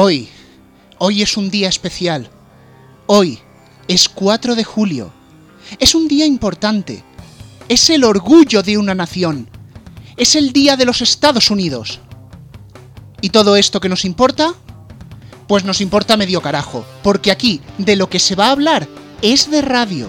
[0.00, 0.28] Hoy,
[0.98, 2.30] hoy es un día especial.
[3.08, 3.40] Hoy
[3.88, 5.12] es 4 de julio.
[5.80, 7.02] Es un día importante.
[7.68, 9.50] Es el orgullo de una nación.
[10.16, 11.98] Es el día de los Estados Unidos.
[13.22, 14.54] ¿Y todo esto que nos importa?
[15.48, 18.86] Pues nos importa medio carajo, porque aquí de lo que se va a hablar
[19.20, 20.06] es de radio.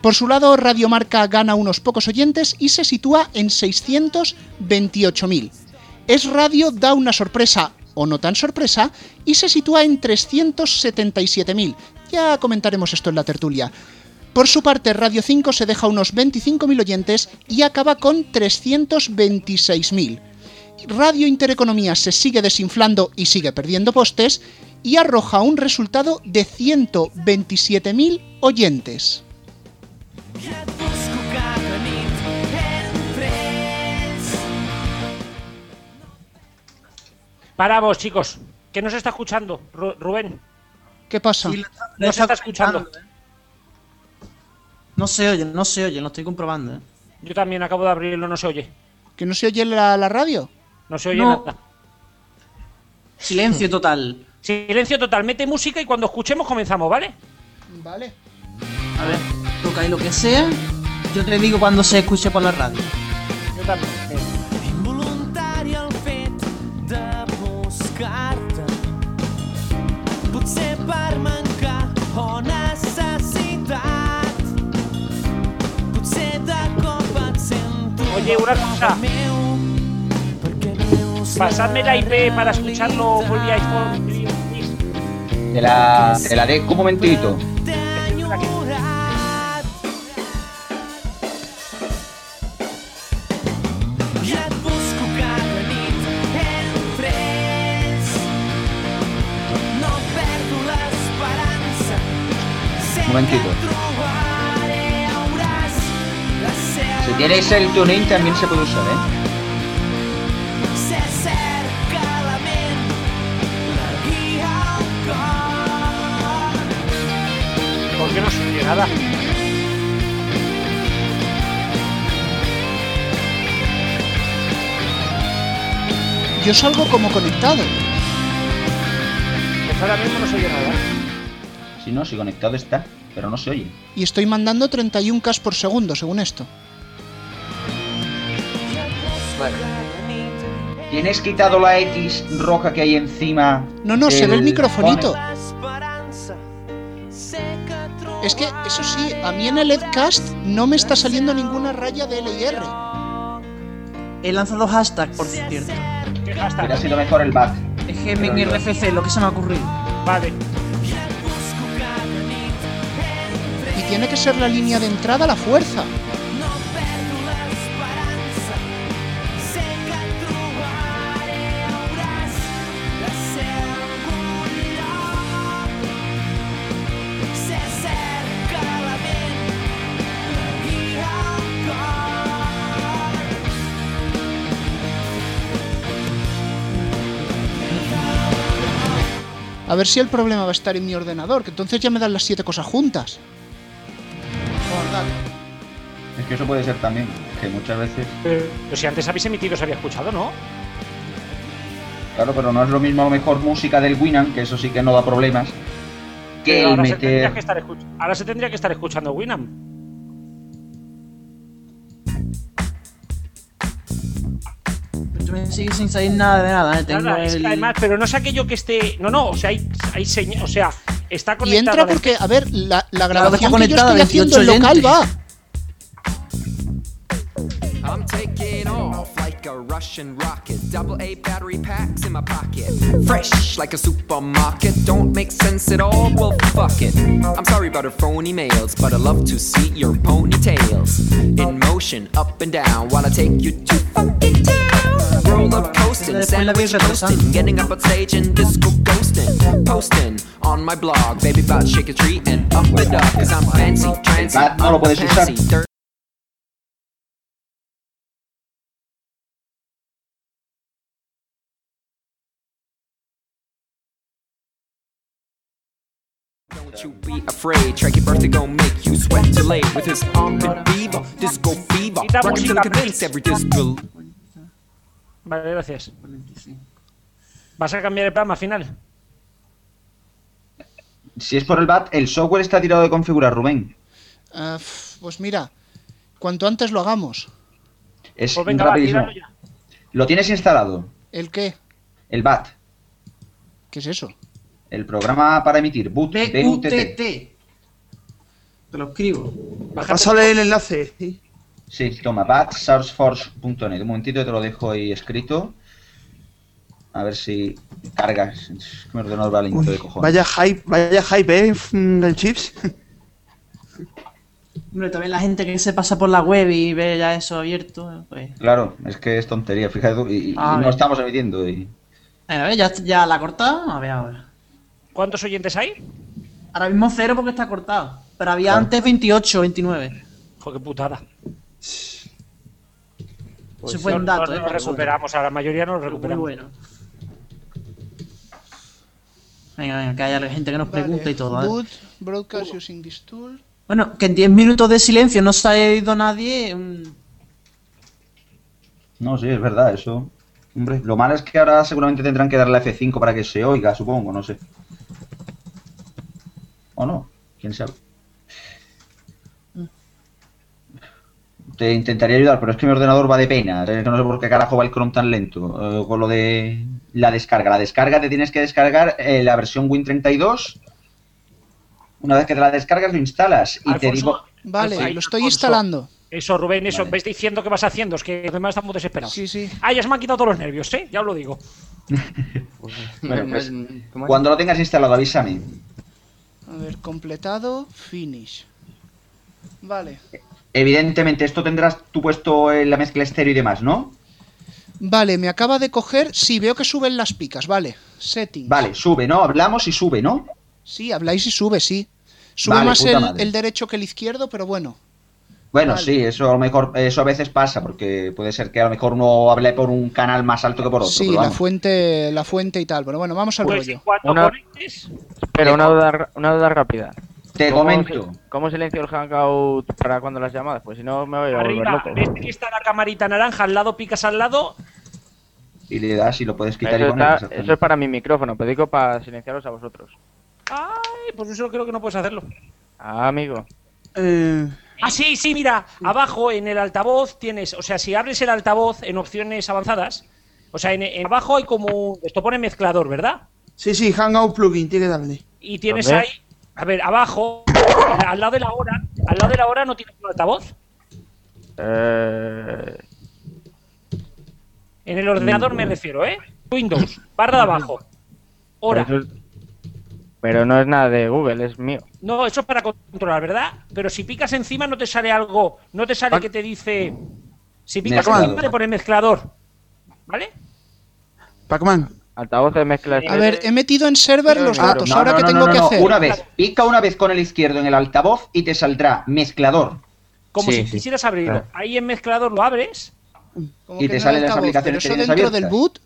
[0.00, 5.50] Por su lado, Radio Marca gana unos pocos oyentes y se sitúa en 628.000.
[6.06, 8.90] Es Radio da una sorpresa, o no tan sorpresa,
[9.24, 11.74] y se sitúa en 377.000.
[12.10, 13.72] Ya comentaremos esto en la tertulia.
[14.34, 20.33] Por su parte, Radio 5 se deja unos 25.000 oyentes y acaba con 326.000.
[20.88, 24.42] Radio Intereconomía se sigue desinflando y sigue perdiendo postes
[24.82, 29.22] y arroja un resultado de 127.000 oyentes.
[37.56, 38.38] Paramos, chicos.
[38.72, 40.40] ¿Qué nos está escuchando, Rubén?
[41.08, 41.50] ¿Qué pasa?
[41.98, 42.80] no se está escuchando.
[42.80, 42.98] ¿eh?
[44.96, 46.74] No se oye, no se oye, lo estoy comprobando.
[46.74, 46.80] ¿eh?
[47.22, 48.70] Yo también acabo de abrirlo, no se oye.
[49.16, 50.50] ¿Que no se oye la radio?
[50.88, 51.56] No se oye nada.
[53.18, 54.26] Silencio total.
[54.40, 55.24] Silencio total.
[55.24, 57.14] Mete música y cuando escuchemos comenzamos, ¿vale?
[57.82, 58.12] Vale.
[59.00, 59.18] A ver,
[59.62, 60.48] toca ahí lo que sea.
[61.14, 62.80] Yo te digo cuando se escuche por la radio.
[63.56, 63.90] Yo también.
[64.68, 66.32] Involuntari el fet
[66.86, 68.64] de buscar-te
[70.32, 74.26] Potser per mancar o necessitat
[75.94, 78.96] Potser de cop et sento Oye, una cosa.
[81.38, 84.24] Pasadme la IP para escucharlo por vía iPhone.
[85.52, 87.36] Te la, te la un momentito.
[107.06, 109.13] Si tienes el tuning también se puede usar, ¿eh?
[126.44, 127.62] Yo salgo como conectado.
[129.66, 130.72] Pues ahora mismo no se oye nada.
[131.82, 133.66] Si no, si conectado está, pero no se oye.
[133.96, 136.46] Y estoy mandando 31K por segundo, según esto.
[140.90, 143.64] ¿Tienes quitado la X roja que hay encima?
[143.82, 145.14] No, no, se ve el microfonito.
[148.22, 152.06] Es que, eso sí, a mí en el Edcast no me está saliendo ninguna raya
[152.06, 152.58] de L y R.
[154.22, 155.72] He lanzado hashtag, por cierto.
[156.34, 156.78] ¿Qué Hubiera hashtag?
[156.78, 157.52] sido mejor el back.
[157.86, 159.62] Déjeme en RFC, lo que se me ha ocurrido.
[160.04, 160.32] Vale.
[163.78, 165.84] Y tiene que ser la línea de entrada a la fuerza.
[189.74, 191.98] A ver si el problema va a estar en mi ordenador, que entonces ya me
[191.98, 193.18] dan las siete cosas juntas.
[196.16, 197.08] Es que eso puede ser también,
[197.40, 198.06] que muchas veces...
[198.22, 200.30] Pero si antes habéis emitido, se había escuchado, ¿no?
[202.14, 204.70] Claro, pero no es lo mismo a lo mejor música del Winamp, que eso sí
[204.70, 205.48] que no da problemas,
[206.44, 207.32] que ahora, se tendría meter...
[207.32, 209.63] que estar escuch- ahora se tendría que estar escuchando Winamp.
[215.34, 216.84] Me sigues sin salir nada de nada, ¿eh?
[216.84, 218.96] Tengo Nada, es que el- además, pero no es aquello que esté.
[219.00, 220.42] No, no, o sea, hay, hay señal.
[220.42, 220.70] O sea,
[221.10, 221.58] está Y conectado.
[221.58, 223.90] entra a la- porque, a ver, la, la Claro que está grabación que yo conectada,
[223.90, 225.08] estoy haciendo en 28 local va.
[227.86, 230.58] I'm taking off like a Russian rocket.
[230.70, 232.70] Double A battery packs in my pocket.
[233.06, 234.74] Fresh like a supermarket.
[234.84, 236.12] Don't make sense at all.
[236.14, 236.94] Well, fuck it.
[237.24, 242.08] I'm sorry about her phony mails, but I love to see your ponytails in motion,
[242.16, 245.22] up and down, while I take you to fucking town.
[245.26, 247.16] Roll up coasting, Después la voy sandwich retrasando.
[247.16, 251.88] toasting, getting up on stage and disco ghosting, posting on my blog, baby, about shake
[251.88, 255.26] a tree and up it up, cause I'm fancy, trancy, no lo puedes usar.
[255.26, 255.73] fancy, dirty.
[266.84, 267.74] You be afraid.
[267.76, 272.02] Track your birthday gon' make you sweat delayed with his armpit fever, disco fever.
[272.08, 273.22] Till convince every.
[275.24, 275.90] Vale, gracias.
[277.56, 278.76] ¿Vas a cambiar el programa final?
[281.18, 283.74] Si es por el BAT, el software está tirado de configurar, Rubén.
[284.32, 284.58] Ah,
[285.00, 285.50] pues mira,
[286.18, 287.28] cuanto antes lo hagamos.
[288.16, 289.06] Es Pues venga, rapidísimo.
[289.92, 290.88] ¿Lo tienes instalado?
[291.12, 291.54] ¿El qué?
[292.08, 292.48] El BAT.
[293.70, 294.08] ¿Qué es eso?
[294.70, 295.88] El programa para emitir.
[295.90, 296.14] BUT.
[296.42, 296.66] BUTT.
[296.96, 299.32] Te lo escribo.
[299.74, 300.92] Pásale el enlace.
[300.98, 301.20] sí.
[301.66, 303.80] Sí, toma, bat.sourceforce.net.
[303.80, 305.54] Un momentito te lo dejo ahí escrito.
[306.92, 307.56] A ver si
[307.94, 308.50] cargas.
[308.50, 310.02] Es que mi ordenador va lento Uy, de cojones.
[310.02, 312.52] vaya hype, vaya hype, eh, del chips.
[314.72, 318.04] Hombre, también la gente que se pasa por la web y ve ya eso abierto,
[318.08, 318.30] pues...
[318.38, 320.06] Claro, es que es tontería, fíjate tú.
[320.08, 321.48] Y, y Ah, no estamos emitiendo.
[321.48, 321.68] Y...
[322.28, 323.68] A ver, ya, ya la ha cortado.
[323.70, 324.23] A ver ahora.
[324.94, 325.74] ¿Cuántos oyentes hay?
[326.54, 328.00] Ahora mismo cero porque está cortado.
[328.16, 328.64] Pero había Claro.
[328.64, 330.04] antes 28, 29.
[330.40, 331.02] Joder, qué putada.
[331.60, 332.08] Ese
[333.78, 334.38] fue un No- dato, no eh.
[334.38, 336.20] lo pero recuperamos, a la mayoría no lo Muy recuperamos.
[336.22, 336.44] bueno.
[339.56, 341.42] Venga, venga, que haya gente que nos pregunta y todo.
[341.42, 341.46] ¿eh?
[341.46, 341.66] Boot,
[342.00, 343.40] broadcast using this tool.
[343.66, 346.54] Bueno, que en 10 minutos de silencio no se ha ido nadie.
[346.54, 346.82] mm,
[349.00, 350.08] No, sí, es verdad, eso.
[350.56, 353.44] Hombre, lo malo es que ahora seguramente tendrán que darle a F5 para que se
[353.44, 354.38] oiga, supongo, no sé.
[356.74, 357.08] O no,
[357.40, 357.72] quién sabe.
[361.56, 363.64] te intentaría ayudar, pero es que mi ordenador va de pena.
[363.68, 365.82] eh, No sé por qué carajo va el Chrome tan lento.
[365.82, 366.64] eh, con lo de
[366.94, 367.50] la descarga.
[367.50, 370.58] La descarga te tienes que descargar eh, la versión Win32.
[372.00, 373.60] Una vez que te la descargas, lo instalas.
[373.64, 374.20] Y te digo.
[374.42, 375.26] Vale, lo estoy Alfonso.
[375.26, 375.88] instalando.
[376.10, 376.90] Eso, Rubén, eso, Vale.
[376.90, 379.12] ves diciendo que vas haciendo, es que los demás estamos desesperados.
[379.14, 379.48] Sí, sí.
[379.60, 380.88] Ah, ya se me han quitado todos los nervios, ¿eh?
[380.90, 381.38] Ya os lo digo.
[383.02, 383.50] Bueno, pues,
[383.92, 384.08] ¿Cómo es?
[384.08, 385.38] Cuando lo tengas instalado, avísame.
[386.52, 388.44] A ver, completado, finish.
[389.62, 389.98] Vale.
[390.52, 393.92] Evidentemente, esto tendrás tú puesto en la mezcla estéreo y demás, ¿no?
[394.80, 396.14] Vale, me acaba de coger.
[396.14, 397.76] Sí, veo que suben las picas, vale.
[397.98, 398.48] Settings.
[398.48, 399.22] Vale, sube, ¿no?
[399.22, 400.26] Hablamos y sube, ¿no?
[400.64, 401.88] Sí, habláis y sube, sí.
[402.34, 404.76] Sube Vale, más el derecho que el izquierdo, pero bueno.
[405.54, 405.84] Bueno, Vale.
[405.84, 408.70] sí, eso a lo mejor, eso a veces pasa, porque puede ser que a lo
[408.70, 410.90] mejor uno hable por un canal más alto que por otro.
[410.92, 411.36] sí, la vamos.
[411.36, 412.84] fuente, la fuente y tal.
[412.84, 413.72] Pero bueno, vamos al Pues rollo.
[413.74, 414.90] en cuanto Una- conectes,
[415.32, 416.90] Pero una duda, una duda rápida.
[417.36, 418.10] Te ¿Cómo comento.
[418.28, 420.60] ¿Cómo silencio el Hangout para cuando las llamadas?
[420.64, 421.90] Pues si no me voy a volver arriba, loco.
[421.94, 424.56] ves que está la camarita naranja al lado, picas al lado.
[425.68, 427.14] Y le das y lo puedes quitar Eso, y poner.
[427.14, 429.92] está- eso es para mi micrófono, pero digo para silenciaros a vosotros.
[430.50, 432.24] Ay, pues eso creo que no puedes hacerlo.
[432.76, 433.46] Ah, amigo.
[433.94, 434.48] Eh,
[434.80, 438.82] Ah, sí, sí, mira, abajo en el altavoz tienes, o sea, si abres el altavoz
[438.82, 440.04] en opciones avanzadas,
[440.50, 443.22] o sea, en, en abajo hay como, un- esto pone mezclador, ¿verdad?
[443.54, 445.22] sí, sí, Hangout plugin, tiene que darle.
[445.40, 446.00] Y tienes ¿Dónde?
[446.00, 446.08] ahí,
[446.56, 447.44] a ver, abajo,
[448.06, 448.72] al lado de la hora,
[449.06, 450.54] al lado de la hora no tienes un altavoz.
[451.56, 452.76] Eh,
[454.84, 456.18] En el ordenador me refiero, ¿eh?
[456.50, 457.80] Windows, barra de abajo,
[458.60, 458.86] hora.
[460.24, 461.80] Pero no es nada de Google, es mío.
[462.00, 463.52] No, eso es para controlar, ¿verdad?
[463.74, 466.94] Pero si picas encima no te sale algo, no te sale que te dice...
[467.66, 469.20] Si picas encima te pone mezclador,
[470.06, 470.30] ¿vale?
[471.46, 471.90] Pac-Man.
[472.16, 474.88] Altavoz de mezcla A ver, he metido en server los Ah, datos.
[474.88, 475.66] No, Ahora no, qué no, tengo no, no, que no.
[475.66, 475.82] hacer.
[475.82, 479.78] Una vez, pica una vez con el izquierdo en el altavoz y te saldrá mezclador.
[480.32, 480.70] Como Sí, si sí.
[480.72, 481.32] quisieras abrirlo.
[481.42, 481.46] Claro.
[481.52, 482.92] Ahí en mezclador lo abres,
[483.66, 485.44] Como y que te no salen las altavoz, aplicaciones pero que eso tienes dentro del
[485.44, 485.50] abiertas.
[485.50, 485.80] boot.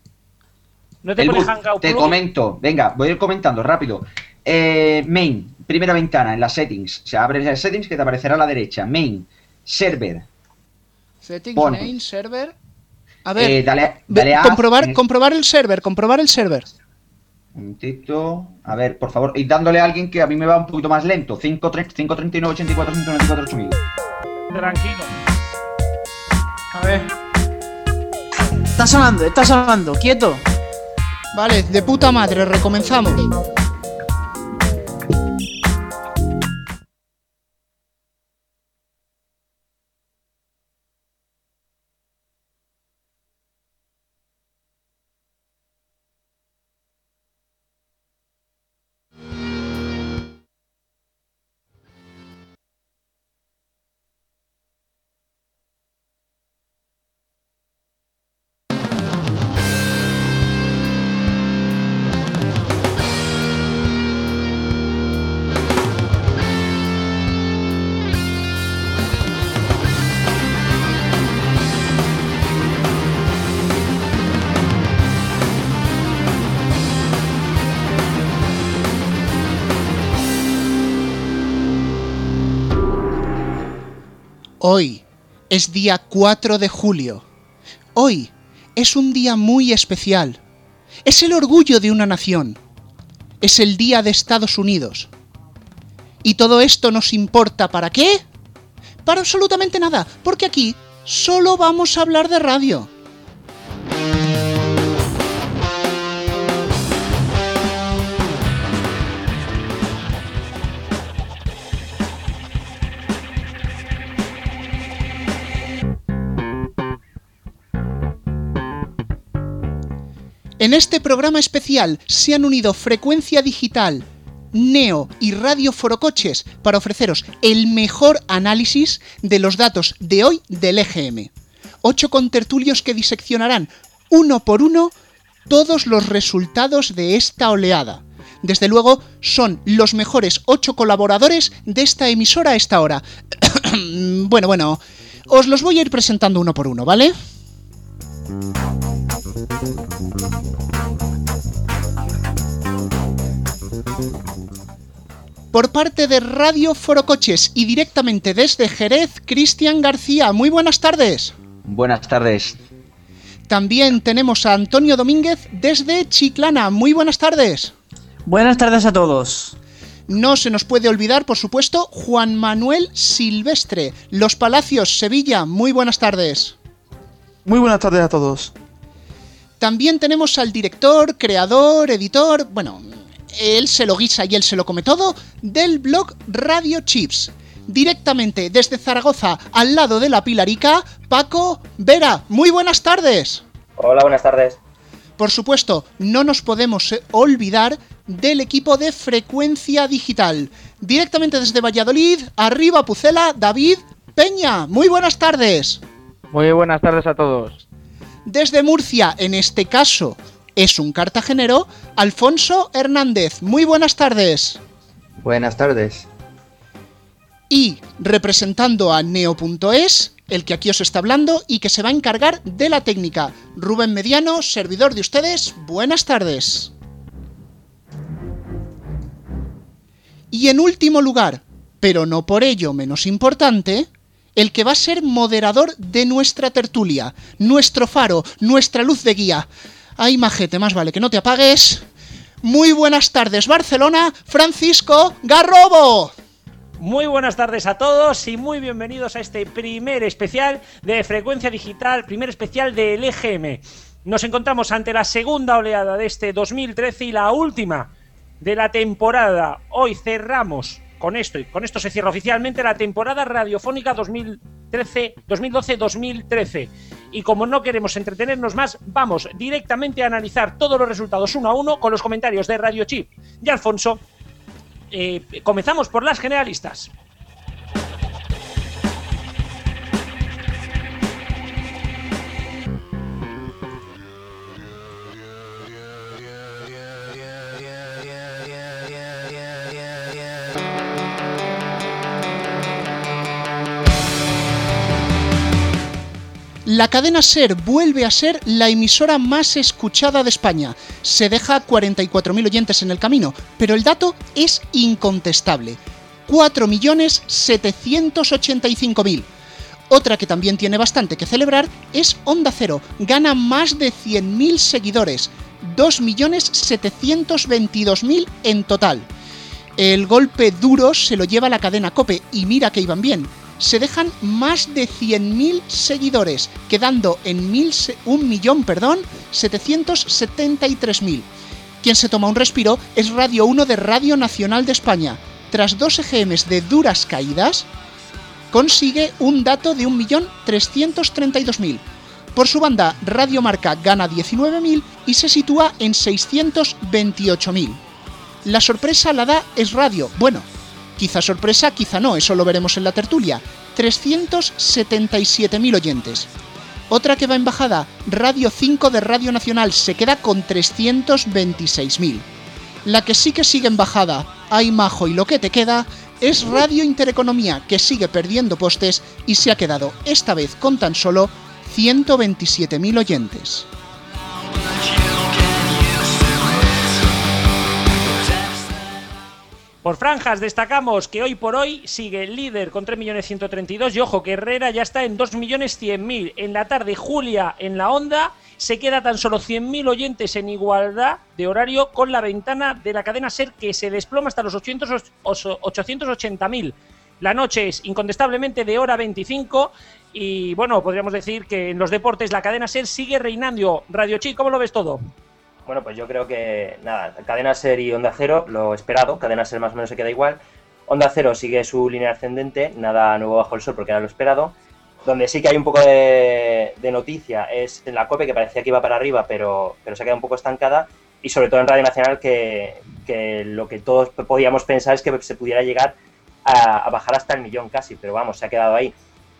[1.03, 4.05] no te El pone boot, Hangout te comento, venga, voy a ir comentando rápido.
[4.51, 7.01] Eh, main, primera ventana en las settings.
[7.05, 8.83] Se abre las settings que te aparecerá a la derecha.
[8.87, 9.27] Main,
[9.63, 10.23] server.
[11.19, 11.73] Settings, Pon.
[11.73, 12.55] main, server.
[13.25, 16.63] A ver, Eh, dale, dale a comprobar, comprobar el server, comprobar el server.
[17.53, 18.47] Un momentito.
[18.63, 20.89] A ver, por favor, y dándole a alguien que a mí me va un poquito
[20.89, 21.37] más lento.
[21.37, 23.69] 539 84 194 8000.
[24.51, 25.03] Tranquilo.
[26.73, 27.01] A ver.
[28.63, 30.35] Está sonando, está sonando, quieto.
[31.35, 33.13] Vale, de puta madre, recomenzamos.
[84.71, 85.01] Hoy
[85.49, 87.23] es día 4 de julio.
[87.95, 88.29] Hoy
[88.75, 90.39] es un día muy especial.
[91.05, 92.55] Es el orgullo de una nación.
[93.41, 95.09] Es el día de Estados Unidos.
[96.21, 98.21] ¿Y todo esto nos importa para qué?
[99.05, 102.87] Para absolutamente nada, porque aquí solo vamos a hablar de radio.
[120.69, 124.03] En este programa especial se han unido Frecuencia Digital,
[124.53, 130.77] Neo y Radio Forocoches para ofreceros el mejor análisis de los datos de hoy del
[130.77, 131.31] EGM.
[131.81, 133.67] Ocho contertulios que diseccionarán
[134.11, 134.91] uno por uno
[135.47, 138.03] todos los resultados de esta oleada.
[138.43, 143.01] Desde luego, son los mejores ocho colaboradores de esta emisora a esta hora.
[144.25, 144.79] bueno, bueno,
[145.25, 147.11] os los voy a ir presentando uno por uno, ¿vale?
[155.51, 160.31] Por parte de Radio Forocoches y directamente desde Jerez, Cristian García.
[160.31, 161.33] Muy buenas tardes.
[161.63, 162.55] Buenas tardes.
[163.47, 166.69] También tenemos a Antonio Domínguez desde Chiclana.
[166.69, 167.73] Muy buenas tardes.
[168.25, 169.57] Buenas tardes a todos.
[170.07, 175.45] No se nos puede olvidar, por supuesto, Juan Manuel Silvestre, Los Palacios, Sevilla.
[175.45, 176.57] Muy buenas tardes.
[177.45, 178.53] Muy buenas tardes a todos.
[179.59, 182.81] También tenemos al director, creador, editor, bueno,
[183.41, 187.31] él se lo guisa y él se lo come todo, del blog Radio Chips.
[187.67, 192.23] Directamente desde Zaragoza, al lado de la Pilarica, Paco Vera.
[192.29, 193.43] Muy buenas tardes.
[193.75, 194.57] Hola, buenas tardes.
[195.17, 200.49] Por supuesto, no nos podemos eh, olvidar del equipo de Frecuencia Digital.
[200.79, 203.77] Directamente desde Valladolid, arriba Pucela, David
[204.15, 204.65] Peña.
[204.67, 205.81] Muy buenas tardes.
[206.31, 207.68] Muy buenas tardes a todos.
[208.31, 210.15] Desde Murcia, en este caso
[210.55, 213.41] es un cartagenero, Alfonso Hernández.
[213.41, 214.59] Muy buenas tardes.
[215.23, 216.05] Buenas tardes.
[217.49, 221.91] Y representando a Neo.es, el que aquí os está hablando y que se va a
[221.91, 223.33] encargar de la técnica.
[223.55, 226.71] Rubén Mediano, servidor de ustedes, buenas tardes.
[230.29, 231.41] Y en último lugar,
[231.79, 233.87] pero no por ello menos importante,
[234.35, 239.47] el que va a ser moderador de nuestra tertulia, nuestro faro, nuestra luz de guía.
[239.97, 241.83] Ay, majete, más vale que no te apagues.
[242.41, 246.11] Muy buenas tardes, Barcelona, Francisco Garrobo.
[246.79, 252.05] Muy buenas tardes a todos y muy bienvenidos a este primer especial de Frecuencia Digital,
[252.05, 253.59] primer especial del EGM.
[254.05, 257.91] Nos encontramos ante la segunda oleada de este 2013 y la última
[258.39, 259.59] de la temporada.
[259.69, 266.69] Hoy cerramos con esto y con esto se cierra oficialmente la temporada radiofónica 2013 2012-2013.
[267.11, 271.55] Y como no queremos entretenernos más, vamos directamente a analizar todos los resultados uno a
[271.55, 273.09] uno con los comentarios de Radio Chip
[273.41, 273.99] y Alfonso.
[274.91, 276.91] Eh, comenzamos por las generalistas.
[296.69, 300.75] La cadena SER vuelve a ser la emisora más escuchada de España.
[301.01, 305.77] Se deja 44.000 oyentes en el camino, pero el dato es incontestable.
[306.27, 309.23] 4.785.000.
[309.89, 312.83] Otra que también tiene bastante que celebrar es Onda Cero.
[312.99, 315.31] Gana más de 100.000 seguidores.
[315.75, 319.01] 2.722.000 en total.
[319.75, 323.27] El golpe duro se lo lleva la cadena Cope y mira que iban bien
[323.59, 328.99] se dejan más de 100.000 seguidores, quedando en mil se- un millón, perdón,
[329.31, 331.21] 773.000.
[331.83, 335.17] Quien se toma un respiro es Radio 1 de Radio Nacional de España.
[335.51, 337.65] Tras dos EGMs de duras caídas,
[338.51, 341.79] consigue un dato de 1.332.000.
[342.35, 347.69] Por su banda, Radio Marca gana 19.000 y se sitúa en 628.000.
[348.45, 350.09] La sorpresa la da Es Radio.
[350.17, 350.41] Bueno,
[350.99, 353.41] quizá sorpresa, quizá no, eso lo veremos en la tertulia.
[353.77, 356.27] 377.000 oyentes.
[356.89, 362.19] Otra que va en bajada, Radio 5 de Radio Nacional, se queda con 326.000.
[362.85, 365.85] La que sí que sigue en bajada, ay majo y lo que te queda,
[366.19, 370.95] es Radio Intereconomía, que sigue perdiendo postes y se ha quedado esta vez con tan
[370.95, 371.29] solo
[371.75, 373.65] 127.000 oyentes.
[379.89, 384.33] Por franjas destacamos que hoy por hoy sigue el líder con 3.132.000 y ojo que
[384.33, 386.33] Herrera ya está en 2.100.000.
[386.35, 391.17] En la tarde Julia en la onda se queda tan solo 100.000 oyentes en igualdad
[391.37, 394.91] de horario con la ventana de la cadena SER que se desploma hasta los 800
[395.23, 396.71] os- 880.000.
[397.21, 399.71] La noche es incontestablemente de hora 25
[400.13, 403.85] y bueno, podríamos decir que en los deportes la cadena SER sigue reinando.
[403.89, 404.99] Radio Chi, ¿cómo lo ves todo?
[405.69, 409.19] Bueno, pues yo creo que, nada, Cadena Ser y Onda Cero, lo esperado.
[409.19, 410.39] Cadena Ser más o menos se queda igual.
[410.87, 414.51] Onda Cero sigue su línea ascendente, nada nuevo bajo el sol porque era lo esperado.
[415.05, 418.69] Donde sí que hay un poco de, noticia es en la COPE, que parecía que
[418.69, 420.87] iba para arriba, pero, pero se ha quedado un poco estancada.
[421.21, 425.21] Y sobre todo en Radio Nacional, que, que lo que todos podíamos pensar es que
[425.21, 425.93] se pudiera llegar
[426.45, 428.91] a, a bajar hasta el millón casi, pero vamos, se ha quedado ahí.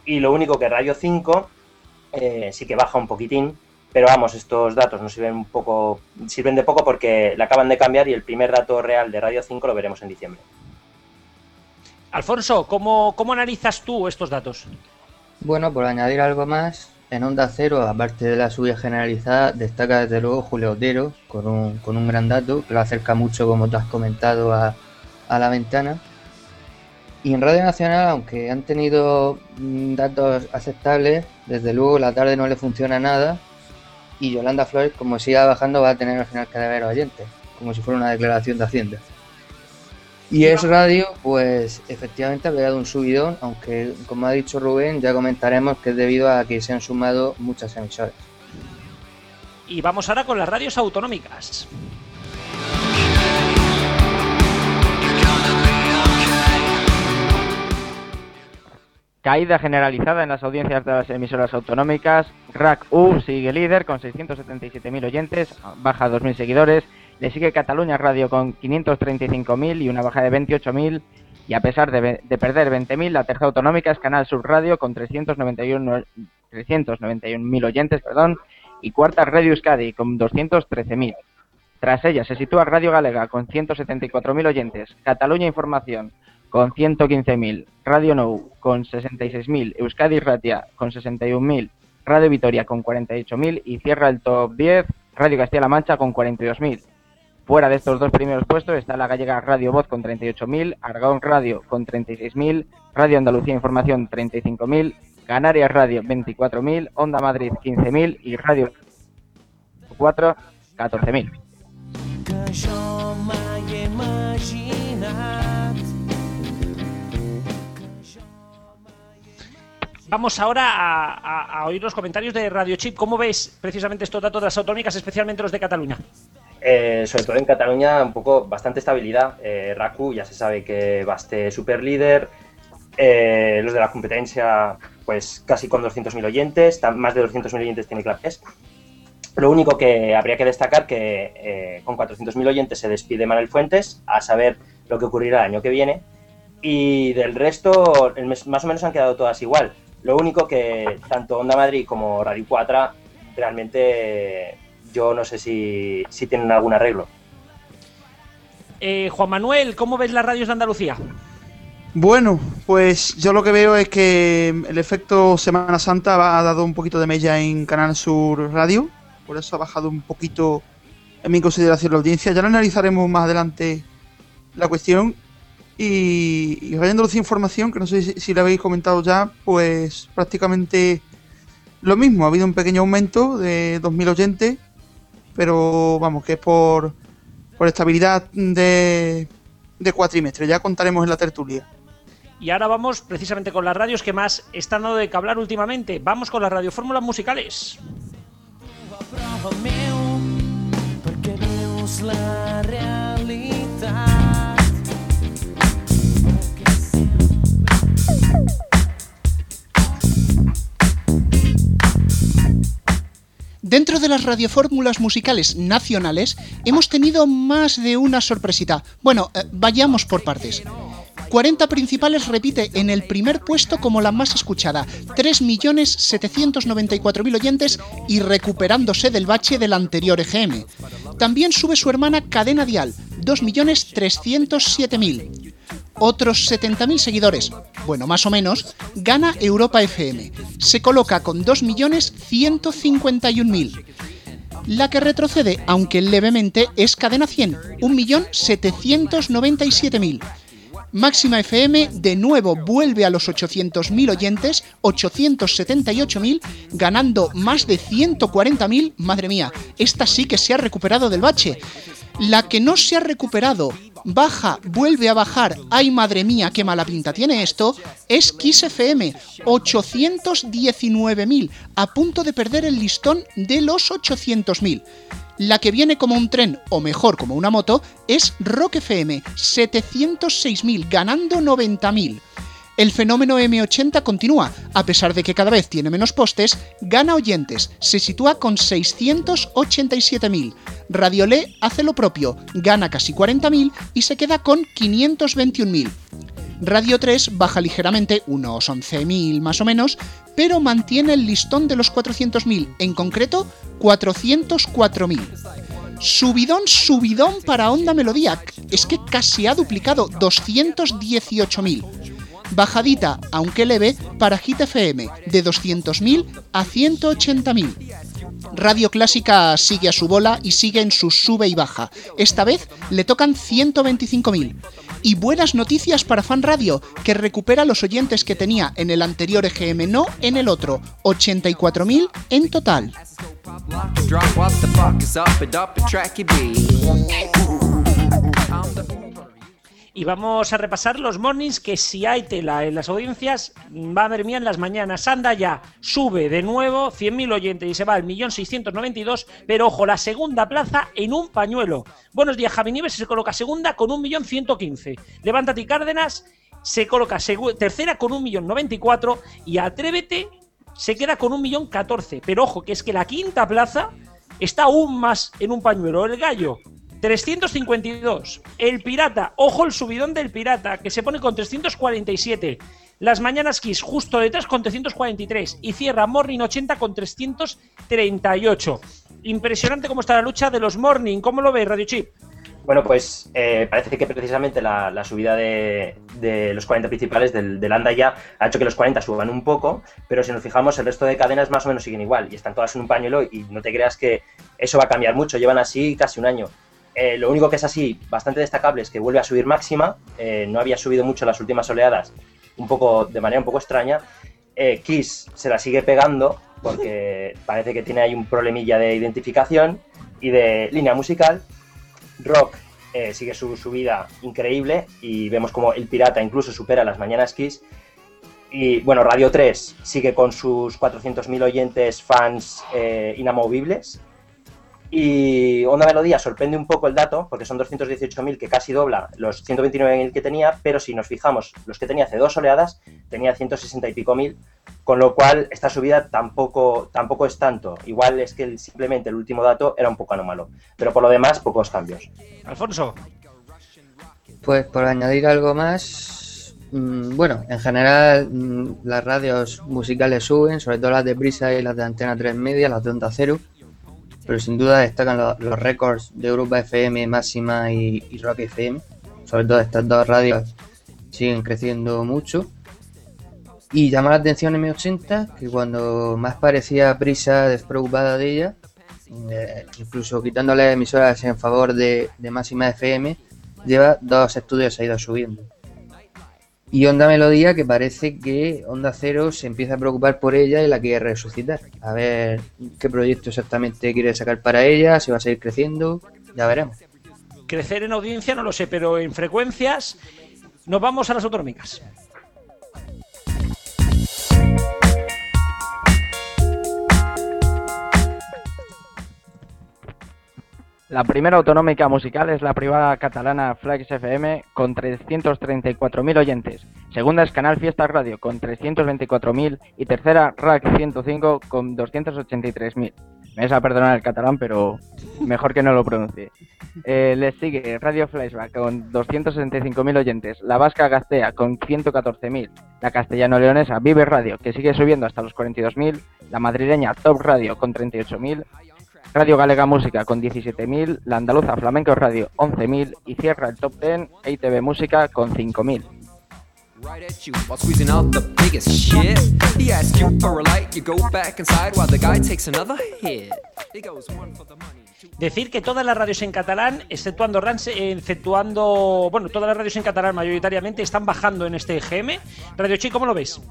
[0.06, 1.50] Y lo único que Radio 5
[2.12, 3.58] eh, sí que baja un poquitín,
[3.92, 7.78] pero vamos, estos datos nos sirven un poco, sirven de poco porque la acaban de
[7.78, 10.42] cambiar y el primer dato real de Radio 5 lo veremos en diciembre.
[12.12, 14.66] Alfonso, ¿cómo, cómo analizas tú estos datos?
[15.42, 20.22] Bueno, por añadir algo más, en Onda Cero, aparte de la subida generalizada, destaca desde
[20.22, 23.78] luego Julio Otero con un, con un gran dato que lo acerca mucho, como te
[23.78, 24.76] has comentado, a,
[25.28, 26.00] a la ventana.
[27.24, 32.48] Y en Radio Nacional, aunque han tenido mm, datos aceptables, desde luego la tarde no
[32.48, 33.40] le funciona nada.
[34.20, 37.28] Y Yolanda Flores, como siga bajando, va a tener al final cada vez oyentes,
[37.58, 39.00] como si fuera una declaración de Hacienda.
[40.32, 45.12] Y es radio, pues efectivamente ha pegado un subidón, aunque como ha dicho Rubén, ya
[45.12, 48.14] comentaremos que es debido a que se han sumado muchas emisoras.
[49.68, 51.68] Y vamos ahora con las radios autonómicas.
[59.30, 62.26] Caída generalizada en las audiencias de las emisoras autonómicas.
[62.52, 66.84] RAC U sigue líder con 677.000 oyentes, baja 2.000 seguidores.
[67.20, 71.04] Le sigue Cataluña Radio con 535.000 y una baja de 28.000.
[71.48, 74.96] Y a pesar de, de perder 20.000, la tercera autonómica es Canal Sur Radio con
[74.96, 76.06] 391
[76.52, 78.40] 391.000 oyentes, perdón,
[78.82, 81.16] y cuarta Radio Euskadi con 213.000.
[81.80, 86.14] Tras ella se sitúa Radio Galega con 174.000 oyentes, Cataluña Información
[86.50, 91.70] con 115.000, Radio Nou con 66.000, Euskadi Ratia con 61.000,
[92.06, 94.86] Radio Vitoria con 48.000 y cierra el top 10
[95.16, 96.82] Radio Castilla-La Mancha con 42.000.
[97.46, 101.62] Fuera de estos dos primeros puestos está la gallega Radio Voz con 38.000, Aragón Radio
[101.68, 108.72] con 36.000, Radio Andalucía Información 35.000, Canarias Radio 24.000, Onda Madrid 15.000 y Radio
[109.98, 110.36] 4
[110.78, 111.32] 14.000.
[120.10, 122.96] Vamos ahora a, oír los comentarios de Radio Chip.
[122.96, 125.98] ¿Cómo ves precisamente estos datos de las autonómicas, especialmente los de Cataluña?
[126.60, 129.36] Eh, sobre todo en Cataluña, un poco bastante estabilidad.
[129.44, 132.28] Eh, Raku ya se sabe que va a ser super líder.
[132.98, 136.82] Eh, los de la competencia, pues casi con 200.000 oyentes.
[136.96, 138.42] Más de 200.000 oyentes tiene Clapes.
[139.36, 144.02] Lo único que habría que destacar que eh, con 400.000 oyentes se despide Manuel Fuentes,
[144.08, 144.58] a saber
[144.90, 146.02] lo que ocurrirá el año que viene.
[146.64, 149.72] Y del resto, el mes- más o menos han quedado todas igual.
[150.04, 152.90] Lo único que tanto Onda Madrid como Radio 4
[153.36, 154.58] realmente
[154.94, 157.08] yo no sé si, si tienen algún arreglo.
[158.82, 160.98] Eh, Juan Manuel, ¿cómo ves las radios de Andalucía?
[161.94, 166.74] Bueno, pues yo lo que veo es que el efecto Semana Santa ha dado un
[166.74, 168.90] poquito de mella en Canal Sur Radio,
[169.26, 170.62] por eso ha bajado un poquito
[171.24, 172.32] en mi consideración la audiencia.
[172.32, 173.84] Ya lo analizaremos más adelante
[174.56, 175.16] la cuestión.
[175.82, 181.02] Y, y Andalucía Información, que no sé si, si lo habéis comentado ya, pues prácticamente
[181.82, 182.26] lo mismo.
[182.26, 184.58] Ha habido un pequeño aumento de 2.000 oyentes,
[185.36, 186.94] pero vamos, que es por,
[187.58, 189.30] por estabilidad de,
[189.80, 190.48] de cuatrimestre.
[190.48, 191.66] Ya contaremos en la tertulia.
[192.42, 196.00] Y ahora vamos precisamente con las radios que más están dando de que hablar últimamente.
[196.00, 197.80] Vamos con las radiofórmulas musicales.
[202.04, 204.19] la realitat.
[213.70, 218.84] Dentro de las radiofórmulas musicales nacionales hemos tenido más de una sorpresita.
[219.04, 220.64] Bueno, eh, vayamos por partes.
[221.30, 229.12] 40 principales repite en el primer puesto como la más escuchada, 3.794.000 oyentes y recuperándose
[229.12, 230.66] del bache del anterior EGM.
[231.20, 235.54] También sube su hermana Cadena Dial, 2.307.000.
[236.00, 237.52] Otros 70.000 seguidores,
[237.86, 240.32] bueno, más o menos, gana Europa FM.
[240.58, 243.84] Se coloca con 2.151.000.
[244.68, 250.20] La que retrocede, aunque levemente, es Cadena 100, 1.797.000.
[250.92, 256.40] Máxima FM de nuevo vuelve a los 800.000 oyentes, 878.000,
[256.72, 258.94] ganando más de 140.000.
[258.98, 261.60] Madre mía, esta sí que se ha recuperado del bache.
[262.20, 263.72] La que no se ha recuperado,
[264.04, 267.76] baja, vuelve a bajar, ay madre mía, qué mala pinta tiene esto,
[268.08, 269.14] es Kiss FM,
[269.46, 274.84] 819.000, a punto de perder el listón de los 800.000.
[275.38, 280.90] La que viene como un tren, o mejor como una moto, es Rock FM, 706.000,
[280.90, 282.20] ganando 90.000.
[282.80, 287.72] El fenómeno M80 continúa, a pesar de que cada vez tiene menos postes, gana oyentes,
[287.80, 290.54] se sitúa con 687.000.
[290.88, 295.90] Radiolé hace lo propio, gana casi 40.000 y se queda con 521.000.
[296.62, 299.98] Radio 3 baja ligeramente, unos 11.000 más o menos,
[300.38, 303.46] pero mantiene el listón de los 400.000, en concreto
[303.82, 306.00] 404.000.
[306.00, 312.19] Subidón, subidón para Onda Melodía, es que casi ha duplicado 218.000.
[312.52, 317.76] Bajadita, aunque leve, para Hit FM, de 200.000 a 180.000.
[318.54, 321.92] Radio Clásica sigue a su bola y sigue en su sube y baja.
[322.18, 324.56] Esta vez le tocan 125.000.
[325.02, 329.46] Y buenas noticias para Fan Radio, que recupera los oyentes que tenía en el anterior
[329.46, 332.94] EGM, no en el otro, 84.000 en total.
[340.00, 344.06] Y vamos a repasar los mornings que si hay tela en las audiencias va a
[344.06, 345.10] haber mía en las mañanas.
[345.10, 349.98] Anda ya, sube de nuevo 100.000 oyentes y se va al 1.692.000, pero ojo, la
[349.98, 351.84] segunda plaza en un pañuelo.
[352.14, 354.98] Buenos días, Javi Nieves se coloca segunda con 1.115.000.
[355.22, 356.24] Levántate Cárdenas
[356.62, 357.18] se coloca
[357.58, 360.30] tercera con 1.094.000 y Atrévete
[360.76, 362.22] se queda con 1.014.000.
[362.26, 363.90] Pero ojo, que es que la quinta plaza
[364.40, 366.06] está aún más en un pañuelo.
[366.06, 366.60] El gallo,
[367.02, 368.42] 352.
[368.58, 372.58] El pirata, ojo el subidón del pirata, que se pone con 347.
[373.00, 375.60] Las mañanas Kiss justo detrás con 343.
[375.62, 378.82] Y cierra Morning 80 con 338.
[379.24, 381.22] Impresionante cómo está la lucha de los Morning.
[381.22, 382.10] ¿Cómo lo ves, Radio Chip?
[382.66, 387.72] Bueno, pues eh, parece que precisamente la, subida de, de los 40 principales del, del
[387.72, 390.86] Anda ya ha hecho que los 40 suban un poco, pero si nos fijamos, el
[390.86, 393.44] resto de cadenas más o menos siguen igual y están todas en un pañuelo y
[393.50, 394.22] no te creas que
[394.60, 396.46] eso va a cambiar mucho, llevan así casi un año.
[397.02, 400.46] Eh, lo único que es así bastante destacable es que vuelve a subir máxima, eh,
[400.50, 402.12] no había subido mucho en las últimas oleadas,
[402.58, 404.02] un poco de manera un poco extraña.
[404.54, 409.80] Eh, Kiss se la sigue pegando porque parece que tiene ahí un problemilla de identificación
[410.20, 411.42] y de línea musical.
[412.20, 412.58] Rock
[412.94, 417.64] eh, sigue su subida increíble y vemos como el pirata incluso supera las mañanas Kiss.
[418.52, 424.02] Y bueno, Radio 3 sigue con sus 400.000 oyentes fans eh, inamovibles.
[424.92, 429.44] Y Onda Melodía sorprende un poco el dato, porque son 218.000 que casi dobla los
[429.48, 433.88] 129.000 que tenía, pero si nos fijamos, los que tenía hace dos oleadas, tenía 160
[433.88, 434.36] y pico mil,
[434.84, 437.78] con lo cual esta subida tampoco, tampoco es tanto.
[437.86, 441.10] Igual es que el- simplemente el último dato era un poco anómalo, pero por lo
[441.10, 442.10] demás, pocos cambios.
[442.46, 442.96] Alfonso.
[444.42, 450.80] Pues por añadir algo más, mm, bueno, en general mm, las radios musicales suben, sobre
[450.80, 453.38] todo las de Brisa y las de Antena 3 Media, las de Onda Cero,
[454.30, 458.80] pero sin duda destacan lo- los récords de Europa FM, Máxima y, y Rock FM,
[459.26, 460.54] sobre todo estas dos radios
[461.10, 462.46] siguen creciendo mucho.
[463.74, 468.56] Y llama la atención M80, que cuando más parecía Brisa despreocupada de ella,
[469.32, 473.18] eh, incluso quitándole emisoras en favor de, de Máxima FM,
[473.66, 475.42] lleva dos estudios ha ido subiendo.
[476.72, 480.68] Y Onda Melodía, que parece que Onda Cero se empieza a preocupar por ella y
[480.68, 481.60] la quiere resucitar.
[481.82, 482.42] A ver
[482.80, 486.02] qué proyecto exactamente quiere sacar para ella, si va a seguir creciendo,
[486.36, 486.78] ya veremos.
[487.48, 489.98] Crecer en audiencia no lo sé, pero en frecuencias
[490.68, 491.82] nos vamos a las autonómicas.
[500.90, 506.66] La primera autonómica musical es la privada catalana Flax FM con 334.000 oyentes.
[506.92, 512.94] Segunda es Canal Fiesta Radio con 324.000 y tercera RAC 105 con 283.000.
[513.36, 514.80] Me vas a perdonar el catalán, pero
[515.22, 516.32] mejor que no lo pronuncie.
[516.84, 522.50] Eh, les sigue Radio Flashback con 265.000 oyentes, la Vasca Gastea con 114.000,
[522.82, 526.00] la castellano-leonesa Vive Radio que sigue subiendo hasta los 42.000,
[526.32, 528.44] la madrileña Top Radio con 38.000,
[529.14, 534.10] Radio Galega Música con 17.000, la andaluza Flamenco Radio 11.000 y cierra el top 10
[534.26, 535.84] ITV Música con 5.000.
[536.82, 539.20] Right at you while squeezing out the biggest shit.
[539.58, 542.78] He asks you for a light, you go back inside while the guy takes another
[543.02, 543.32] hit.
[543.74, 544.86] He goes one for the money.
[545.18, 549.10] Decir que todas las radios en catalán, exceptuando Rans, exceptuando.
[549.12, 552.20] Bueno, todas las radios en catalán mayoritariamente están bajando en este GM.
[552.58, 553.42] Radio Chi, ¿cómo lo ves?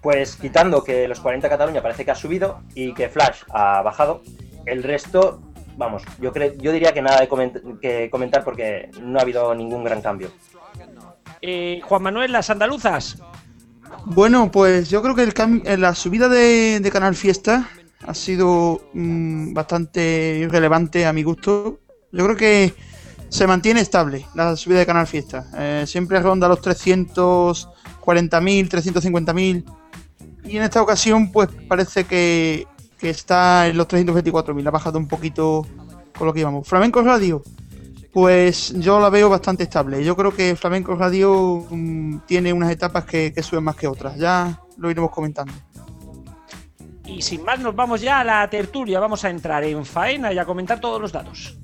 [0.00, 4.22] Pues quitando que los 40 Cataluña parece que ha subido y que Flash ha bajado,
[4.66, 5.40] el resto,
[5.76, 9.54] vamos, yo, cre- yo diría que nada de coment- que comentar porque no ha habido
[9.54, 10.30] ningún gran cambio.
[11.42, 13.18] Eh, Juan Manuel, las andaluzas.
[14.04, 17.68] Bueno, pues yo creo que el eh, la subida de, de Canal Fiesta
[18.06, 21.80] ha sido mm, bastante irrelevante a mi gusto.
[22.12, 22.74] Yo creo que
[23.28, 25.46] se mantiene estable la subida de Canal Fiesta.
[25.56, 29.64] Eh, siempre ronda los 340.000, 350.000.
[30.44, 32.66] Y en esta ocasión, pues parece que,
[33.00, 34.66] que está en los 324.000.
[34.66, 35.66] Ha bajado un poquito
[36.16, 36.68] con lo que íbamos.
[36.68, 37.42] Flamenco Radio.
[38.12, 40.04] Pues yo la veo bastante estable.
[40.04, 44.16] Yo creo que Flamenco Radio mm, tiene unas etapas que, que suben más que otras.
[44.16, 45.52] Ya lo iremos comentando.
[47.06, 49.00] Y sin más, nos vamos ya a la tertulia.
[49.00, 51.56] Vamos a entrar en faena y a comentar todos los datos.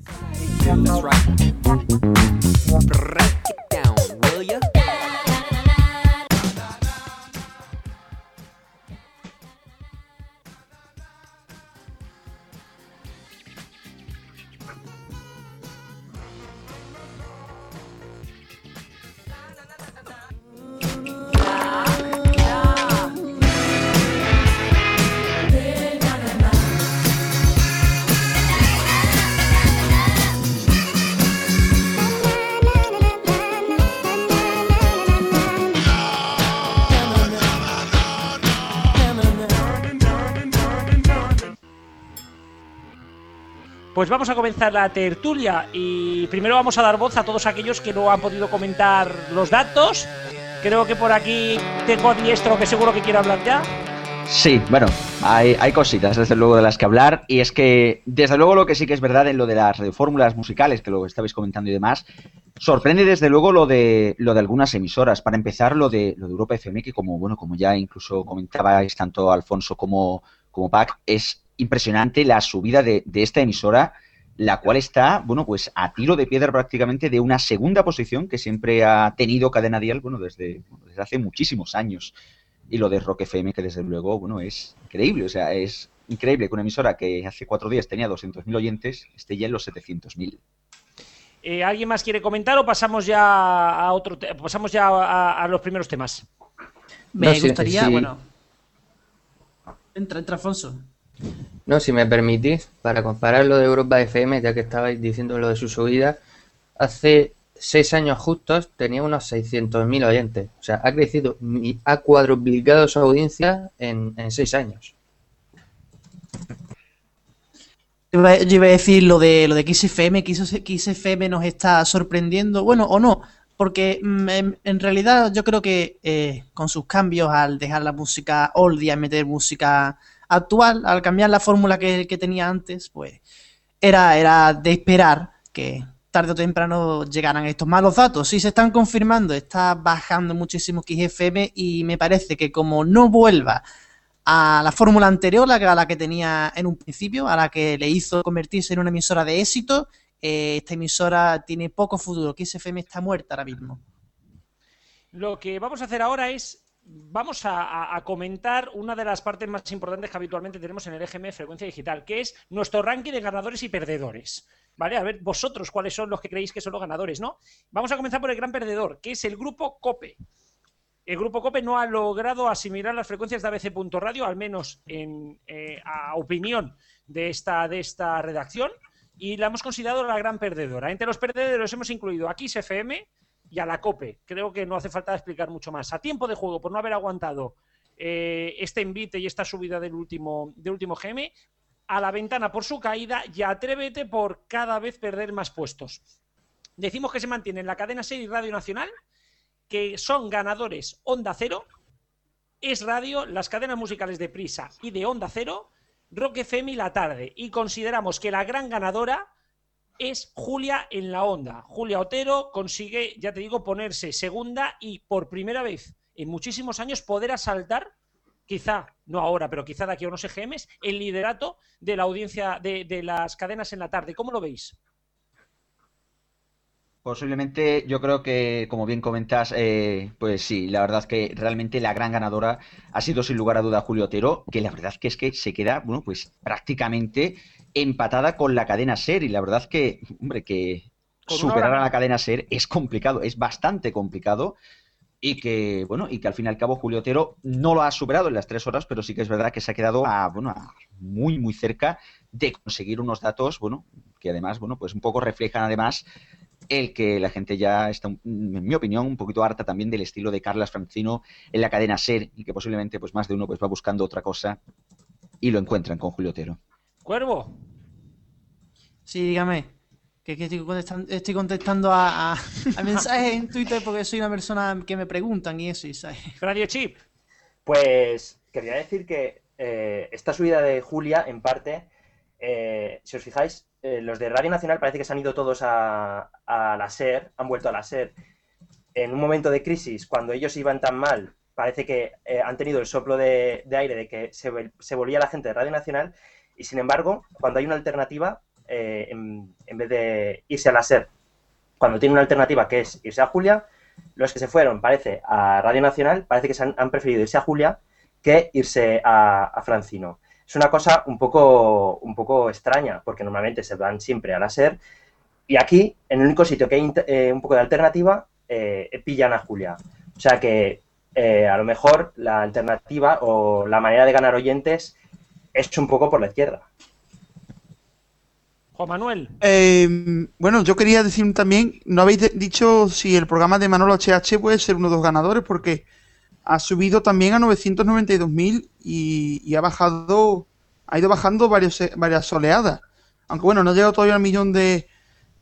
[43.97, 47.81] Pues vamos a comenzar la tertulia y primero vamos a dar voz a todos aquellos
[47.81, 50.07] que no han podido comentar los datos.
[50.61, 51.57] Creo que por aquí
[51.87, 53.63] tengo a Diestro que seguro que quiere hablar ya.
[54.27, 54.85] Sí, bueno,
[55.23, 58.67] hay, hay cositas desde luego de las que hablar y es que desde luego lo
[58.67, 61.71] que sí que es verdad en lo de las fórmulas musicales que lo estabais comentando
[61.71, 62.05] y demás,
[62.59, 65.23] sorprende desde luego lo de lo de algunas emisoras.
[65.23, 68.95] Para empezar lo de lo de Europa FM que como bueno como ya incluso comentabais
[68.95, 73.93] tanto Alfonso como como Pac es impresionante la subida de, de esta emisora
[74.37, 78.37] la cual está, bueno, pues a tiro de piedra prácticamente de una segunda posición que
[78.37, 82.13] siempre ha tenido Cadena Dial, bueno, desde, desde hace muchísimos años
[82.69, 85.25] y lo de Rock FM, que desde luego, bueno, es increíble.
[85.25, 89.37] O sea, es increíble que una emisora que hace cuatro días tenía 200.000 oyentes esté
[89.37, 90.37] ya en los 700.000.
[91.41, 95.61] Eh, ¿Alguien más quiere comentar o pasamos ya a otro pasamos ya a, a los
[95.61, 96.27] primeros temas?
[97.13, 97.91] Me No, gustaría, sí.
[97.91, 98.19] bueno.
[99.95, 100.75] Entra, entra Alfonso.
[101.65, 105.49] No, si me permitís, para comparar lo de Europa FM, ya que estabais diciendo lo
[105.49, 106.17] de su subida,
[106.79, 110.49] hace seis años justos tenía unos 600.000 oyentes.
[110.59, 114.95] O sea, ha crecido, y ha cuadruplicado su audiencia en, seis años.
[118.11, 122.85] Yo iba, a decir lo de lo de XFM, que XFM nos está sorprendiendo, bueno,
[122.85, 123.21] o no,
[123.57, 127.91] porque mm, en, en realidad yo creo que eh, con sus cambios al dejar la
[127.91, 133.21] música oldie, a meter música actual, al cambiar la fórmula que, tenía antes, pues
[133.79, 138.27] era, era de esperar que tarde o temprano llegaran estos malos datos.
[138.27, 143.63] Sí se están confirmando, está bajando muchísimo XFM y me parece que como no vuelva
[144.25, 147.87] a la fórmula anterior, a la que tenía en un principio, a la que le
[147.87, 149.87] hizo convertirse en una emisora de éxito,
[150.21, 152.35] eh, esta emisora tiene poco futuro.
[152.37, 153.79] XFM está muerta ahora mismo.
[155.11, 159.69] Lo que vamos a hacer ahora es vamos a, comentar una de las partes más
[159.71, 163.63] importantes que habitualmente tenemos en el EGM Frecuencia Digital, que es nuestro ranking de ganadores
[163.63, 164.47] y perdedores.
[164.75, 164.95] ¿Vale?
[164.95, 167.39] A ver, vosotros, ¿cuáles son los que creéis que son los ganadores, no?
[167.71, 170.17] Vamos a comenzar por el gran perdedor, que es el grupo COPE.
[171.05, 175.81] El grupo COPE no ha logrado asimilar las frecuencias de ABC.radio, al menos en, eh,
[175.83, 178.69] a opinión de esta, de esta redacción,
[179.17, 180.91] y la hemos considerado la gran perdedora.
[180.91, 183.07] Entre los perdedores hemos incluido a Kiss FM
[183.49, 184.19] y a la COPE.
[184.25, 185.93] Creo que no hace falta explicar mucho más.
[185.93, 187.55] A tiempo de juego, por no haber aguantado
[187.95, 191.31] eh, este envite y esta subida del último, del último GM,
[191.87, 196.01] a la ventana por su caída y Atrévete por cada vez perder más puestos.
[196.75, 198.89] Decimos que se mantiene en la cadena 6 Radio Nacional,
[199.67, 201.65] que son ganadores Onda Cero,
[202.61, 205.71] Es Radio, las cadenas musicales de Prisa y de Onda Cero,
[206.11, 207.33] Rock FM y La Tarde.
[207.35, 209.27] Y consideramos que la gran ganadora
[209.99, 211.63] es Julia en la Onda.
[211.63, 217.01] Julia Otero consigue, ya te digo, ponerse segunda y por primera vez en muchísimos años
[217.01, 217.93] poder asaltar,
[218.45, 222.59] quizá, no ahora, pero quizá de aquí a unos EGMs, el liderato de la audiencia
[222.61, 224.15] de, de las cadenas en la tarde.
[224.15, 224.77] ¿Cómo lo veis?
[227.07, 231.93] Posiblemente, yo creo que, como bien comentas, eh, pues sí, la verdad que realmente la
[231.93, 232.59] gran ganadora
[232.91, 235.53] ha sido sin lugar a duda Julio Otero, que la verdad que es que se
[235.53, 237.37] queda, bueno, pues prácticamente
[237.73, 240.91] empatada con la cadena Ser y la verdad que, hombre, que
[241.27, 244.55] superar a la cadena Ser es complicado, es bastante complicado
[245.19, 247.91] y que, bueno, y que al fin y al cabo Julio Otero no lo ha
[247.91, 250.27] superado en las tres horas, pero sí que es verdad que se ha quedado a,
[250.29, 251.99] bueno, a muy, muy cerca
[252.31, 253.85] de conseguir unos datos, bueno,
[254.19, 256.05] que además, bueno, pues un poco reflejan además
[256.69, 260.31] el que la gente ya está, en mi opinión, un poquito harta también del estilo
[260.31, 263.59] de Carlas Francino en la cadena Ser y que posiblemente pues más de uno pues
[263.61, 264.59] va buscando otra cosa
[265.39, 266.59] y lo encuentran con Julio Otero.
[267.07, 267.57] Cuervo.
[269.05, 269.63] Sí, dígame.
[270.25, 272.37] Que, que estoy contestando, estoy contestando a, a-
[272.77, 276.17] a mensajes en Twitter porque soy una persona que me preguntan y eso, y ¿sabes?
[276.41, 276.97] Radio Chip.
[277.63, 281.87] Pues quería decir que eh, esta subida de Julia, en parte,
[282.39, 285.61] eh, si os fijáis, eh, los de Radio Nacional parece que se han ido todos
[285.61, 288.13] a, a la SER, han vuelto a la SER.
[288.95, 292.81] En un momento de crisis, cuando ellos iban tan mal, parece que eh, han tenido
[292.81, 296.13] el soplo de, de aire de que se volvía la gente de Radio Nacional
[296.57, 301.07] y sin embargo, cuando hay una alternativa, eh, en, vez de irse a la SER,
[301.77, 303.65] cuando tiene una alternativa que es irse a Julia,
[304.15, 307.41] los que se fueron, parece, a Radio Nacional, parece que se han, preferido irse a
[307.41, 307.79] Julia
[308.21, 310.19] que irse a, Francino.
[310.45, 314.49] Es una cosa un poco, un poco extraña, porque normalmente se van siempre a la
[314.49, 314.79] SER,
[315.45, 319.33] y aquí, en el único sitio que hay eh, un poco de alternativa, eh, pillan
[319.33, 319.77] a Julia.
[320.15, 320.81] O sea que
[321.15, 324.95] eh, a lo mejor la alternativa o la manera de ganar oyentes
[325.57, 326.61] es un poco por la izquierda.
[328.73, 329.29] Juan Manuel.
[329.41, 334.39] Eh, bueno, yo quería decir también, no habéis dicho si el programa de Manolo HH
[334.39, 335.85] puede ser uno de los ganadores, porque
[336.43, 340.47] ha subido también a 992.000 y, y ha bajado,
[340.85, 342.81] ha ido bajando varios, varias oleadas.
[343.27, 344.87] Aunque bueno, no ha llegado todavía al millón de,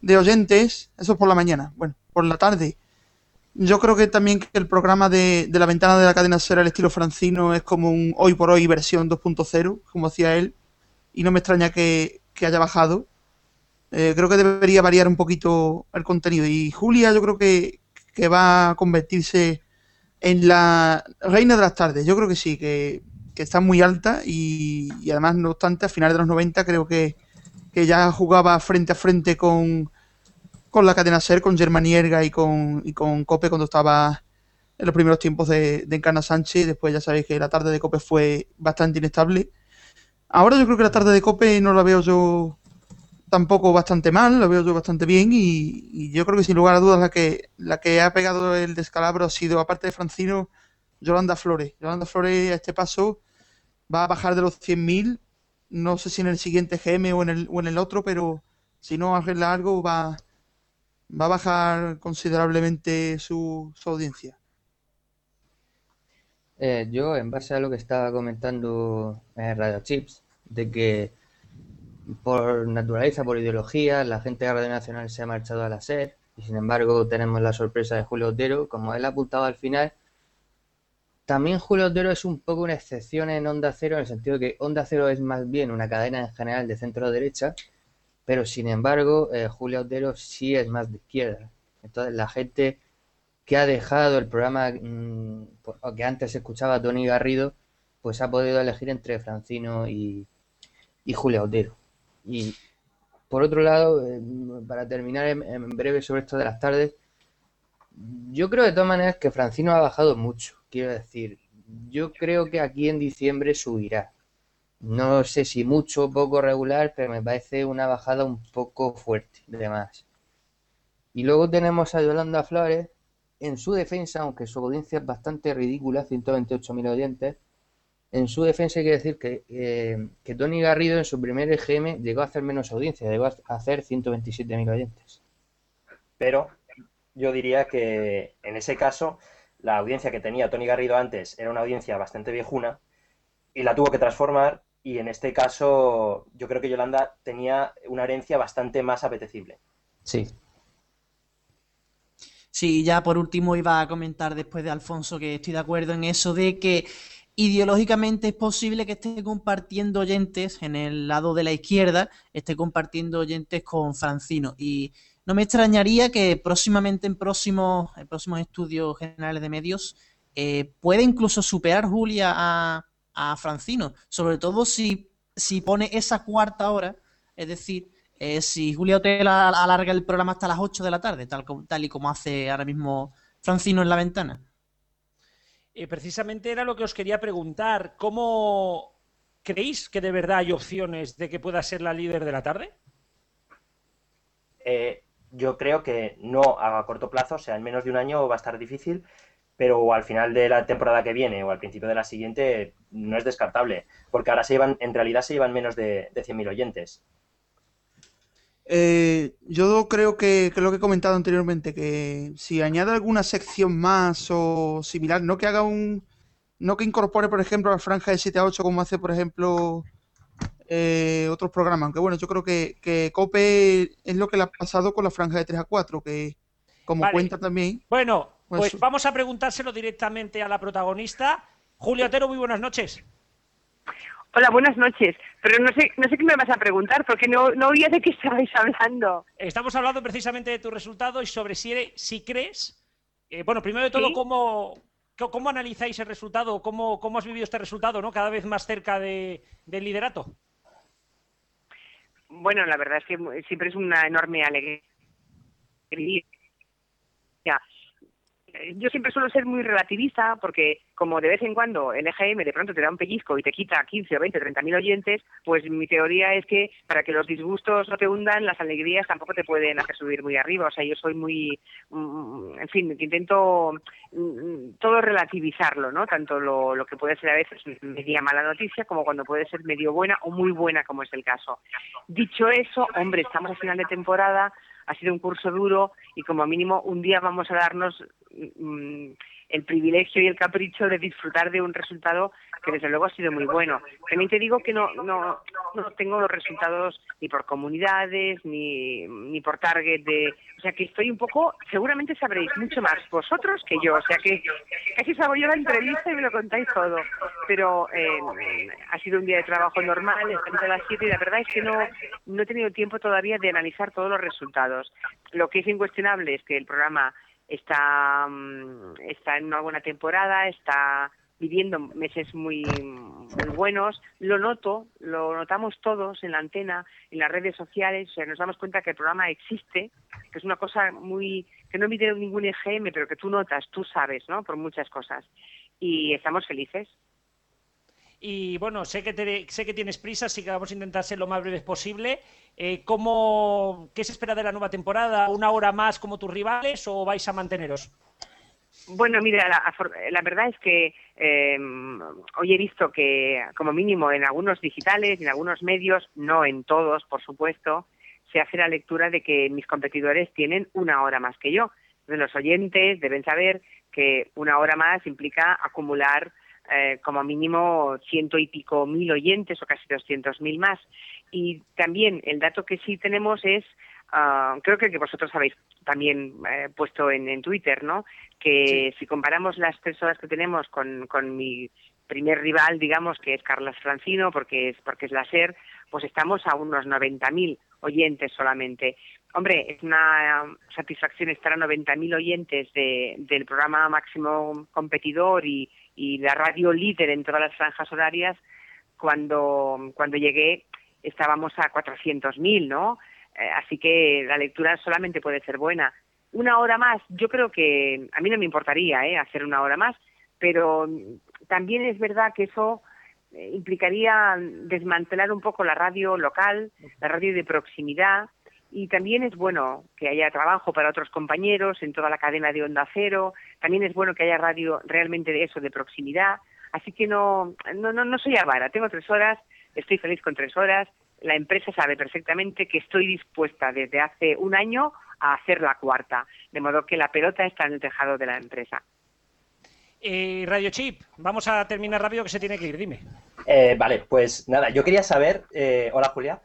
[0.01, 1.74] de oyentes, eso es por la mañana.
[1.76, 2.78] Bueno, por la tarde.
[3.58, 6.60] Yo creo que también que el programa de, de la ventana de la cadena será
[6.60, 10.56] el estilo francino es como un hoy por hoy versión 2.0, como decía él,
[11.14, 13.08] y no me extraña que, que haya bajado.
[13.91, 16.45] Eh, creo que debería variar un poquito el contenido.
[16.45, 17.80] Y Julia yo creo que,
[18.14, 19.62] que va a convertirse
[20.20, 22.06] en la reina de las tardes.
[22.06, 23.03] Yo creo que sí, que,
[23.34, 26.88] que está muy alta y, y además, no obstante, a finales de los 90 creo
[26.88, 27.16] que,
[27.72, 29.89] que ya jugaba frente a frente con,
[30.76, 34.26] con la cadena SER, con Germanierga y con, y con Cope cuando estaba
[34.78, 36.67] en los primeros tiempos de, Encarna Sánchez.
[36.67, 39.51] Después ya sabéis que la tarde de Cope fue bastante inestable.
[40.28, 42.59] Ahora yo creo que la tarde de Cope no la veo yo
[43.30, 46.76] tampoco bastante mal, la veo yo bastante bien y, y yo creo que sin lugar
[46.76, 50.49] a dudas la que, la que ha pegado el descalabro ha sido, aparte de Francino,
[50.99, 51.73] Yolanda Flores.
[51.80, 53.21] Yolanda Flores a este paso
[53.93, 55.21] va a bajar de los 100.000,
[55.69, 58.43] no sé si en el siguiente GM o en el, o en el otro, pero
[58.82, 60.17] si no arregla algo va,
[61.10, 64.38] va a bajar considerablemente su, audiencia.
[66.58, 71.14] Eh, yo, en base a lo que estaba comentando en Radio Chips, de que
[72.24, 76.16] por naturaleza, por ideología, la gente de Radio Nacional se ha marchado a la SER
[76.38, 79.93] y sin embargo tenemos la sorpresa de Julio Otero, como él ha apuntado al final.
[81.26, 84.56] También Julio Otero es un poco una excepción en Onda Cero, en el sentido que
[84.60, 87.56] Onda Cero es más bien una cadena en general de centro-derecha,
[88.26, 91.51] pero sin embargo eh, Julio Otero sí es más de izquierda.
[91.84, 92.80] Entonces la gente
[93.45, 95.45] que ha dejado el programa mmm,
[95.95, 97.53] que antes escuchaba Tony Garrido,
[98.01, 100.28] pues ha podido elegir entre Francino y,
[101.05, 101.76] y Julio Otero.
[102.26, 102.55] Y
[103.30, 104.21] por otro lado, eh,
[104.67, 106.95] para terminar en, en, breve sobre esto de las tardes,
[108.32, 110.55] yo creo de todas maneras que Francino ha bajado mucho.
[110.69, 111.39] Quiero decir,
[111.89, 114.11] yo creo que aquí en diciembre subirá.
[114.80, 119.39] No sé si mucho o poco regular, pero me parece una bajada un poco fuerte,
[119.47, 120.05] de más.
[121.13, 122.89] Y luego tenemos a Yolanda Flores,
[123.39, 127.38] en su defensa, aunque su audiencia es bastante ridícula, 128.000 oyentes,
[128.11, 132.01] en su defensa hay que decir que, eh, que Tony Garrido en su primer EGM
[132.01, 135.21] llegó a hacer menos audiencia, llegó a hacer 127.000 oyentes.
[136.17, 136.49] Pero
[137.13, 139.19] yo diría que en ese caso
[139.59, 142.80] la audiencia que tenía Tony Garrido antes era una audiencia bastante viejuna
[143.53, 148.03] y la tuvo que transformar y en este caso yo creo que Yolanda tenía una
[148.03, 149.59] herencia bastante más apetecible.
[150.03, 150.27] Sí.
[152.51, 156.03] Sí, ya por último iba a comentar después de Alfonso que estoy de acuerdo en
[156.03, 156.86] eso de que
[157.36, 163.19] ideológicamente es posible que esté compartiendo oyentes en el lado de la izquierda, esté compartiendo
[163.19, 164.53] oyentes con Francino.
[164.55, 164.93] Y
[165.25, 169.95] no me extrañaría que próximamente en próximos, en próximos estudios generales de medios
[170.36, 172.86] eh, pueda incluso superar Julia a,
[173.16, 176.95] a, Francino, sobre todo si, si pone esa cuarta hora,
[177.36, 181.28] es decir, eh, si Julia Hotel alarga el programa hasta las 8 de la tarde,
[181.28, 184.41] tal, tal y como hace ahora mismo Francino en la ventana.
[185.74, 187.95] Eh, precisamente era lo que os quería preguntar.
[187.97, 188.95] ¿Cómo
[189.43, 192.74] creéis que de verdad hay opciones de que pueda ser la líder de la tarde?
[194.63, 198.28] Eh, yo creo que no a corto plazo, o sea, en menos de un año
[198.28, 199.03] va a estar difícil,
[199.58, 203.18] pero al final de la temporada que viene o al principio de la siguiente no
[203.18, 207.03] es descartable, porque ahora se llevan, en realidad se llevan menos de, de 100.000 oyentes.
[208.68, 213.80] Eh, yo creo que, que, lo que he comentado anteriormente, que si añade alguna sección
[213.80, 216.03] más o similar, no que haga un.
[216.58, 219.84] No que incorpore, por ejemplo, la franja de 7 a 8, como hace, por ejemplo,
[220.68, 221.88] eh, otros programas.
[221.88, 225.12] Aunque bueno, yo creo que, que COPE es lo que le ha pasado con la
[225.12, 226.38] franja de 3 a 4, que
[226.86, 227.14] como vale.
[227.14, 227.84] cuenta también.
[227.89, 231.43] Bueno, pues, pues vamos a preguntárselo directamente a la protagonista.
[231.78, 233.04] Julio Otero, muy buenas noches.
[234.34, 235.16] Hola, buenas noches.
[235.41, 238.02] Pero no sé, no sé qué me vas a preguntar, porque no, no oía de
[238.02, 239.26] qué estabais hablando.
[239.38, 242.82] Estamos hablando precisamente de tu resultado y sobre si, eres, si crees...
[243.30, 244.14] Eh, bueno, primero de todo, ¿Sí?
[244.14, 244.84] ¿cómo,
[245.18, 246.62] ¿cómo analizáis el resultado?
[246.62, 248.12] ¿Cómo, cómo has vivido este resultado, no?
[248.12, 250.36] Cada vez más cerca de, del liderato.
[252.28, 253.18] Bueno, la verdad es que
[253.48, 254.82] siempre es una enorme alegría.
[258.76, 262.53] Yo siempre suelo ser muy relativista porque como de vez en cuando el EGM de
[262.53, 265.70] pronto te da un pellizco y te quita 15 o 20, 30 mil oyentes, pues
[265.70, 269.43] mi teoría es que para que los disgustos no te hundan, las alegrías tampoco te
[269.43, 270.68] pueden hacer subir muy arriba.
[270.68, 271.60] O sea, yo soy muy,
[271.91, 273.74] en fin, intento
[274.80, 276.06] todo relativizarlo, ¿no?
[276.08, 279.64] Tanto lo, lo que puede ser a veces media mala noticia como cuando puede ser
[279.64, 281.60] medio buena o muy buena, como es el caso.
[282.08, 284.53] Dicho eso, hombre, estamos a final de temporada,
[284.88, 288.03] ha sido un curso duro y como mínimo un día vamos a darnos
[288.57, 289.11] mmm,
[289.50, 292.32] el privilegio y el capricho de disfrutar de un resultado
[292.64, 293.80] que desde luego ha sido muy bueno.
[294.10, 295.39] También te digo que no, no,
[295.76, 300.34] no tengo los resultados ni por comunidades ni, ni por target de...
[300.58, 304.18] O sea que estoy un poco, seguramente sabréis mucho más vosotros que yo, o sea
[304.18, 304.41] que
[304.98, 306.98] casi hago yo la entrevista y me lo contáis todo.
[307.48, 311.18] Pero eh, ha sido un día de trabajo normal, estamos a las 7 y la
[311.18, 311.78] verdad es que no,
[312.26, 314.91] no he tenido tiempo todavía de analizar todos los resultados.
[315.34, 317.14] Lo que es incuestionable es que el programa
[317.48, 324.88] está, mm, está en una buena temporada, está viviendo meses muy, muy buenos, lo noto,
[325.00, 328.82] lo notamos todos en la antena, en las redes sociales, o sea, nos damos cuenta
[328.82, 329.91] que el programa existe,
[330.32, 333.84] que es una cosa muy, que no emite ningún EGM, pero que tú notas, tú
[333.84, 334.43] sabes, ¿no?
[334.43, 335.26] Por muchas cosas.
[335.80, 336.88] Y estamos felices.
[338.28, 341.19] Y bueno, sé que, te- sé que tienes prisa, así que vamos a intentar ser
[341.19, 342.21] lo más breves posible.
[342.57, 345.30] Eh, ¿cómo, ¿Qué se espera de la nueva temporada?
[345.30, 347.91] ¿Una hora más como tus rivales o vais a manteneros?
[348.88, 351.57] Bueno, mira, la, verdad es que eh,
[352.39, 357.03] hoy he visto que, como mínimo, en algunos digitales, en algunos medios, no en todos,
[357.03, 357.86] por supuesto,
[358.32, 361.71] se hace la lectura de que mis competidores tienen una hora más que yo.
[362.07, 363.61] Los oyentes deben saber
[363.91, 366.34] que una hora más implica acumular
[366.72, 370.80] eh, como mínimo ciento y pico mil oyentes o casi doscientos mil más.
[371.32, 373.63] Y también el dato que sí tenemos es,
[374.11, 375.53] ah, creo que, que vosotros habéis
[375.84, 378.05] también eh, puesto en, en Twitter, ¿no?
[378.39, 381.70] Que si comparamos las tres horas que tenemos con, con mi
[382.07, 385.55] primer rival, digamos, que es Carlas Francino, porque es, porque es la SER,
[385.89, 388.97] pues estamos a unos 90.000 oyentes solamente.
[389.34, 390.43] Hombre, es una
[390.76, 397.10] satisfacción estar a 90.000 oyentes de, del programa máximo competidor y, y la radio líder
[397.10, 398.38] en todas las franjas horarias.
[398.98, 400.66] Cuando, cuando llegué
[401.04, 402.98] estábamos a 400.000, ¿no?
[403.36, 405.93] Eh, así que la lectura solamente puede ser buena.
[406.32, 409.18] Una hora más, yo creo que a mí no me importaría ¿eh?
[409.18, 409.96] hacer una hora más,
[410.39, 410.88] pero
[411.48, 412.82] también es verdad que eso
[413.32, 418.30] eh, implicaría desmantelar un poco la radio local, la radio de proximidad,
[418.72, 422.63] y también es bueno que haya trabajo para otros compañeros en toda la cadena de
[422.63, 426.38] Onda Cero, también es bueno que haya radio realmente de eso, de proximidad,
[426.72, 429.39] así que no, no, no, no soy avara, tengo tres horas,
[429.76, 430.88] estoy feliz con tres horas,
[431.22, 436.28] la empresa sabe perfectamente que estoy dispuesta desde hace un año a hacer la cuarta,
[436.51, 438.84] de modo que la pelota está en el tejado de la empresa.
[440.01, 442.99] Eh, Radio Chip, vamos a terminar rápido que se tiene que ir, dime.
[443.47, 445.43] Eh, vale, pues nada, yo quería saber.
[445.53, 446.39] eh, hola, Julia.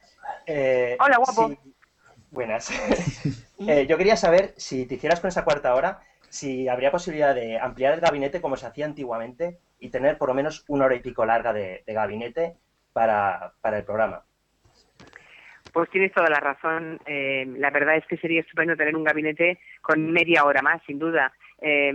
[0.46, 1.48] Eh, Hola, guapo.
[1.48, 1.58] si-
[2.30, 2.70] buenas.
[3.68, 6.00] Eh, yo quería saber si te hicieras con esa cuarta hora,
[6.30, 10.34] si habría posibilidad de ampliar el gabinete como se hacía antiguamente y tener por lo
[10.34, 12.56] menos una hora y pico larga de, de gabinete
[12.94, 14.24] para, para el programa.
[15.72, 16.98] Pues tienes toda la razón.
[17.06, 20.98] Eh, la verdad es que sería estupendo tener un gabinete con media hora más, sin
[20.98, 21.32] duda.
[21.60, 21.92] Eh,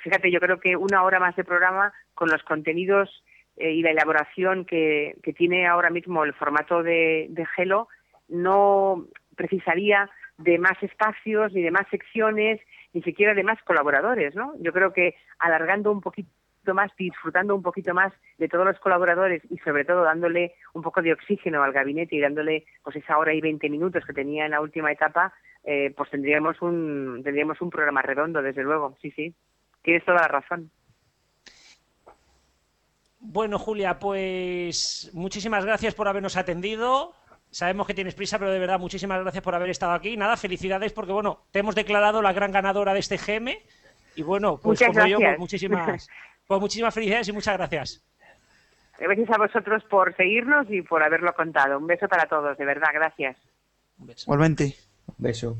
[0.00, 3.24] fíjate, yo creo que una hora más de programa con los contenidos
[3.56, 7.88] eh, y la elaboración que, que tiene ahora mismo el formato de, de Gelo
[8.28, 9.06] no
[9.38, 12.60] precisaría de más espacios ni de más secciones,
[12.92, 14.52] ni siquiera de más colaboradores, ¿no?
[14.60, 16.28] Yo creo que alargando un poquito
[16.74, 21.00] más, disfrutando un poquito más de todos los colaboradores y sobre todo dándole un poco
[21.00, 24.50] de oxígeno al gabinete y dándole pues esa hora y 20 minutos que tenía en
[24.50, 25.32] la última etapa,
[25.64, 28.96] eh, pues tendríamos un tendríamos un programa redondo, desde luego.
[29.00, 29.34] Sí, sí.
[29.82, 30.70] Tienes toda la razón.
[33.20, 37.14] Bueno, Julia, pues muchísimas gracias por habernos atendido.
[37.50, 40.16] Sabemos que tienes prisa, pero de verdad, muchísimas gracias por haber estado aquí.
[40.16, 43.58] Nada, felicidades porque, bueno, te hemos declarado la gran ganadora de este GM.
[44.16, 45.38] Y bueno, pues Muchas como yo, pues gracias.
[45.38, 46.08] muchísimas,
[46.46, 48.04] pues muchísimas felicidades y muchas gracias.
[48.98, 51.78] Gracias a vosotros por seguirnos y por haberlo contado.
[51.78, 53.36] Un beso para todos, de verdad, gracias.
[54.24, 54.74] Igualmente.
[55.16, 55.56] Beso.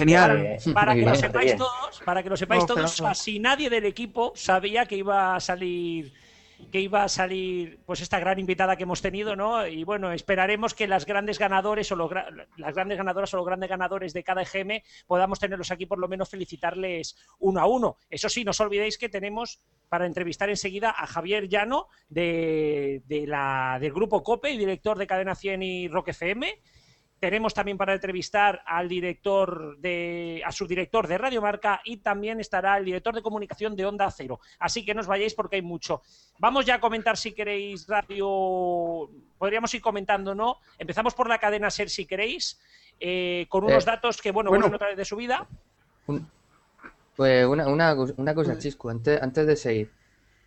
[0.00, 0.56] Genial.
[0.74, 4.32] Para que lo sepáis todos, para que lo sepáis No, todos, casi nadie del equipo
[4.34, 6.12] sabía que iba a salir
[6.70, 9.66] que iba a salir pues esta gran invitada que hemos tenido, ¿no?
[9.66, 12.26] Y bueno, esperaremos que las grandes ganadores o los gra-
[12.58, 16.06] las grandes ganadoras o los grandes ganadores de cada EGM podamos tenerlos aquí por lo
[16.06, 17.96] menos felicitarles uno a uno.
[18.10, 23.26] Eso sí, no os olvidéis que tenemos para entrevistar enseguida a Javier Llano de, de
[23.26, 26.46] la, del grupo COPE y director de Cadena 100 y Rock FM
[27.20, 32.78] Tenemos también para entrevistar al director de, a subdirector de Radio Marca y también estará
[32.78, 34.40] el director de comunicación de Onda Cero.
[34.58, 36.00] Así que no os vayáis porque hay mucho.
[36.38, 39.10] Vamos ya a comentar si queréis radio.
[39.36, 40.56] Podríamos ir comentando, ¿no?
[40.78, 42.58] Empezamos por la cadena Ser si queréis,
[42.98, 44.62] eh, con unos Eh, datos que, bueno, bueno.
[44.62, 45.46] vuelven otra vez de su vida.
[47.16, 49.90] Pues una, una, una cosa, Chisco, antes, antes de seguir,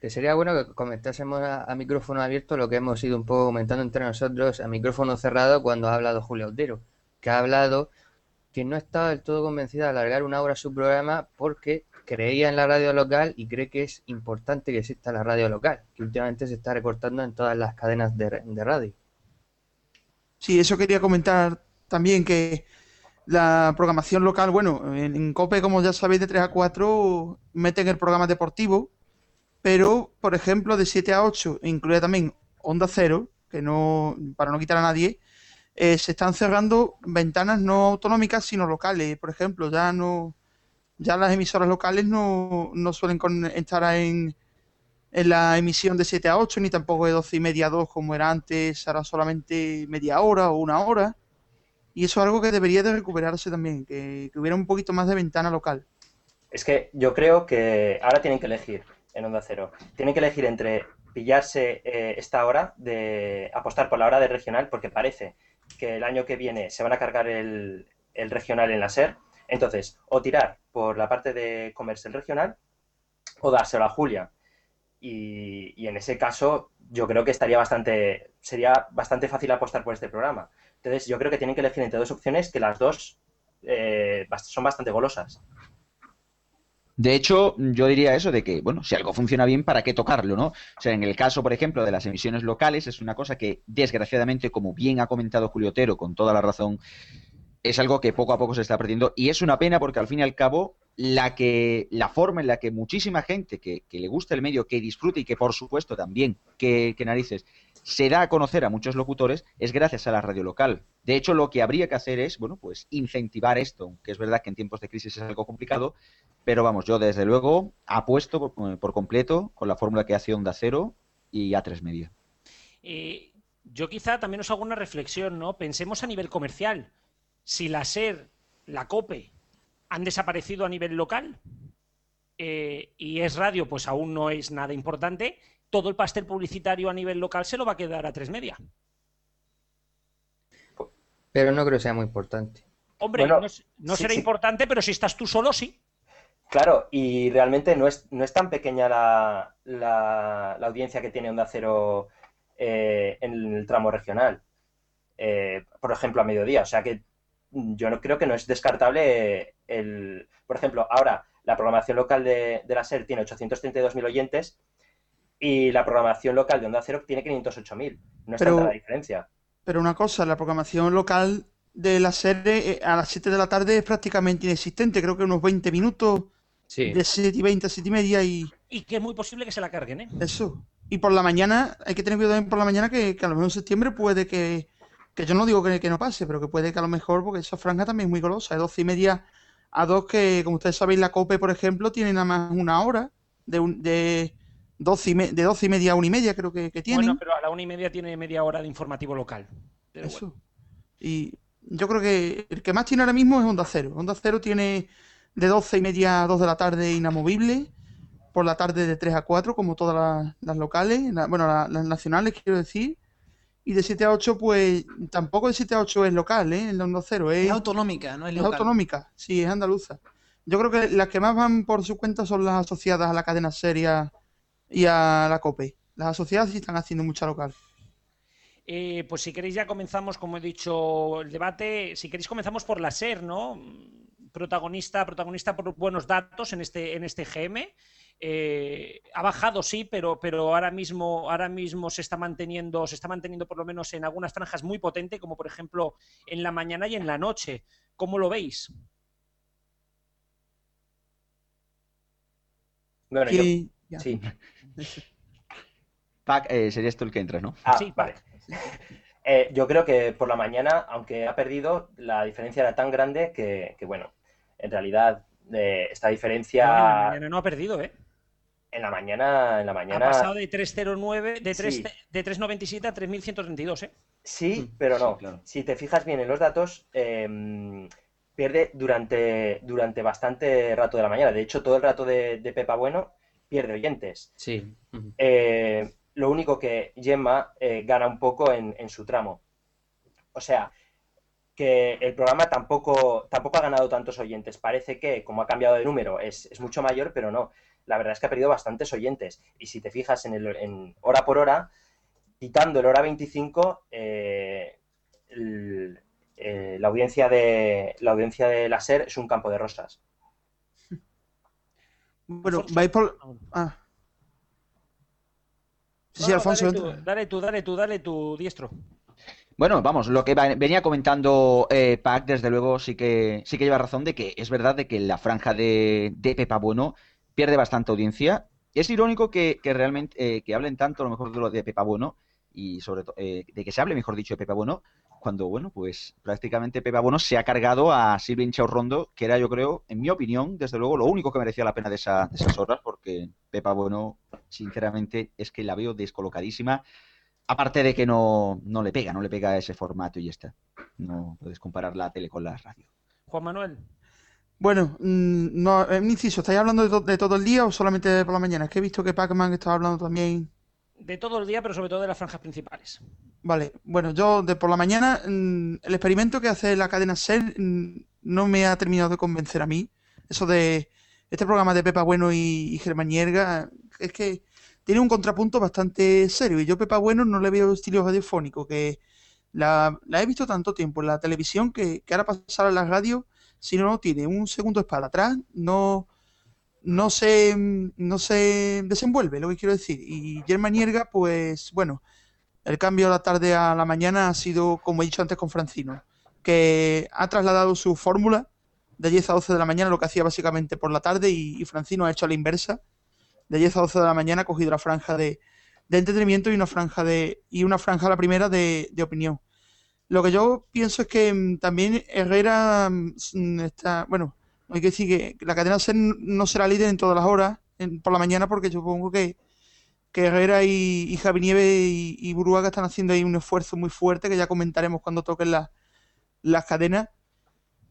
[0.03, 3.83] que sería bueno que comentásemos a, micrófono abierto lo que hemos ido un poco comentando
[3.83, 6.81] entre nosotros a micrófono cerrado cuando ha hablado Julio Otero,
[7.21, 7.89] que ha hablado
[8.51, 12.57] que no estaba del todo convencida de alargar una hora su programa porque creía en
[12.57, 16.47] la radio local y cree que es importante que exista la radio local, que últimamente
[16.47, 18.91] se está recortando en todas las cadenas de, de radio.
[20.37, 22.65] Sí, eso quería comentar también que
[23.25, 27.87] la programación local, bueno, en, en COPE, como ya sabéis, de 3 a 4 meten
[27.87, 28.91] el programa deportivo,
[29.63, 34.59] pero, por ejemplo, de 7 a 8 incluye también Onda Cero, que no, para no
[34.59, 35.19] quitar a nadie,
[35.73, 39.17] eh, se están cerrando ventanas no autonómicas, sino locales.
[39.17, 40.35] Por ejemplo, ya no,
[40.97, 43.17] ya las emisoras locales no, no suelen
[43.55, 44.35] estar en,
[45.13, 47.87] en la emisión de 7 a 8, ni tampoco de 12 y media a 2
[47.87, 51.15] como era antes, ahora solamente media hora o una hora.
[51.93, 55.07] Y eso es algo que debería de recuperarse también, que, que hubiera un poquito más
[55.07, 55.87] de ventana local.
[56.51, 58.83] Es que yo creo que ahora tienen que elegir
[59.13, 59.71] en Onda Cero.
[59.95, 64.69] Tienen que elegir entre pillarse eh, esta hora de apostar por la hora de regional,
[64.69, 65.35] porque parece
[65.77, 69.15] que el año que viene se van a cargar el, regional en la SER.
[69.47, 72.57] Entonces, o tirar por la parte de comercial regional
[73.41, 74.31] o dárselo a Julia.
[74.99, 80.07] Y, en ese caso, yo creo que estaría bastante, sería bastante fácil apostar por este
[80.07, 80.49] programa.
[80.77, 83.19] Entonces, yo creo que tienen que elegir entre dos opciones que las dos
[83.63, 85.41] eh, son bastante golosas.
[86.95, 90.35] De hecho, yo diría eso de que, bueno, si algo funciona bien, ¿para qué tocarlo,
[90.35, 90.47] no?
[90.47, 93.63] O sea, en el caso, por ejemplo, de las emisiones locales, es una cosa que,
[93.65, 96.79] desgraciadamente, como bien ha comentado Julio Otero, con toda la razón,
[97.63, 100.07] es algo que poco a poco se está perdiendo y es una pena porque al
[100.07, 103.99] fin y al cabo la que la forma en la que muchísima gente que, que
[103.99, 107.45] le gusta el medio, que disfrute y que por supuesto también que, que narices
[107.83, 110.83] se da a conocer a muchos locutores es gracias a la radio local.
[111.03, 114.41] De hecho, lo que habría que hacer es, bueno, pues incentivar esto, que es verdad
[114.41, 115.95] que en tiempos de crisis es algo complicado,
[116.45, 120.53] pero vamos, yo desde luego apuesto por, por completo con la fórmula que hace Onda
[120.53, 120.95] Cero
[121.29, 122.11] y A3 Media.
[122.83, 123.33] Eh,
[123.63, 125.57] yo quizá también os hago una reflexión, ¿no?
[125.57, 126.91] Pensemos a nivel comercial.
[127.43, 128.29] Si la SER,
[128.67, 129.31] la COPE,
[129.89, 131.37] han desaparecido a nivel local
[132.37, 135.39] eh, y es radio, pues aún no es nada importante,
[135.69, 138.57] todo el pastel publicitario a nivel local se lo va a quedar a tres media.
[141.31, 142.63] Pero no creo que sea muy importante.
[142.99, 144.19] Hombre, Bueno, no, es- no sí, será sí.
[144.19, 145.79] importante, pero si estás tú solo, sí.
[146.49, 151.29] Claro, y realmente no es, no es tan pequeña la, la- la audiencia que tiene
[151.29, 152.09] Onda Cero
[152.57, 154.43] eh, en el tramo regional.
[155.17, 156.61] Eh, por ejemplo, a mediodía.
[156.61, 157.01] O sea que
[157.53, 160.27] yo no creo que no es descartable el...
[160.47, 164.59] Por ejemplo, ahora la programación local de, de la SER tiene 832.000 oyentes
[165.39, 167.99] y la programación local de Onda Cero tiene 508.000.
[168.27, 169.27] No es Pero- tanta la diferencia.
[169.65, 173.47] Pero una cosa, la programación local de la serie eh, a las 7 de la
[173.47, 176.23] tarde es prácticamente inexistente, creo que unos 20 minutos
[176.67, 176.91] Sí.
[176.91, 179.51] de 7 y 20 a 7 y media y Y que es muy posible que
[179.51, 180.09] se la carguen, ¿eh?
[180.19, 180.65] eso.
[180.89, 183.29] Y por la mañana, hay que tener cuidado también por la mañana que, que a
[183.29, 184.67] lo mejor en septiembre puede que,
[185.13, 187.23] que yo no digo que, que no pase, pero que puede que a lo mejor,
[187.23, 189.25] porque esa franja también es muy golosa, de 12 y media
[189.71, 193.11] a 2 que, como ustedes sabéis, la COPE, por ejemplo, tiene nada más una hora
[193.45, 194.35] de, un, de,
[194.77, 197.05] 12 y me- de 12 y media a 1 y media creo que, que tienen.
[197.05, 199.47] Bueno, pero a la una y media tiene media hora de informativo local.
[199.91, 200.19] Pero Eso.
[200.27, 200.35] bueno.
[200.99, 203.93] Y yo creo que el que más tiene ahora mismo es Onda Cero.
[203.95, 204.87] Onda Cero tiene
[205.35, 207.71] de 12 y media a 2 de la tarde inamovible,
[208.33, 211.67] por la tarde de 3 a 4, como todas las, las locales, la- bueno, la-
[211.67, 212.97] las nacionales, quiero decir.
[213.65, 216.69] Y de 7 a 8, pues tampoco de 7 a 8 es local, ¿eh?
[216.69, 217.31] En la Onda Cero.
[217.31, 219.99] Es, Es autonómica, no es es autonómica, sí, es andaluza.
[220.45, 223.23] Yo creo que las que más van por su cuenta son las asociadas a la
[223.23, 224.11] cadena seria
[224.69, 225.75] y a la COPE.
[225.95, 227.53] Las asociadas sí están haciendo mucha local.
[228.65, 231.95] Eh, pues si queréis ya comenzamos, como he dicho, el debate.
[231.95, 233.61] Si queréis comenzamos por la SER, ¿no?
[234.31, 237.69] Protagonista, protagonista por buenos datos en este, en este GM.
[238.25, 243.09] Eh, ha bajado, sí, pero, pero ahora mismo, ahora mismo se está manteniendo, se está
[243.09, 245.95] manteniendo por lo menos en algunas franjas muy potente, como por ejemplo
[246.27, 247.65] en la mañana y en la noche.
[247.97, 248.71] ¿Cómo lo veis?
[253.09, 253.43] Bueno, yo...
[253.43, 253.99] Que- ya.
[253.99, 254.21] Sí.
[256.23, 257.53] Pac, eh, serías tú el que entras, ¿no?
[257.65, 258.13] Ah, Sí, vale.
[259.25, 263.33] Eh, yo creo que por la mañana, aunque ha perdido, la diferencia era tan grande
[263.33, 264.13] que, que, bueno,
[264.57, 267.19] en realidad eh, esta No, diferencia...
[267.19, 267.91] no ha perdido, ¿eh?
[268.73, 270.05] En la mañana, en la Ha mañana.
[270.11, 271.83] pasado de 309, de, 3, Sí.
[271.83, 273.91] de 397 a 3132, ¿eh?
[274.23, 275.13] Sí, pero no.
[275.13, 275.41] Sí, claro.
[275.43, 277.87] Si te fijas bien en los datos, eh,
[278.35, 281.31] pierde durante, durante bastante rato de la mañana.
[281.31, 283.13] De hecho, todo el rato de, de Pepa Bueno
[283.47, 284.33] pierde oyentes.
[284.35, 284.75] Sí.
[285.17, 289.41] Eh, lo único que Gemma eh, gana un poco en, en su tramo.
[290.31, 290.71] O sea,
[291.55, 294.57] que el programa tampoco, tampoco ha ganado tantos oyentes.
[294.57, 297.51] Parece que, como ha cambiado de número, es, es mucho mayor, pero no.
[297.85, 299.41] La verdad es que ha perdido bastantes oyentes.
[299.59, 301.71] Y si te fijas en, el, en hora por hora,
[302.39, 304.79] quitando el hora 25, eh,
[305.29, 305.99] el-
[306.37, 310.01] eh, la audiencia de la audiencia de la SER es un campo de rosas.
[312.27, 313.17] Bueno, vais por.
[313.51, 313.77] Ah.
[316.13, 316.65] Sí, sí, No, Alfonso.
[316.65, 318.69] Dale tú, dale tú, dale tú, dale tu diestro.
[319.55, 323.77] Bueno, vamos, lo que venía comentando eh, Pac, desde luego, sí que, sí que lleva
[323.77, 326.95] razón de que es verdad de que la franja de, de Pepa Bueno
[327.35, 328.47] pierde bastante audiencia.
[328.73, 331.83] Es irónico que, realmente eh, que hablen tanto a lo mejor de lo de Pepa
[331.83, 332.17] Bueno
[332.53, 334.83] y sobre todo de que se hable, mejor dicho, de Pepa Bueno,
[335.19, 339.47] cuando, bueno, pues prácticamente Pepa Bueno se ha cargado a Silvia Rondo, que era, yo
[339.49, 342.57] creo, en mi opinión, desde luego, lo único que merecía la pena de, esa- esas
[342.59, 344.17] horas, porque Pepa Bueno,
[344.49, 346.83] sinceramente, es que la veo descolocadísima.
[347.47, 350.53] Aparte de que no, no le pega, no le pega ese formato y está.
[350.97, 352.87] No puedes comparar la tele con la radio.
[353.27, 353.77] Juan Manuel.
[354.59, 357.71] Bueno, mm, no, eh, un inciso, ¿estáis hablando de, to- de todo el día o
[357.71, 358.65] solamente por la mañana?
[358.65, 360.49] Es que he visto que Pac-Man estaba hablando también.
[361.09, 362.99] De todo el día, pero sobre todo de las franjas principales.
[363.41, 367.53] Vale, bueno, yo de por la mañana, mm, el experimento que hace la cadena SER
[367.59, 369.89] mm, no me ha terminado de convencer a mí.
[370.29, 370.89] Eso de
[371.29, 372.37] este programa de Pepa Bueno y,
[372.73, 374.43] y Germán Hierga, es que
[374.85, 376.59] tiene un contrapunto bastante serio.
[376.61, 378.99] Y yo Pepa Bueno no le veo estilo radiofónico, que
[379.51, 382.85] la, la he visto tanto tiempo en la televisión que, que ahora pasar a la
[382.85, 383.27] radio,
[383.63, 386.05] si no, no tiene un segundo para atrás, no,
[386.81, 390.01] no se, no se desenvuelve, lo que quiero decir.
[390.01, 392.03] Y Germán Hierga, pues bueno,
[392.65, 395.49] el cambio de la tarde a la mañana ha sido, como he dicho antes con
[395.49, 396.03] Francino,
[396.41, 398.49] que ha trasladado su fórmula
[398.97, 401.63] de 10 a 12 de la mañana, lo que hacía básicamente por la tarde, y,
[401.63, 402.81] Francino ha hecho la inversa.
[403.47, 405.39] De 10 a 12 de la mañana ha cogido la franja de,
[405.87, 409.39] de entretenimiento y una franja de y una franja la primera de, de opinión.
[410.13, 414.35] Lo que yo pienso es que mm, también Herrera mm, está, bueno,
[414.69, 415.07] hay que decir
[415.37, 415.77] que la cadena
[416.19, 419.37] no será líder en todas las horas en- por la mañana porque yo supongo que,
[420.11, 423.89] que Herrera y, y Javi Nieves y, y Buruaga están haciendo ahí un esfuerzo muy
[423.89, 425.69] fuerte que ya comentaremos cuando toquen las
[426.43, 427.09] las cadenas.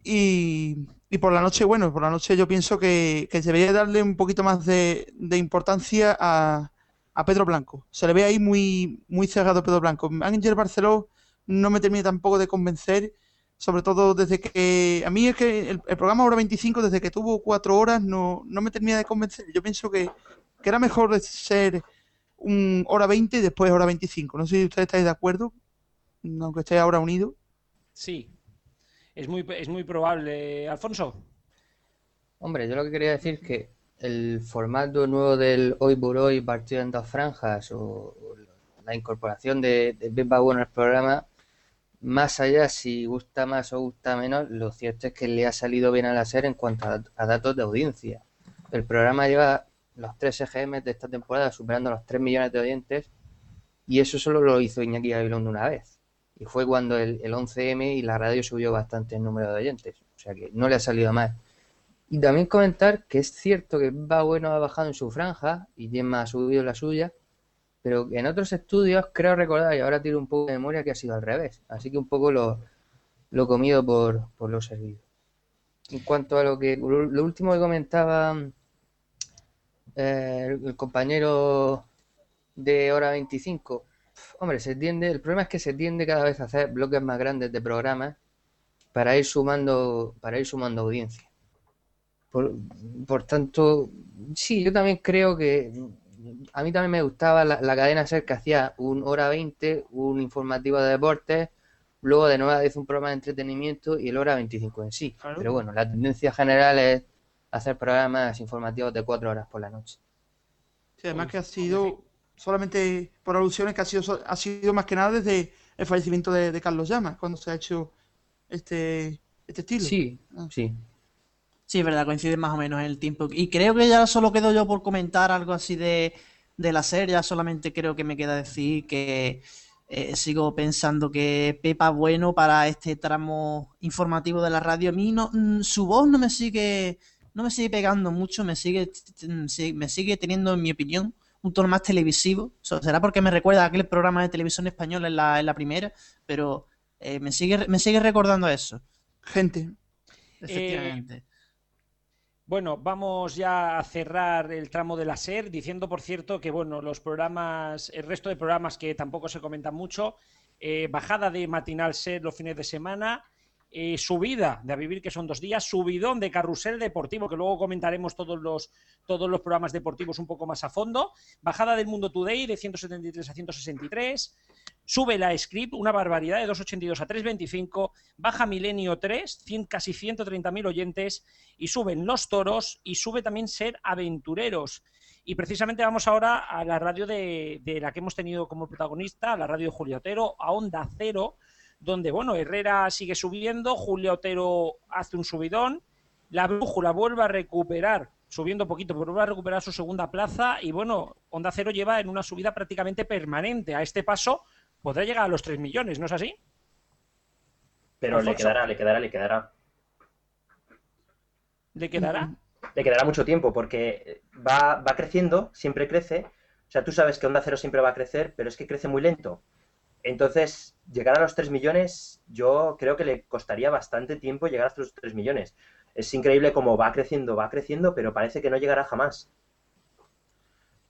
[0.05, 4.03] Y, y por la noche, bueno, por la noche yo pienso que, que debería darle
[4.03, 6.73] un poquito más de, de importancia a,
[7.15, 7.87] a Pedro Blanco.
[7.91, 10.11] Se le ve ahí muy, muy cerrado Pedro Blanco.
[10.23, 11.09] Ángel Barceló
[11.47, 13.15] no me termina tampoco de convencer,
[13.59, 15.03] sobre todo desde que...
[15.07, 18.43] A mí es que el, el programa Hora 25, desde que tuvo cuatro horas, no,
[18.47, 19.47] no me termina de convencer.
[19.55, 20.11] Yo pienso que,
[20.63, 21.83] que era mejor ser
[22.37, 24.39] un hora 20 y después hora 25.
[24.39, 25.53] No sé si ustedes estáis de acuerdo,
[26.41, 27.35] aunque estéis ahora unidos.
[27.93, 28.31] Sí.
[29.15, 30.69] Es muy, es muy probable.
[30.69, 31.15] Alfonso.
[32.39, 36.41] Hombre, yo lo que quería decir es que el formato nuevo del hoy por hoy
[36.41, 38.37] partido en dos franjas o, o
[38.85, 41.27] la incorporación de, de Bueno al programa,
[42.03, 45.93] más allá si gusta más o gusta menos, lo cierto es que le ha salido
[45.93, 48.23] bien a la serie en cuanto a, datos de audiencia.
[48.73, 53.11] El programa lleva los tres EGM de esta temporada superando los 3 millones de oyentes
[53.87, 56.01] y eso solo lo hizo Iñaki Gabilondo una vez.
[56.37, 60.01] Y fue cuando el, el 11M y la radio subió bastante el número de oyentes.
[60.01, 61.37] O sea que no le ha salido mal.
[62.09, 65.89] Y también comentar que es cierto que Va Bueno ha bajado en su franja y
[65.89, 67.13] Gemma ha subido la suya,
[67.83, 70.95] pero en otros estudios creo recordar, y ahora tiro un poco de memoria, que ha
[70.95, 71.63] sido al revés.
[71.69, 72.61] Así que un poco lo,
[73.31, 75.01] lo comido por, por lo servido.
[75.91, 78.37] En cuanto a lo que lo, último que comentaba
[79.97, 81.85] eh, el, compañero
[82.55, 83.85] de hora 25,
[84.39, 87.19] hombre, se tiende, el problema es que se tiende cada vez a hacer bloques más
[87.19, 88.17] grandes de programas
[88.93, 91.29] para ir sumando, para ir sumando audiencia.
[92.31, 93.91] Por tanto,
[94.35, 95.71] sí, yo también creo que
[96.53, 100.21] a mí también me gustaba la, la cadena SER que hacía un hora 20, un
[100.21, 101.49] informativo de deportes,
[102.03, 105.15] luego de nuevo hizo un programa de entretenimiento y el hora 25 en sí.
[105.19, 105.37] Claro.
[105.39, 107.05] Pero bueno, la tendencia general es
[107.51, 109.99] hacer programas informativos de cuatro horas por la noche.
[110.97, 112.05] Sí, además que ha sido
[112.37, 116.53] solamente por alusiones que ha sido, ha sido más que nada desde el fallecimiento de,
[116.53, 117.93] de Carlos Llamas, cuando se ha hecho
[118.49, 119.85] este, este estilo.
[119.85, 120.49] Sí, Ah.
[120.51, 120.73] sí.
[121.67, 123.29] Sí, es verdad, coincide más o menos en el tiempo.
[123.31, 126.13] Y creo que ya solo quedo yo por comentar algo así de,
[126.57, 127.13] de la serie.
[127.15, 129.43] Ya solamente creo que me queda decir que
[129.89, 135.13] eh, sigo pensando que Pepa Bueno para este tramo informativo de la radio, a mí
[135.13, 136.99] no, mm, su voz no me sigue
[137.35, 138.91] no me sigue pegando mucho, me sigue,
[139.75, 142.53] me sigue teniendo, en mi opinión, un tono más televisivo.
[142.61, 145.93] Será porque me recuerda a aquel programa de televisión española en la, en la primera,
[146.27, 146.67] pero
[147.01, 148.83] eh, me, sigue, me sigue recordando a eso.
[149.23, 149.71] Gente.
[150.41, 151.25] Efectivamente.
[152.53, 156.83] Bueno, vamos ya a cerrar el tramo de la SER, diciendo, por cierto, que bueno,
[156.83, 160.17] los programas, el resto de programas que tampoco se comentan mucho,
[160.61, 163.25] eh, bajada de matinal SER los fines de semana,
[163.75, 167.57] eh, subida de A Vivir, que son dos días, subidón de carrusel deportivo, que luego
[167.57, 168.71] comentaremos todos los,
[169.07, 173.31] todos los programas deportivos un poco más a fondo, bajada del Mundo Today de 173
[173.31, 174.37] a 163,
[174.85, 180.67] sube la Script, una barbaridad, de 282 a 325, baja Milenio 3, 100, casi 130.000
[180.67, 181.25] oyentes,
[181.57, 184.83] y suben Los Toros, y sube también Ser Aventureros.
[185.25, 189.37] Y precisamente vamos ahora a la radio de, la que hemos tenido como protagonista, a
[189.37, 191.37] la radio de Julio Otero, a Onda Cero,
[191.83, 195.83] donde, bueno, Herrera sigue subiendo, Julio Otero hace un subidón,
[196.31, 200.71] la brújula vuelve a recuperar, subiendo poquito, pero vuelve a recuperar su segunda plaza y,
[200.71, 203.75] bueno, Onda Cero lleva en una subida prácticamente permanente.
[203.75, 204.45] A este paso
[204.81, 206.37] podrá llegar a los 3 millones, ¿no es así?
[207.99, 209.53] Pero le quedará, le quedará, le quedará.
[211.75, 212.35] ¿Le quedará?
[212.75, 216.27] Le quedará mucho tiempo porque va, va creciendo, siempre crece.
[216.69, 218.89] O sea, tú sabes que Onda Cero siempre va a crecer, pero es que crece
[218.89, 219.43] muy lento.
[220.05, 224.83] Entonces, llegar a los 3 millones, yo creo que le costaría bastante tiempo llegar hasta
[224.83, 225.57] los 3 millones.
[225.95, 229.31] Es increíble cómo va creciendo, va creciendo, pero parece que no llegará jamás.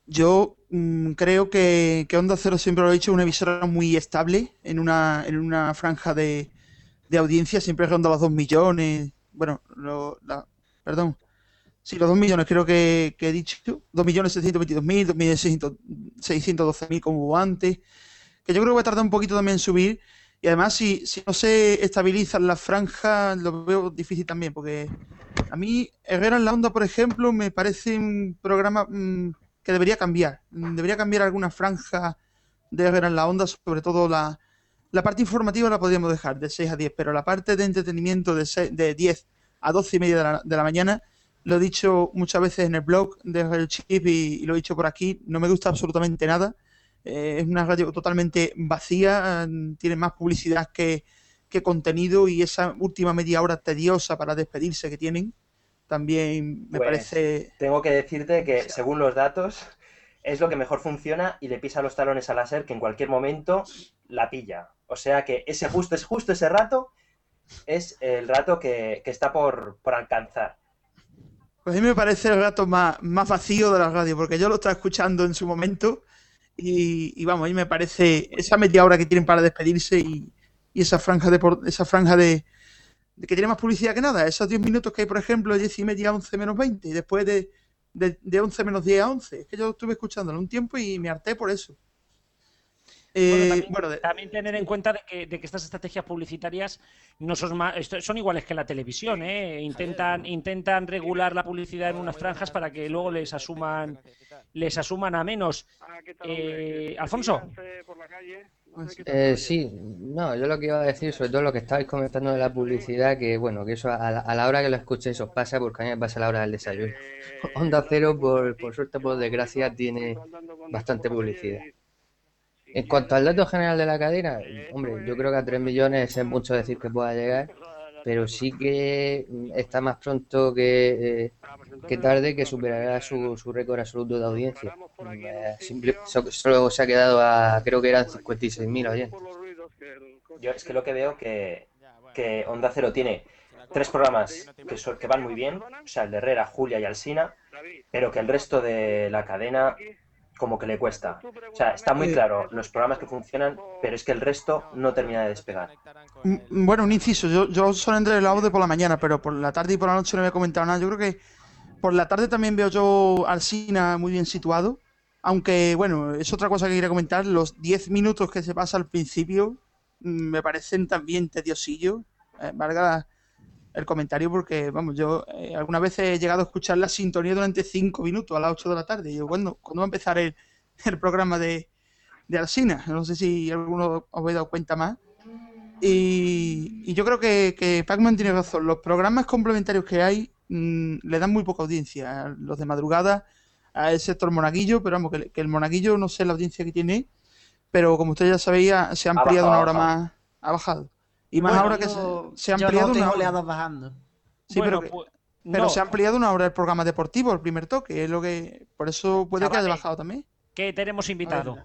[0.06, 3.96] Yo mm, creo que, que Onda Cero siempre lo he dicho, es una emisora muy
[3.96, 6.50] estable en una, en una franja de,
[7.08, 9.12] de audiencia, siempre ronda los 2 millones.
[9.32, 10.18] Bueno, lo-
[10.84, 11.16] perdón.
[11.82, 13.58] Sí, los 2 millones creo que, que he dicho.
[13.92, 15.40] 2 millones 622 2 millones
[16.20, 17.80] 612 mil como hubo antes.
[18.44, 20.00] Que yo creo que va a tardar un poquito también en subir.
[20.40, 24.52] Y además, si, si no se estabilizan las franjas, lo veo difícil también.
[24.52, 24.92] Porque
[25.50, 29.32] a mí, Herrera en la Onda, por ejemplo, me parece un programa mm,
[29.62, 30.40] que debería cambiar.
[30.50, 32.16] Debería cambiar alguna franja
[32.70, 34.38] de Herrera en la Onda, sobre todo la,
[34.90, 38.34] la parte informativa la podríamos dejar de 6 a 10, pero la parte de entretenimiento
[38.34, 39.26] de, se- de 10
[39.60, 41.02] a 12 y media de la, de la mañana,
[41.44, 44.56] lo he dicho muchas veces en el blog de El Chip y, y lo he
[44.56, 46.54] dicho por aquí, no me gusta absolutamente nada.
[47.04, 51.04] Eh, es una radio totalmente vacía, mm, tiene más publicidad que,
[51.48, 55.34] que contenido y esa última media hora tediosa para despedirse que tienen,
[55.86, 57.52] también me Pues, parece...
[57.58, 59.66] Tengo que decirte que, según los datos,
[60.22, 62.80] es lo que mejor funciona y le pisa los talones a la SER que en
[62.80, 63.64] cualquier momento
[64.08, 64.70] la pilla.
[64.86, 66.92] O sea que ese justo, es justo ese rato
[67.66, 70.56] es el rato que, que está por, por alcanzar.
[71.64, 74.48] Pues a mí me parece el rato más, más vacío de la radio, porque yo
[74.48, 76.02] lo estaba escuchando en su momento
[76.56, 80.32] y, y vamos, a mí me parece esa media hora que tienen para despedirse y,
[80.74, 82.44] y esa franja de esa franja de,
[83.16, 85.78] de que tiene más publicidad que nada, esos 10 minutos que hay, por ejemplo, 10
[85.78, 87.50] y media a 11 menos 20 y después de,
[87.92, 89.40] de, de 11 menos 10 a 11.
[89.42, 91.76] Es que yo estuve escuchándolo un tiempo y me harté por eso.
[93.14, 96.04] Eh, Bueno, también, bueno, de- también tener en cuenta de que, de que estas estrategias
[96.04, 96.80] publicitarias
[97.18, 99.60] no son, más, son iguales que la televisión, ¿eh?
[99.60, 103.98] Intentan, intentan regular la publicidad en unas franjas para que luego les asuman,
[104.54, 105.66] les asuman a menos.
[106.24, 107.42] Eh, Alfonso.
[109.04, 112.32] Eh, sí, no, yo lo que iba a decir, sobre todo lo que estabais comentando
[112.32, 115.20] de la publicidad, que bueno, que eso a la, a la hora que lo escuchéis
[115.20, 116.94] os pasa, porque a mí me pasa a la hora del desayuno.
[117.54, 120.14] Onda Cero, por, por suerte, por desgracia, tiene
[120.70, 121.60] bastante publicidad.
[122.74, 124.38] En cuanto al dato general de la cadena,
[124.72, 127.50] hombre, yo creo que a 3 millones es mucho decir que pueda llegar,
[128.04, 131.32] pero sí que está más pronto que, eh,
[131.86, 134.74] que tarde que superará su, su récord absoluto de audiencia.
[135.26, 139.20] Eh, simple- so- solo se ha quedado a, creo que eran 56.000 oyentes.
[140.40, 141.68] Yo es que lo que veo que,
[142.14, 143.24] que Onda Cero tiene
[143.72, 146.84] tres programas que, son- que van muy bien, o sea, el de Herrera, Julia y
[146.84, 147.34] Alsina,
[147.90, 149.76] pero que el resto de la cadena
[150.42, 151.20] como que le cuesta.
[151.52, 154.92] O sea, está muy claro los programas que funcionan, pero es que el resto no
[154.92, 155.70] termina de despegar.
[156.24, 157.28] Mm, Bueno, un inciso.
[157.28, 159.86] Yo, yo solo entré el audio por la mañana, pero por la tarde y por
[159.88, 160.80] la noche no había comentado nada.
[160.80, 161.20] Yo creo que
[161.80, 164.80] por la tarde también veo yo al Sina muy bien situado.
[165.22, 167.24] Aunque, bueno, es otra cosa que quería comentar.
[167.24, 169.58] Los 10 minutos que se pasa al principio
[170.00, 172.00] mm, me parecen también tediosillos.
[172.40, 173.06] Eh, valga
[173.74, 177.64] el comentario porque, vamos, yo eh, alguna vez he llegado a escuchar la sintonía durante
[177.64, 179.10] 5 minutos a las 8 de la tarde.
[179.12, 180.34] Y yo, bueno, ¿cuándo va a empezar el,
[180.84, 181.70] el programa de,
[182.28, 182.84] de Alsina?
[182.88, 184.98] No sé si alguno os habéis dado cuenta más.
[185.80, 188.66] Y, y yo creo que, que Pac-Man tiene razón.
[188.66, 192.28] Los programas complementarios que hay mm, le dan muy poca audiencia.
[192.38, 193.26] Los de madrugada,
[193.74, 196.72] a el sector monaguillo, pero vamos, que, que el monaguillo no sé la audiencia que
[196.72, 197.08] tiene,
[197.70, 200.12] pero como ustedes ya sabéis, ha- se ha Ha ampliado bajado, una hora más,
[200.42, 200.90] ha bajado.
[201.32, 203.92] Y más Bueno, ahora que se, yo- se ha ampliado una oleadas bajando.
[204.48, 205.06] Sí, Bueno, pero que- pu-
[205.50, 205.68] Pero No.
[205.70, 208.68] se ha ampliado una hora el programa deportivo, el primer toque, es lo que.
[208.76, 210.24] Por eso puede que haya bajado también.
[210.54, 211.54] que tenemos invitado.
[211.58, 211.64] A.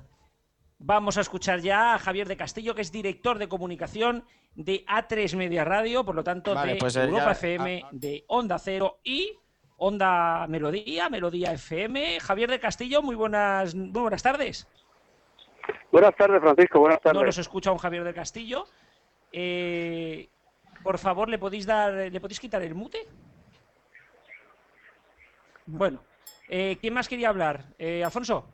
[0.80, 4.24] Vamos a escuchar ya a Javier de Castillo, que es director de comunicación
[4.55, 8.24] de A3 Media Radio, por lo tanto Vale, de pues, eh, Europa ya- FM, de
[8.30, 9.38] Onda Cero y
[9.76, 12.20] Onda Melodía, Melodía FM.
[12.20, 14.68] Javier de Castillo, muy buenas, muy buenas tardes.
[15.91, 16.80] Buenas tardes, Francisco.
[16.80, 17.26] Buenas No tardes.
[17.26, 18.65] los escucha un Javier de Castillo.
[19.32, 20.30] Eh,
[20.84, 22.99] por favor, ¿le podéis dar, le podéis quitar el mute?
[25.65, 26.03] Bueno,
[26.47, 27.75] eh, ¿quién más quería hablar?
[27.78, 28.53] Eh, Alfonso.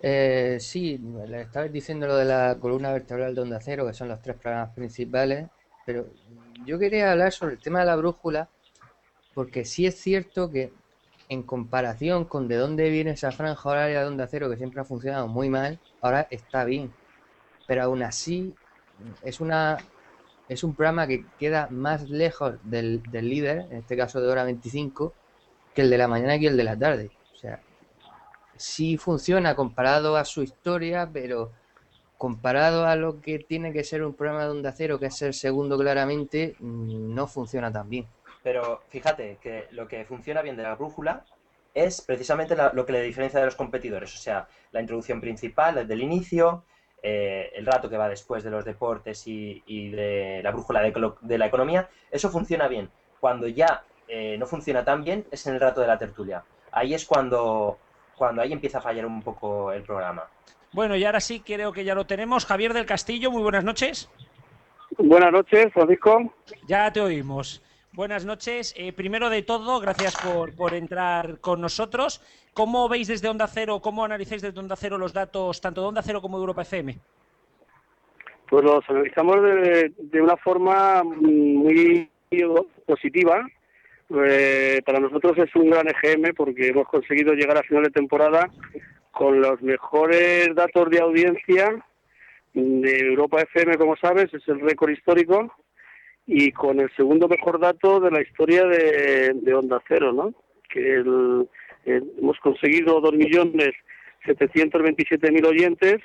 [0.00, 4.08] Eh, sí, le estabais diciendo lo de la columna vertebral de Onda Cero, que son
[4.08, 5.48] los tres programas principales,
[5.84, 6.06] pero
[6.64, 8.50] yo quería hablar sobre el tema de la brújula,
[9.34, 10.74] porque sí es cierto que
[11.28, 14.84] en comparación con de dónde viene esa franja horaria de Onda Cero, que siempre ha
[14.84, 16.94] funcionado muy mal, ahora está bien.
[17.66, 18.56] Pero aún así,
[19.22, 19.78] es una
[20.48, 24.44] es un programa que queda más lejos del, del líder, en este caso de hora
[24.44, 25.12] 25,
[25.74, 27.10] que el de la mañana y el de la tarde.
[27.34, 27.60] O sea,
[28.56, 31.50] sí funciona comparado a su historia, pero
[32.16, 35.34] comparado a lo que tiene que ser un programa de Onda Cero, que es el
[35.34, 38.06] segundo claramente, no funciona tan bien.
[38.42, 41.24] Pero fíjate que lo que funciona bien de la brújula
[41.74, 44.14] es precisamente lo que le diferencia de los competidores.
[44.14, 46.64] O sea, la introducción principal desde el inicio,
[47.08, 51.38] eh, el rato que va después de los deportes y, y de la brújula de
[51.38, 52.90] la economía, eso funciona bien.
[53.20, 56.42] Cuando ya eh, no funciona tan bien es en el rato de la tertulia.
[56.72, 57.78] Ahí es cuando,
[58.16, 60.24] cuando ahí empieza a fallar un poco el programa.
[60.72, 62.44] Bueno, y ahora sí creo que ya lo tenemos.
[62.44, 64.10] Javier del Castillo, muy buenas noches.
[64.98, 66.34] Buenas noches, Francisco.
[66.66, 67.62] Ya te oímos.
[67.96, 68.74] Buenas noches.
[68.76, 72.20] Eh, primero de todo, gracias por, por entrar con nosotros.
[72.52, 76.02] ¿Cómo veis desde Onda Cero, cómo analizáis desde Onda Cero los datos tanto de Onda
[76.02, 76.94] Cero como de Europa FM?
[78.50, 82.10] Pues los analizamos de, de una forma muy
[82.84, 83.48] positiva.
[84.10, 88.50] Eh, para nosotros es un gran EGM porque hemos conseguido llegar a final de temporada
[89.10, 91.82] con los mejores datos de audiencia
[92.52, 95.50] de Europa FM, como sabes, es el récord histórico,
[96.26, 100.34] y con el segundo mejor dato de la historia de, de Onda Cero, ¿no?
[100.68, 101.48] Que el-
[101.84, 106.00] el- hemos conseguido 2.727.000 oyentes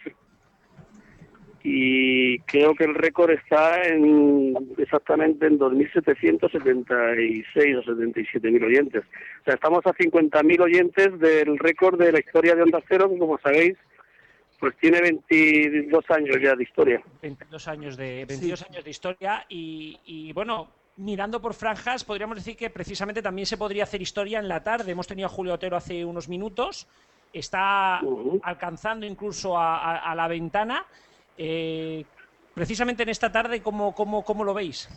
[1.63, 9.03] y creo que el récord está en exactamente en 2.776 o 77.000 oyentes.
[9.41, 13.37] O sea, estamos a 50.000 oyentes del récord de la historia de Onda Cero, como
[13.39, 13.75] sabéis,
[14.61, 17.01] pues tiene 22 años ya de historia.
[17.21, 22.55] 22 años de, 22 años de historia y, y, bueno, mirando por franjas, podríamos decir
[22.55, 24.91] que precisamente también se podría hacer historia en la tarde.
[24.91, 26.87] Hemos tenido a Julio Otero hace unos minutos,
[27.33, 28.01] está
[28.43, 30.85] alcanzando incluso a, a- a la ventana.
[31.37, 32.05] Eh,
[32.53, 34.87] precisamente en esta tarde, ¿cómo, cómo, cómo lo veis?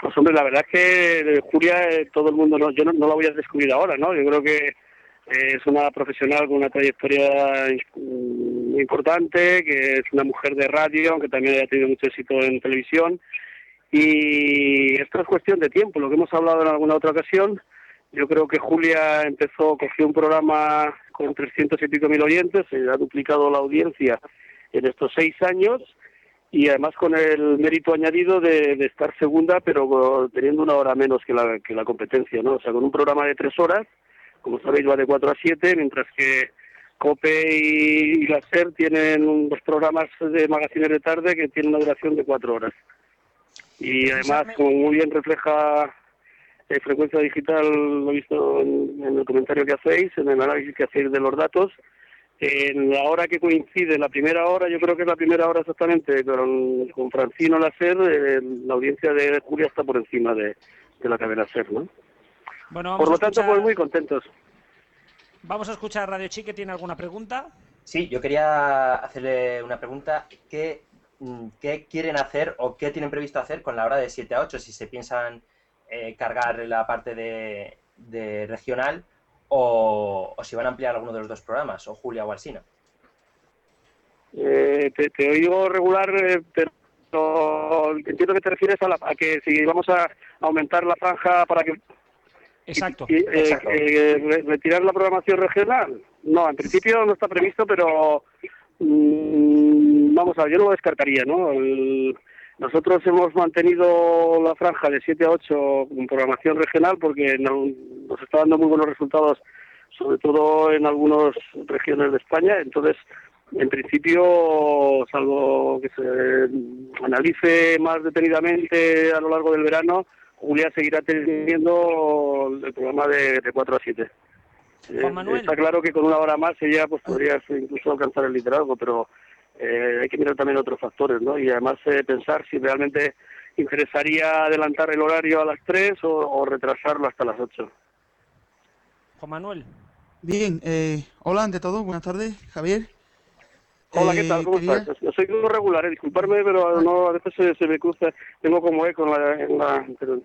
[0.00, 2.92] Pues hombre, la verdad es que eh, Julia, eh, todo el mundo, no, yo no,
[2.92, 4.12] no la voy a descubrir ahora, ¿no?
[4.14, 4.72] Yo creo que
[5.30, 11.28] es una profesional con una trayectoria mm, importante, que es una mujer de radio, aunque
[11.28, 13.20] también haya tenido mucho éxito en televisión.
[13.90, 17.60] Y esto es cuestión de tiempo, lo que hemos hablado en alguna otra ocasión.
[18.12, 22.76] Yo creo que Julia empezó, cogió un programa con 300 y pico mil oyentes, se
[22.88, 24.18] ha duplicado la audiencia
[24.72, 25.82] en estos seis años
[26.50, 31.22] y además con el mérito añadido de, de estar segunda, pero teniendo una hora menos
[31.26, 32.54] que la, que la competencia, ¿no?
[32.54, 33.86] O sea, con un programa de tres horas,
[34.48, 36.50] como sabéis, va de 4 a 7, mientras que
[36.96, 41.84] COPE y, y la SER tienen unos programas de magazines de tarde que tienen una
[41.84, 42.72] duración de cuatro horas.
[43.78, 45.94] Y además, como muy bien refleja
[46.70, 50.74] eh, Frecuencia Digital, lo he visto en, en el comentario que hacéis, en el análisis
[50.74, 51.70] que hacéis de los datos,
[52.40, 55.60] en la hora que coincide, la primera hora, yo creo que es la primera hora
[55.60, 60.56] exactamente, con, con Francino Lacer, eh, la audiencia de Julia está por encima de,
[61.00, 61.86] de la cadena SER, ¿no?
[62.70, 64.24] Bueno, vamos Por lo a tanto, escuchar- pues muy contentos.
[65.42, 67.48] Vamos a escuchar a Radio Chi, que tiene alguna pregunta.
[67.84, 70.26] Sí, yo quería hacerle una pregunta.
[70.50, 70.84] ¿Qué,
[71.20, 74.40] mm, qué quieren hacer o qué tienen previsto hacer con la hora de 7 a
[74.42, 74.58] 8?
[74.58, 75.42] Si se piensan
[75.90, 79.04] eh, cargar la parte de, de regional
[79.48, 82.62] o, o si van a ampliar alguno de los dos programas, o Julia o Alsina.
[84.36, 89.40] Eh, te, te oigo regular, eh, pero entiendo que te refieres a, la- a que
[89.42, 90.10] si vamos a
[90.40, 91.72] aumentar la franja para que
[92.68, 93.06] Exacto.
[93.08, 96.00] y, eh, eh, re- retirar la programación regional.
[96.22, 98.24] No, en principio no está previsto, pero
[98.78, 101.50] mm, vamos a ver, yo no lo descartaría, ¿no?
[101.52, 102.16] El-
[102.58, 107.66] nosotros hemos mantenido la franja de 7 a 8 con programación regional porque no-
[108.08, 109.38] nos está dando muy buenos resultados,
[109.96, 111.34] sobre todo en algunas
[111.66, 112.56] regiones de España.
[112.60, 112.96] Entonces,
[113.52, 120.06] en principio, salvo que se analice más detenidamente a lo largo del verano,
[120.40, 124.02] Julia seguirá teniendo el programa de, de 4 a 7.
[124.02, 125.40] Eh, Juan Manuel.
[125.40, 129.08] está claro que con una hora más ella pues podría incluso alcanzar el liderazgo, pero
[129.58, 131.38] eh, hay que mirar también otros factores, ¿no?
[131.38, 133.14] Y además eh, pensar si realmente
[133.56, 137.70] interesaría adelantar el horario a las 3 o, o retrasarlo hasta las 8.
[139.18, 139.64] Juan Manuel.
[140.22, 142.88] Bien, eh, hola ante todo, buenas tardes, Javier.
[143.92, 144.44] Hola, ¿qué Eh, tal?
[144.44, 144.96] ¿Cómo estás?
[145.00, 148.06] Yo soy muy regular, eh, disculparme, pero no, a veces se, se me cruza,
[148.42, 149.34] tengo como eco en la...
[149.42, 150.20] En la pero-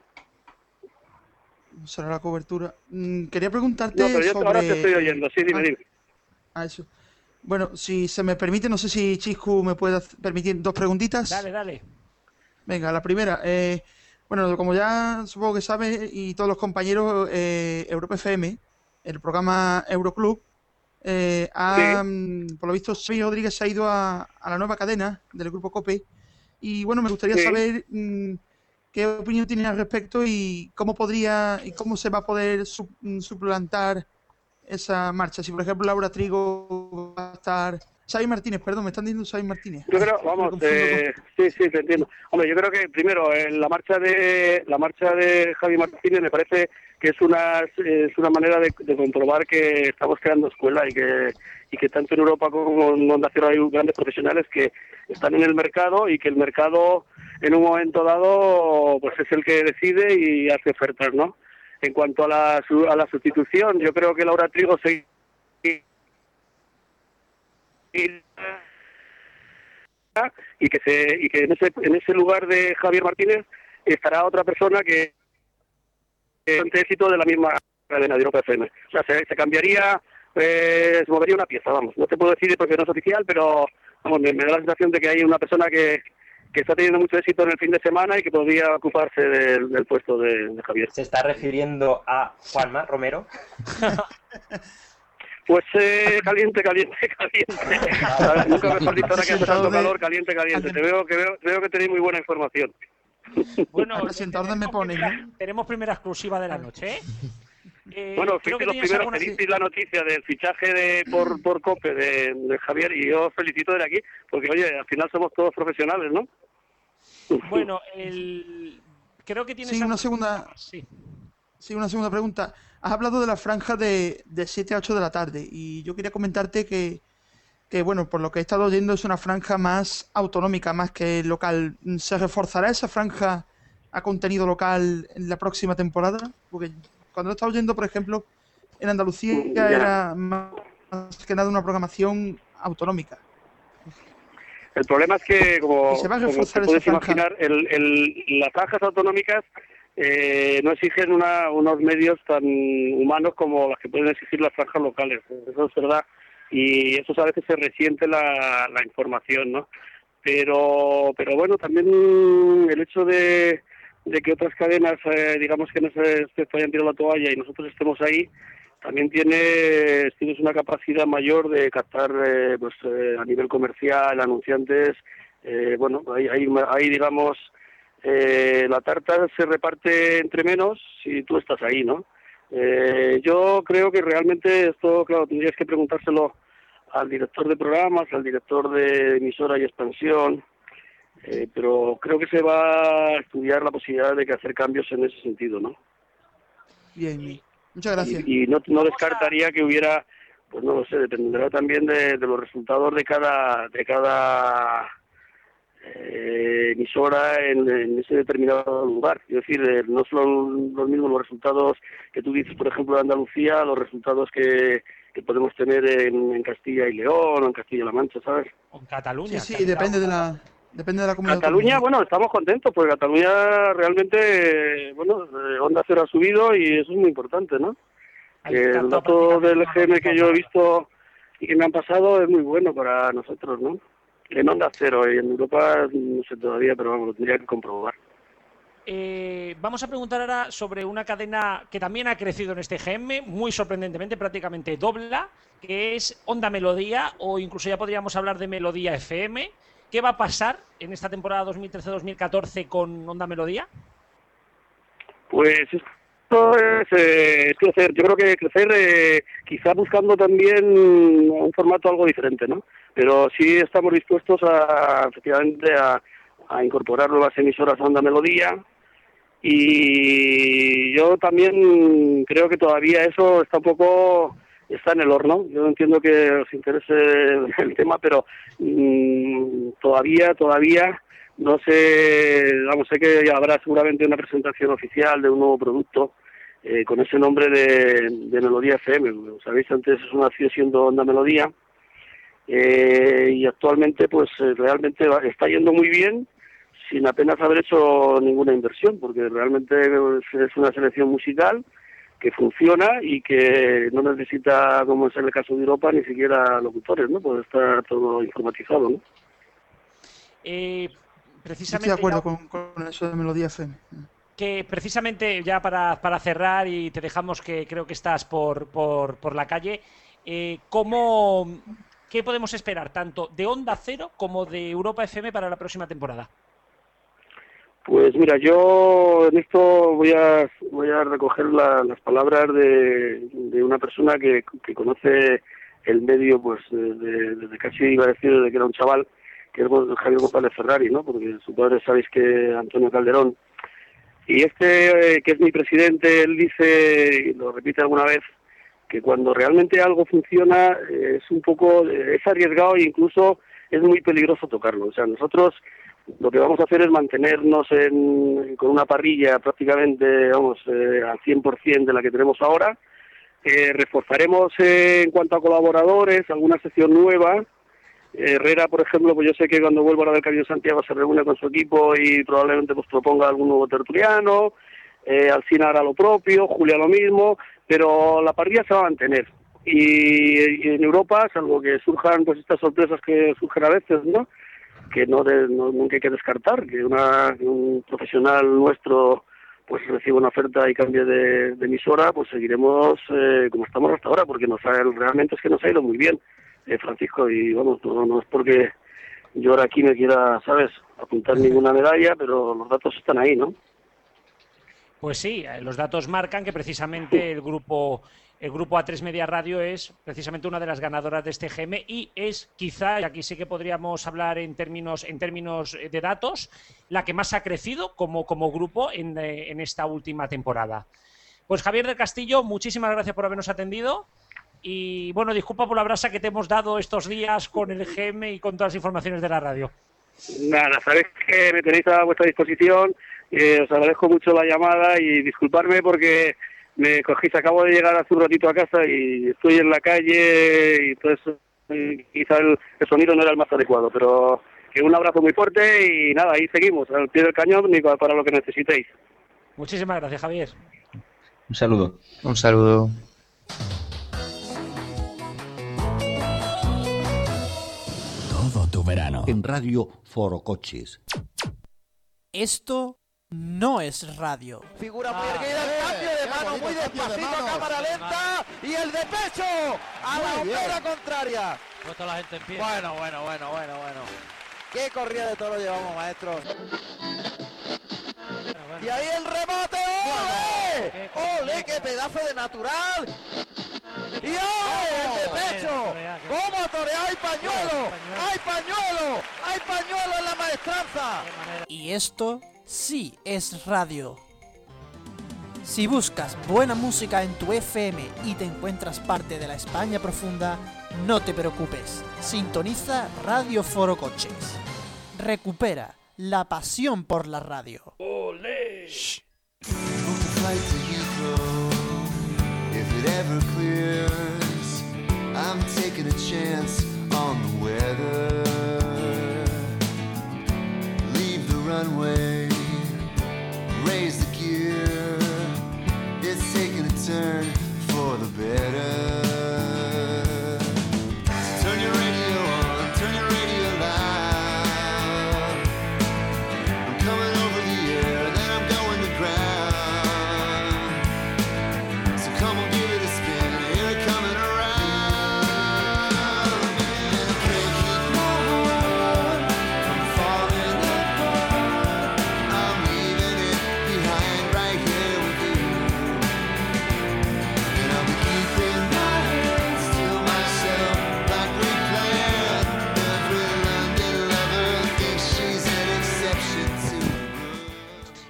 [1.85, 2.73] Será la cobertura.
[2.89, 4.47] Mm, quería preguntarte no, pero yo sobre...
[4.47, 5.77] ahora te estoy oyendo, sí, dime, Ah, dime.
[6.55, 6.85] ah, eso.
[7.41, 11.29] Bueno, si se me permite, no sé si Chiscu me puede permitir dos preguntitas.
[11.29, 11.81] Dale, dale.
[12.65, 13.39] Venga, la primera.
[13.43, 13.81] eh,
[14.29, 18.57] bueno, como ya supongo que sabe y todos los compañeros, eh, Europa FM,
[19.03, 20.41] el programa Euroclub,
[21.03, 24.77] eh, ha, mm, por lo visto, Xavi Rodríguez se ha ido a, a la nueva
[24.77, 26.05] cadena del grupo COPE.
[26.59, 27.43] Y bueno, me gustaría Sí.
[27.43, 28.35] saber mm,
[28.91, 32.89] qué opinión tiene al respecto y cómo podría y cómo se va a poder su-
[33.01, 34.07] mm, suplantar
[34.63, 35.43] esa marcha.
[35.43, 37.83] Si, por ejemplo, Laura Trigo va a estar.
[38.07, 39.85] Xavi Martínez, perdón, me están diciendo Xavi Martínez.
[39.87, 42.09] Yo creo, vamos, eh, sí, sí, te entiendo.
[42.31, 46.29] Hombre, yo creo que primero eh, la marcha de la marcha de Javi Martínez me
[46.29, 50.93] parece que es una es una manera de, de comprobar que estamos creando escuela y
[50.93, 51.33] que
[51.71, 54.71] y que tanto en Europa como en Onda Cero hay grandes profesionales que
[55.07, 57.05] están en el mercado y que el mercado
[57.41, 61.37] en un momento dado pues es el que decide y hace ofertas, ¿no?
[61.81, 65.05] En cuanto a la a la sustitución, yo creo que Laura Trigo se
[67.93, 68.21] y
[70.67, 73.45] que se y que en ese en ese lugar de Javier Martínez
[73.85, 75.13] estará otra persona que
[76.59, 78.65] ante éxito de la misma cadena de Europa FM.
[78.65, 80.01] O sea, se, se cambiaría,
[80.35, 81.95] eh, se movería una pieza, vamos.
[81.97, 83.65] No te puedo decir porque no es oficial, pero
[84.03, 86.03] vamos, me, me da la sensación de que hay una persona que,
[86.53, 89.69] que está teniendo mucho éxito en el fin de semana y que podría ocuparse del,
[89.69, 90.89] del puesto de, de Javier.
[90.91, 93.25] ¿Se está refiriendo a Juanma Romero?
[95.45, 98.47] Pues eh, caliente, caliente, caliente.
[98.49, 100.71] Nunca mejor dicho ahora que hace tanto calor, caliente, caliente.
[100.71, 102.73] Te veo que veo, veo que tenéis muy buena información.
[103.71, 105.31] Bueno, entonces me ponen, ¿no?
[105.37, 106.99] tenemos primera exclusiva de la noche, ¿eh?
[107.95, 111.61] Eh, Bueno, que los primeros alguna- que disteis la noticia del fichaje de por, por
[111.61, 113.99] COPE de, de Javier y yo os felicito de aquí,
[114.31, 116.25] porque oye, al final somos todos profesionales, ¿no?
[117.49, 118.79] Bueno, el...
[119.25, 119.77] creo que tienes...
[119.77, 120.83] Sí, una segunda, Sí.
[121.59, 122.53] sí, una segunda pregunta.
[122.83, 125.95] Has hablado de la franja de, de 7 a 8 de la tarde y yo
[125.95, 127.01] quería comentarte que,
[127.69, 131.23] que, bueno, por lo que he estado oyendo es una franja más autonómica, más que
[131.23, 131.77] local.
[131.97, 133.45] ¿Se reforzará esa franja
[133.89, 136.17] a contenido local en la próxima temporada?
[136.51, 136.71] Porque
[137.13, 138.25] cuando he estado oyendo, por ejemplo,
[138.81, 139.69] en Andalucía Ya.
[139.71, 140.51] era más
[141.25, 143.17] que nada una programación autonómica.
[144.75, 148.51] El problema es que, como, se va a como te puedes imaginar, el, el- las
[148.51, 149.45] franjas autonómicas
[149.95, 154.81] eh, no exigen una- unos medios tan humanos como las que pueden exigir las franjas
[154.81, 155.21] locales.
[155.47, 156.03] Eso es verdad.
[156.51, 159.69] Y eso a veces se resiente la, la información, ¿no?
[160.23, 161.87] Pero, pero bueno, también
[162.69, 163.61] el hecho de,
[164.05, 167.67] de que otras cadenas, eh, digamos que no se, se hayan la toalla y nosotros
[167.69, 168.29] estemos ahí,
[168.81, 174.91] también tiene tienes una capacidad mayor de captar eh, pues eh, a nivel comercial anunciantes
[175.43, 177.37] eh, bueno ahí, ahí, ahí, digamos
[178.03, 182.05] eh, la tarta se reparte entre menos si tú estás ahí no
[182.55, 186.35] Eh, yo creo que realmente esto claro tendrías que preguntárselo
[186.91, 190.43] al director de programas al director de emisora y expansión
[191.23, 192.59] eh, pero creo que se va
[193.07, 195.75] a estudiar la posibilidad de que hacer cambios en ese sentido no
[196.95, 197.39] Bien.
[197.73, 198.21] Muchas gracias.
[198.27, 200.05] y, y no, no descartaría que hubiera
[200.51, 204.87] pues no lo sé dependerá también de, de los resultados de cada de cada
[205.83, 211.21] eh, emisora en, en ese determinado lugar es decir eh, no son los mismos los
[211.23, 211.77] resultados
[212.11, 214.83] que tú dices por ejemplo de Andalucía los resultados que,
[215.13, 218.85] que podemos tener en, en Castilla y León o en Castilla-La Mancha sabes O en
[218.85, 219.39] Cataluña.
[219.39, 220.39] Sí, sí, depende de la,
[220.71, 221.39] depende de la comunidad.
[221.39, 221.97] Cataluña, autónoma.
[221.97, 226.97] bueno, estamos contentos porque Cataluña realmente, bueno, eh, Onda Cero ha subido y eso es
[226.97, 227.75] muy importante, ¿no?
[228.45, 230.89] El dato del GM que yo he visto
[231.39, 233.79] y que me han pasado es muy bueno para nosotros, ¿no?
[234.29, 237.93] En Onda Cero y en Europa no sé todavía, pero vamos, lo tendría que comprobar.
[238.85, 243.21] Eh, vamos a preguntar ahora sobre una cadena que también ha crecido en este GM,
[243.25, 245.29] muy sorprendentemente, prácticamente dobla,
[245.61, 249.49] que es Onda Melodía, o incluso ya podríamos hablar de Melodía FM.
[249.89, 253.67] ¿Qué va a pasar en esta temporada 2013-2014 con Onda Melodía?
[255.29, 257.93] Pues esto es, eh, crecer.
[257.93, 262.65] Yo creo que crecer eh, quizá buscando también un formato algo diferente, ¿no?
[262.93, 266.01] Pero sí estamos dispuestos a, efectivamente, a,
[266.63, 268.55] incorporar nuevas emisoras a Onda Melodía
[269.41, 274.35] Y yo también creo que todavía eso está un poco
[274.69, 275.45] está en el horno.
[275.49, 276.93] Yo entiendo que os interese
[277.57, 278.25] el tema, pero
[278.59, 281.01] mm, todavía, todavía
[281.37, 286.13] no sé, vamos, sé que habrá seguramente una presentación oficial de un nuevo producto
[286.63, 289.39] eh, con ese nombre de, Melodía FM.
[289.43, 291.51] Sabéis, antes eso nació siendo Onda Melodía
[292.47, 296.27] eh, y actualmente pues eh, realmente va- está yendo muy bien
[296.89, 301.63] sin apenas haber hecho ninguna inversión, porque realmente es, es una selección musical
[302.19, 306.61] que funciona y que no necesita, como es en el caso de Europa, ni siquiera
[306.61, 307.19] locutores, ¿no?
[307.19, 309.01] Pues está todo informatizado, ¿no?
[310.43, 310.89] Eh,
[311.43, 313.73] precisamente estoy de acuerdo ya- con, con eso de Melodía FM.
[314.35, 319.17] que precisamente ya para, para cerrar y te dejamos que creo que estás por, por,
[319.17, 319.81] por la calle,
[320.25, 321.47] eh, ¿cómo,
[322.13, 326.29] ¿qué podemos esperar tanto de Onda Cero como de Europa FM para la próxima temporada?
[327.85, 329.59] Pues mira, yo en esto
[329.95, 335.41] voy a, voy a recoger la- las palabras de, de una persona que, que conoce
[335.85, 339.07] el medio pues desde, casi iba a decir desde que era un chaval,
[339.51, 339.67] que es
[339.97, 341.03] Javier González Ferrari, ¿no?
[341.03, 343.35] Porque su padre sabéis que Antonio Calderón.
[344.27, 348.21] Y este, eh, que es mi presidente, él dice, y lo repite alguna vez,
[348.93, 353.39] que cuando realmente algo funciona eh, es un poco, eh, es arriesgado e incluso
[353.71, 354.85] es muy peligroso tocarlo.
[354.85, 355.55] O sea, nosotros
[356.19, 361.17] lo que vamos a hacer es mantenernos en, con una parrilla prácticamente, vamos, eh, al
[361.21, 362.77] 100% de la que tenemos ahora.
[363.43, 367.43] Eh, reforzaremos eh, en cuanto a colaboradores, alguna sección nueva.
[368.13, 370.93] Herrera, por ejemplo, pues yo sé que cuando vuelva a la del Camino Santiago se
[370.93, 374.53] reúne con su equipo y probablemente pues proponga algún nuevo tertuliano.
[375.05, 379.27] Eh, Alcina hará lo propio, Julia lo mismo, pero la parrilla se va a mantener.
[379.65, 384.27] Y, en Europa, salvo que surjan pues estas sorpresas que surgen a veces, ¿no?
[384.93, 389.25] que no, nunca hay que descartar que, una, un profesional nuestro
[389.65, 394.09] pues reciba una oferta y cambie de, de emisora, pues seguiremos eh, como estamos hasta
[394.09, 396.19] ahora, porque nos ha, realmente es que nos ha ido muy bien,
[396.67, 398.71] eh, Francisco, y vamos, no, no es porque
[399.33, 400.69] yo ahora aquí me quiera, ¿sabes?,
[401.01, 403.53] apuntar ninguna medalla, pero los datos están ahí, ¿no?
[405.03, 408.03] Pues sí, eh, los datos marcan que precisamente el grupo
[408.39, 412.09] el grupo A3 Media Radio es precisamente una de las ganadoras de este GM y
[412.15, 416.49] es quizá, y aquí sí que podríamos hablar en términos en términos eh, de datos,
[416.87, 420.87] la que más ha crecido como, como grupo en, eh, en esta última temporada.
[421.47, 424.07] Pues Javier del Castillo, muchísimas gracias por habernos atendido.
[424.61, 428.35] Y bueno, disculpa por la brasa que te hemos dado estos días con el GM
[428.35, 429.69] y con todas las informaciones de la radio.
[430.39, 432.95] Nada, sabéis que me tenéis a vuestra disposición,
[433.35, 436.35] eh, os agradezco mucho la llamada y disculparme porque
[436.75, 440.87] me cogís, acabo de llegar hace un ratito a casa y estoy en la calle
[440.87, 441.35] y entonces
[442.11, 444.41] quizá el, el sonido no era el más adecuado, pero
[444.71, 448.23] que un abrazo muy fuerte y nada, ahí seguimos, al pie del cañón para lo
[448.23, 448.85] que necesitéis.
[449.57, 450.49] Muchísimas gracias, Javier.
[451.49, 451.99] Un saludo.
[452.23, 452.89] Un saludo.
[458.29, 459.25] Todo tu verano.
[459.27, 461.01] En Radio Foro Coches.
[462.31, 462.97] Esto
[463.33, 464.61] no es radio.
[464.79, 469.43] Figura muy erguida, el cambio de mano muy despacito, cámara lenta y el de pecho
[470.05, 470.57] a la Muy bien.
[470.57, 471.59] hombera contraria.
[471.83, 472.57] Puesto la gente en pie.
[472.59, 473.99] Bueno, bueno, bueno, bueno, bueno.
[474.71, 476.41] Qué corrida de toro llevamos, maestros.
[478.81, 481.09] Y ahí el rebote, ¡ole!
[481.41, 483.05] ¡Ole, qué pedazo de natural!
[484.21, 485.93] ¡Y ¡ole, el de pecho!
[486.27, 487.05] ¿Cómo ha toreado?
[487.07, 487.91] ¡Hay pañuelo!
[488.21, 489.21] ¡Hay pañuelo!
[489.45, 491.21] ¡Hay pañuelo en la maestranza!
[491.67, 494.17] Y esto sí es radio.
[495.63, 500.59] Si buscas buena música en tu FM y te encuentras parte de la España profunda,
[501.07, 502.03] no te preocupes.
[502.21, 504.57] Sintoniza Radio Foro Coches.
[505.17, 507.95] Recupera la pasión por la radio.
[510.43, 510.83] flight to
[528.23, 529.22] the better.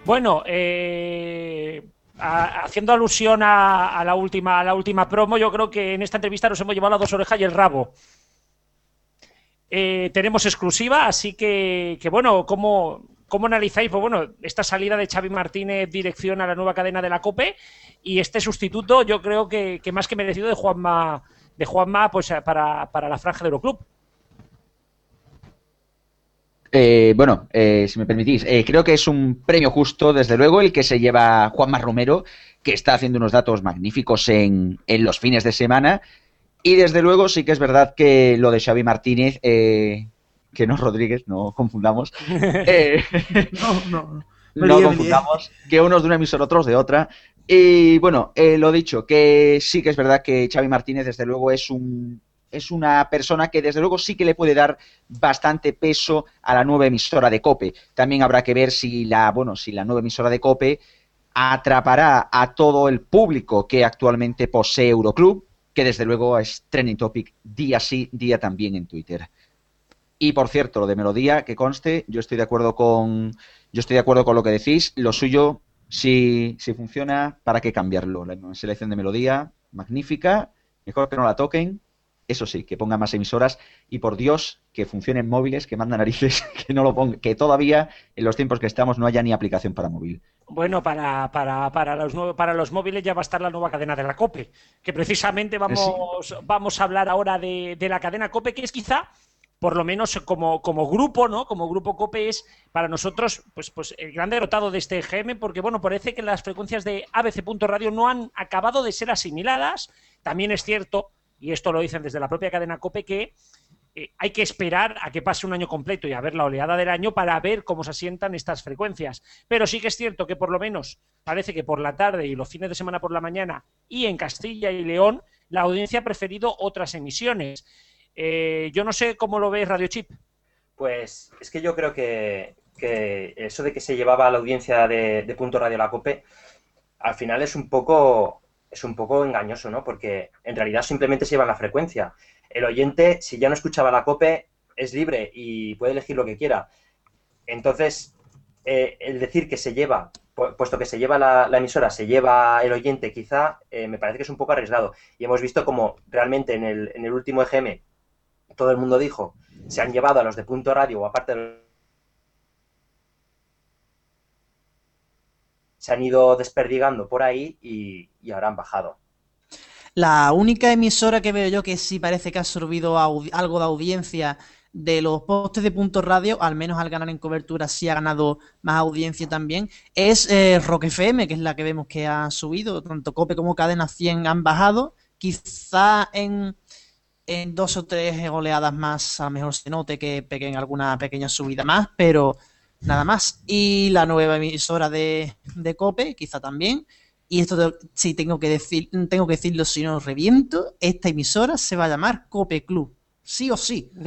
[0.06, 1.82] Bueno, eh,
[2.18, 6.50] haciendo alusión a, la última, a la última promo, yo creo que en esta entrevista
[6.50, 7.94] nos hemos llevado las dos orejas y el rabo.
[9.70, 13.90] Eh, tenemos exclusiva, así que, bueno, ¿cómo, ¿cómo analizáis?
[13.90, 17.56] Pues bueno, esta salida de Xavi Martínez dirección a la nueva cadena de la COPE
[18.04, 21.24] y este sustituto, yo creo que, que más que merecido de Juanma,
[21.56, 23.80] de Juanma pues, para, para la franja de Euroclub.
[26.76, 30.60] Eh, bueno, eh, si me permitís, eh, creo que es un premio justo, desde luego,
[30.60, 32.26] el que se lleva Juanma Romero,
[32.64, 36.02] que está haciendo unos datos magníficos en, en los fines de semana.
[36.64, 40.08] Y desde luego sí que es verdad que lo de Xavi Martínez, eh,
[40.52, 43.04] que no Rodríguez, no confundamos, eh,
[43.52, 44.24] No, no.
[44.56, 47.08] no confundamos, que unos de una emisora, otros de otra.
[47.46, 51.52] Y bueno, eh, lo dicho, que sí que es verdad que Xavi Martínez, desde luego,
[51.52, 52.20] es un
[52.54, 54.78] es una persona que desde luego sí que le puede dar
[55.10, 57.74] bastante peso a la nueva emisora de Cope.
[57.94, 60.80] También habrá que ver si la, bueno, si la nueva emisora de Cope
[61.34, 67.34] atrapará a todo el público que actualmente posee Euroclub, que desde luego es trending topic
[67.44, 69.30] día sí, día también en Twitter.
[70.20, 73.32] Y por cierto, lo de melodía, que conste, yo estoy de acuerdo con,
[73.72, 74.94] yo estoy de acuerdo con lo que decís.
[74.96, 78.24] Lo suyo, si, si funciona, ¿para qué cambiarlo?
[78.24, 80.52] La selección de melodía, magnífica,
[80.86, 81.82] mejor que no la toquen.
[82.34, 86.42] Eso sí, que pongan más emisoras y por Dios que funcionen móviles, que mandan narices,
[86.68, 89.76] que no lo pongan, que todavía en los tiempos que estamos no haya ni aplicación
[89.76, 90.22] para móvil.
[90.48, 93.96] Bueno, para, para, para, los, para los móviles ya va a estar la nueva cadena
[93.96, 94.52] de la COPE,
[94.82, 99.10] que precisamente vamos, vamos a hablar ahora de, de la cadena COPE, que es quizá,
[99.60, 101.46] por lo menos como, como grupo, ¿no?
[101.46, 105.62] Como grupo COPE es para nosotros pues, pues el gran derrotado de este GM, porque
[105.62, 109.90] bueno, parece que las frecuencias de ABC.radio no han acabado de ser asimiladas.
[110.22, 113.34] También es cierto, y esto lo dicen desde la propia cadena COPE, que
[113.96, 116.76] eh, hay que esperar a que pase un año completo y a ver la oleada
[116.76, 119.22] del año para ver cómo se asientan estas frecuencias.
[119.48, 122.36] Pero sí que es cierto que por lo menos parece que por la tarde y
[122.36, 126.04] los fines de semana por la mañana y en Castilla y León la audiencia ha
[126.04, 127.66] preferido otras emisiones.
[128.16, 130.10] Eh, yo no sé cómo lo ves Radio Chip.
[130.76, 134.88] Pues es que yo creo que, que eso de que se llevaba a la audiencia
[134.88, 136.24] de, de Punto Radio la COPE,
[136.98, 138.43] al final es un poco
[138.74, 139.84] es un poco engañoso, ¿no?
[139.84, 142.14] Porque en realidad simplemente se lleva la frecuencia.
[142.50, 146.38] El oyente, si ya no escuchaba la COPE, es libre y puede elegir lo que
[146.38, 146.68] quiera.
[147.46, 148.16] Entonces,
[148.66, 152.08] eh, el decir que se lleva, pu- puesto que se lleva la, la emisora, se
[152.08, 154.94] lleva el oyente, quizá eh, me parece que es un poco arriesgado.
[155.18, 157.82] Y hemos visto como realmente en el, en el último EGM
[158.56, 159.36] todo el mundo dijo,
[159.68, 161.63] se han llevado a los de punto radio o aparte de
[165.84, 168.96] se han ido desperdigando por ahí y, y ahora han bajado.
[169.96, 174.38] La única emisora que veo yo que sí parece que ha absorbido algo de audiencia
[174.72, 178.40] de los postes de punto radio, al menos al ganar en cobertura sí ha ganado
[178.62, 182.82] más audiencia también, es eh, Rock FM, que es la que vemos que ha subido,
[182.82, 186.56] tanto Cope como Cadena 100 han bajado, quizá en,
[187.26, 191.28] en dos o tres oleadas más a lo mejor se note que peguen alguna pequeña
[191.28, 192.38] subida más, pero
[192.86, 193.44] nada más.
[193.46, 196.86] Y la nueva emisora de, de Cope, quizá también.
[197.28, 201.76] Y esto sí tengo que decir, tengo que decirlo si no reviento, esta emisora se
[201.76, 202.96] va a llamar Cope Club.
[203.24, 203.92] Sí o sí.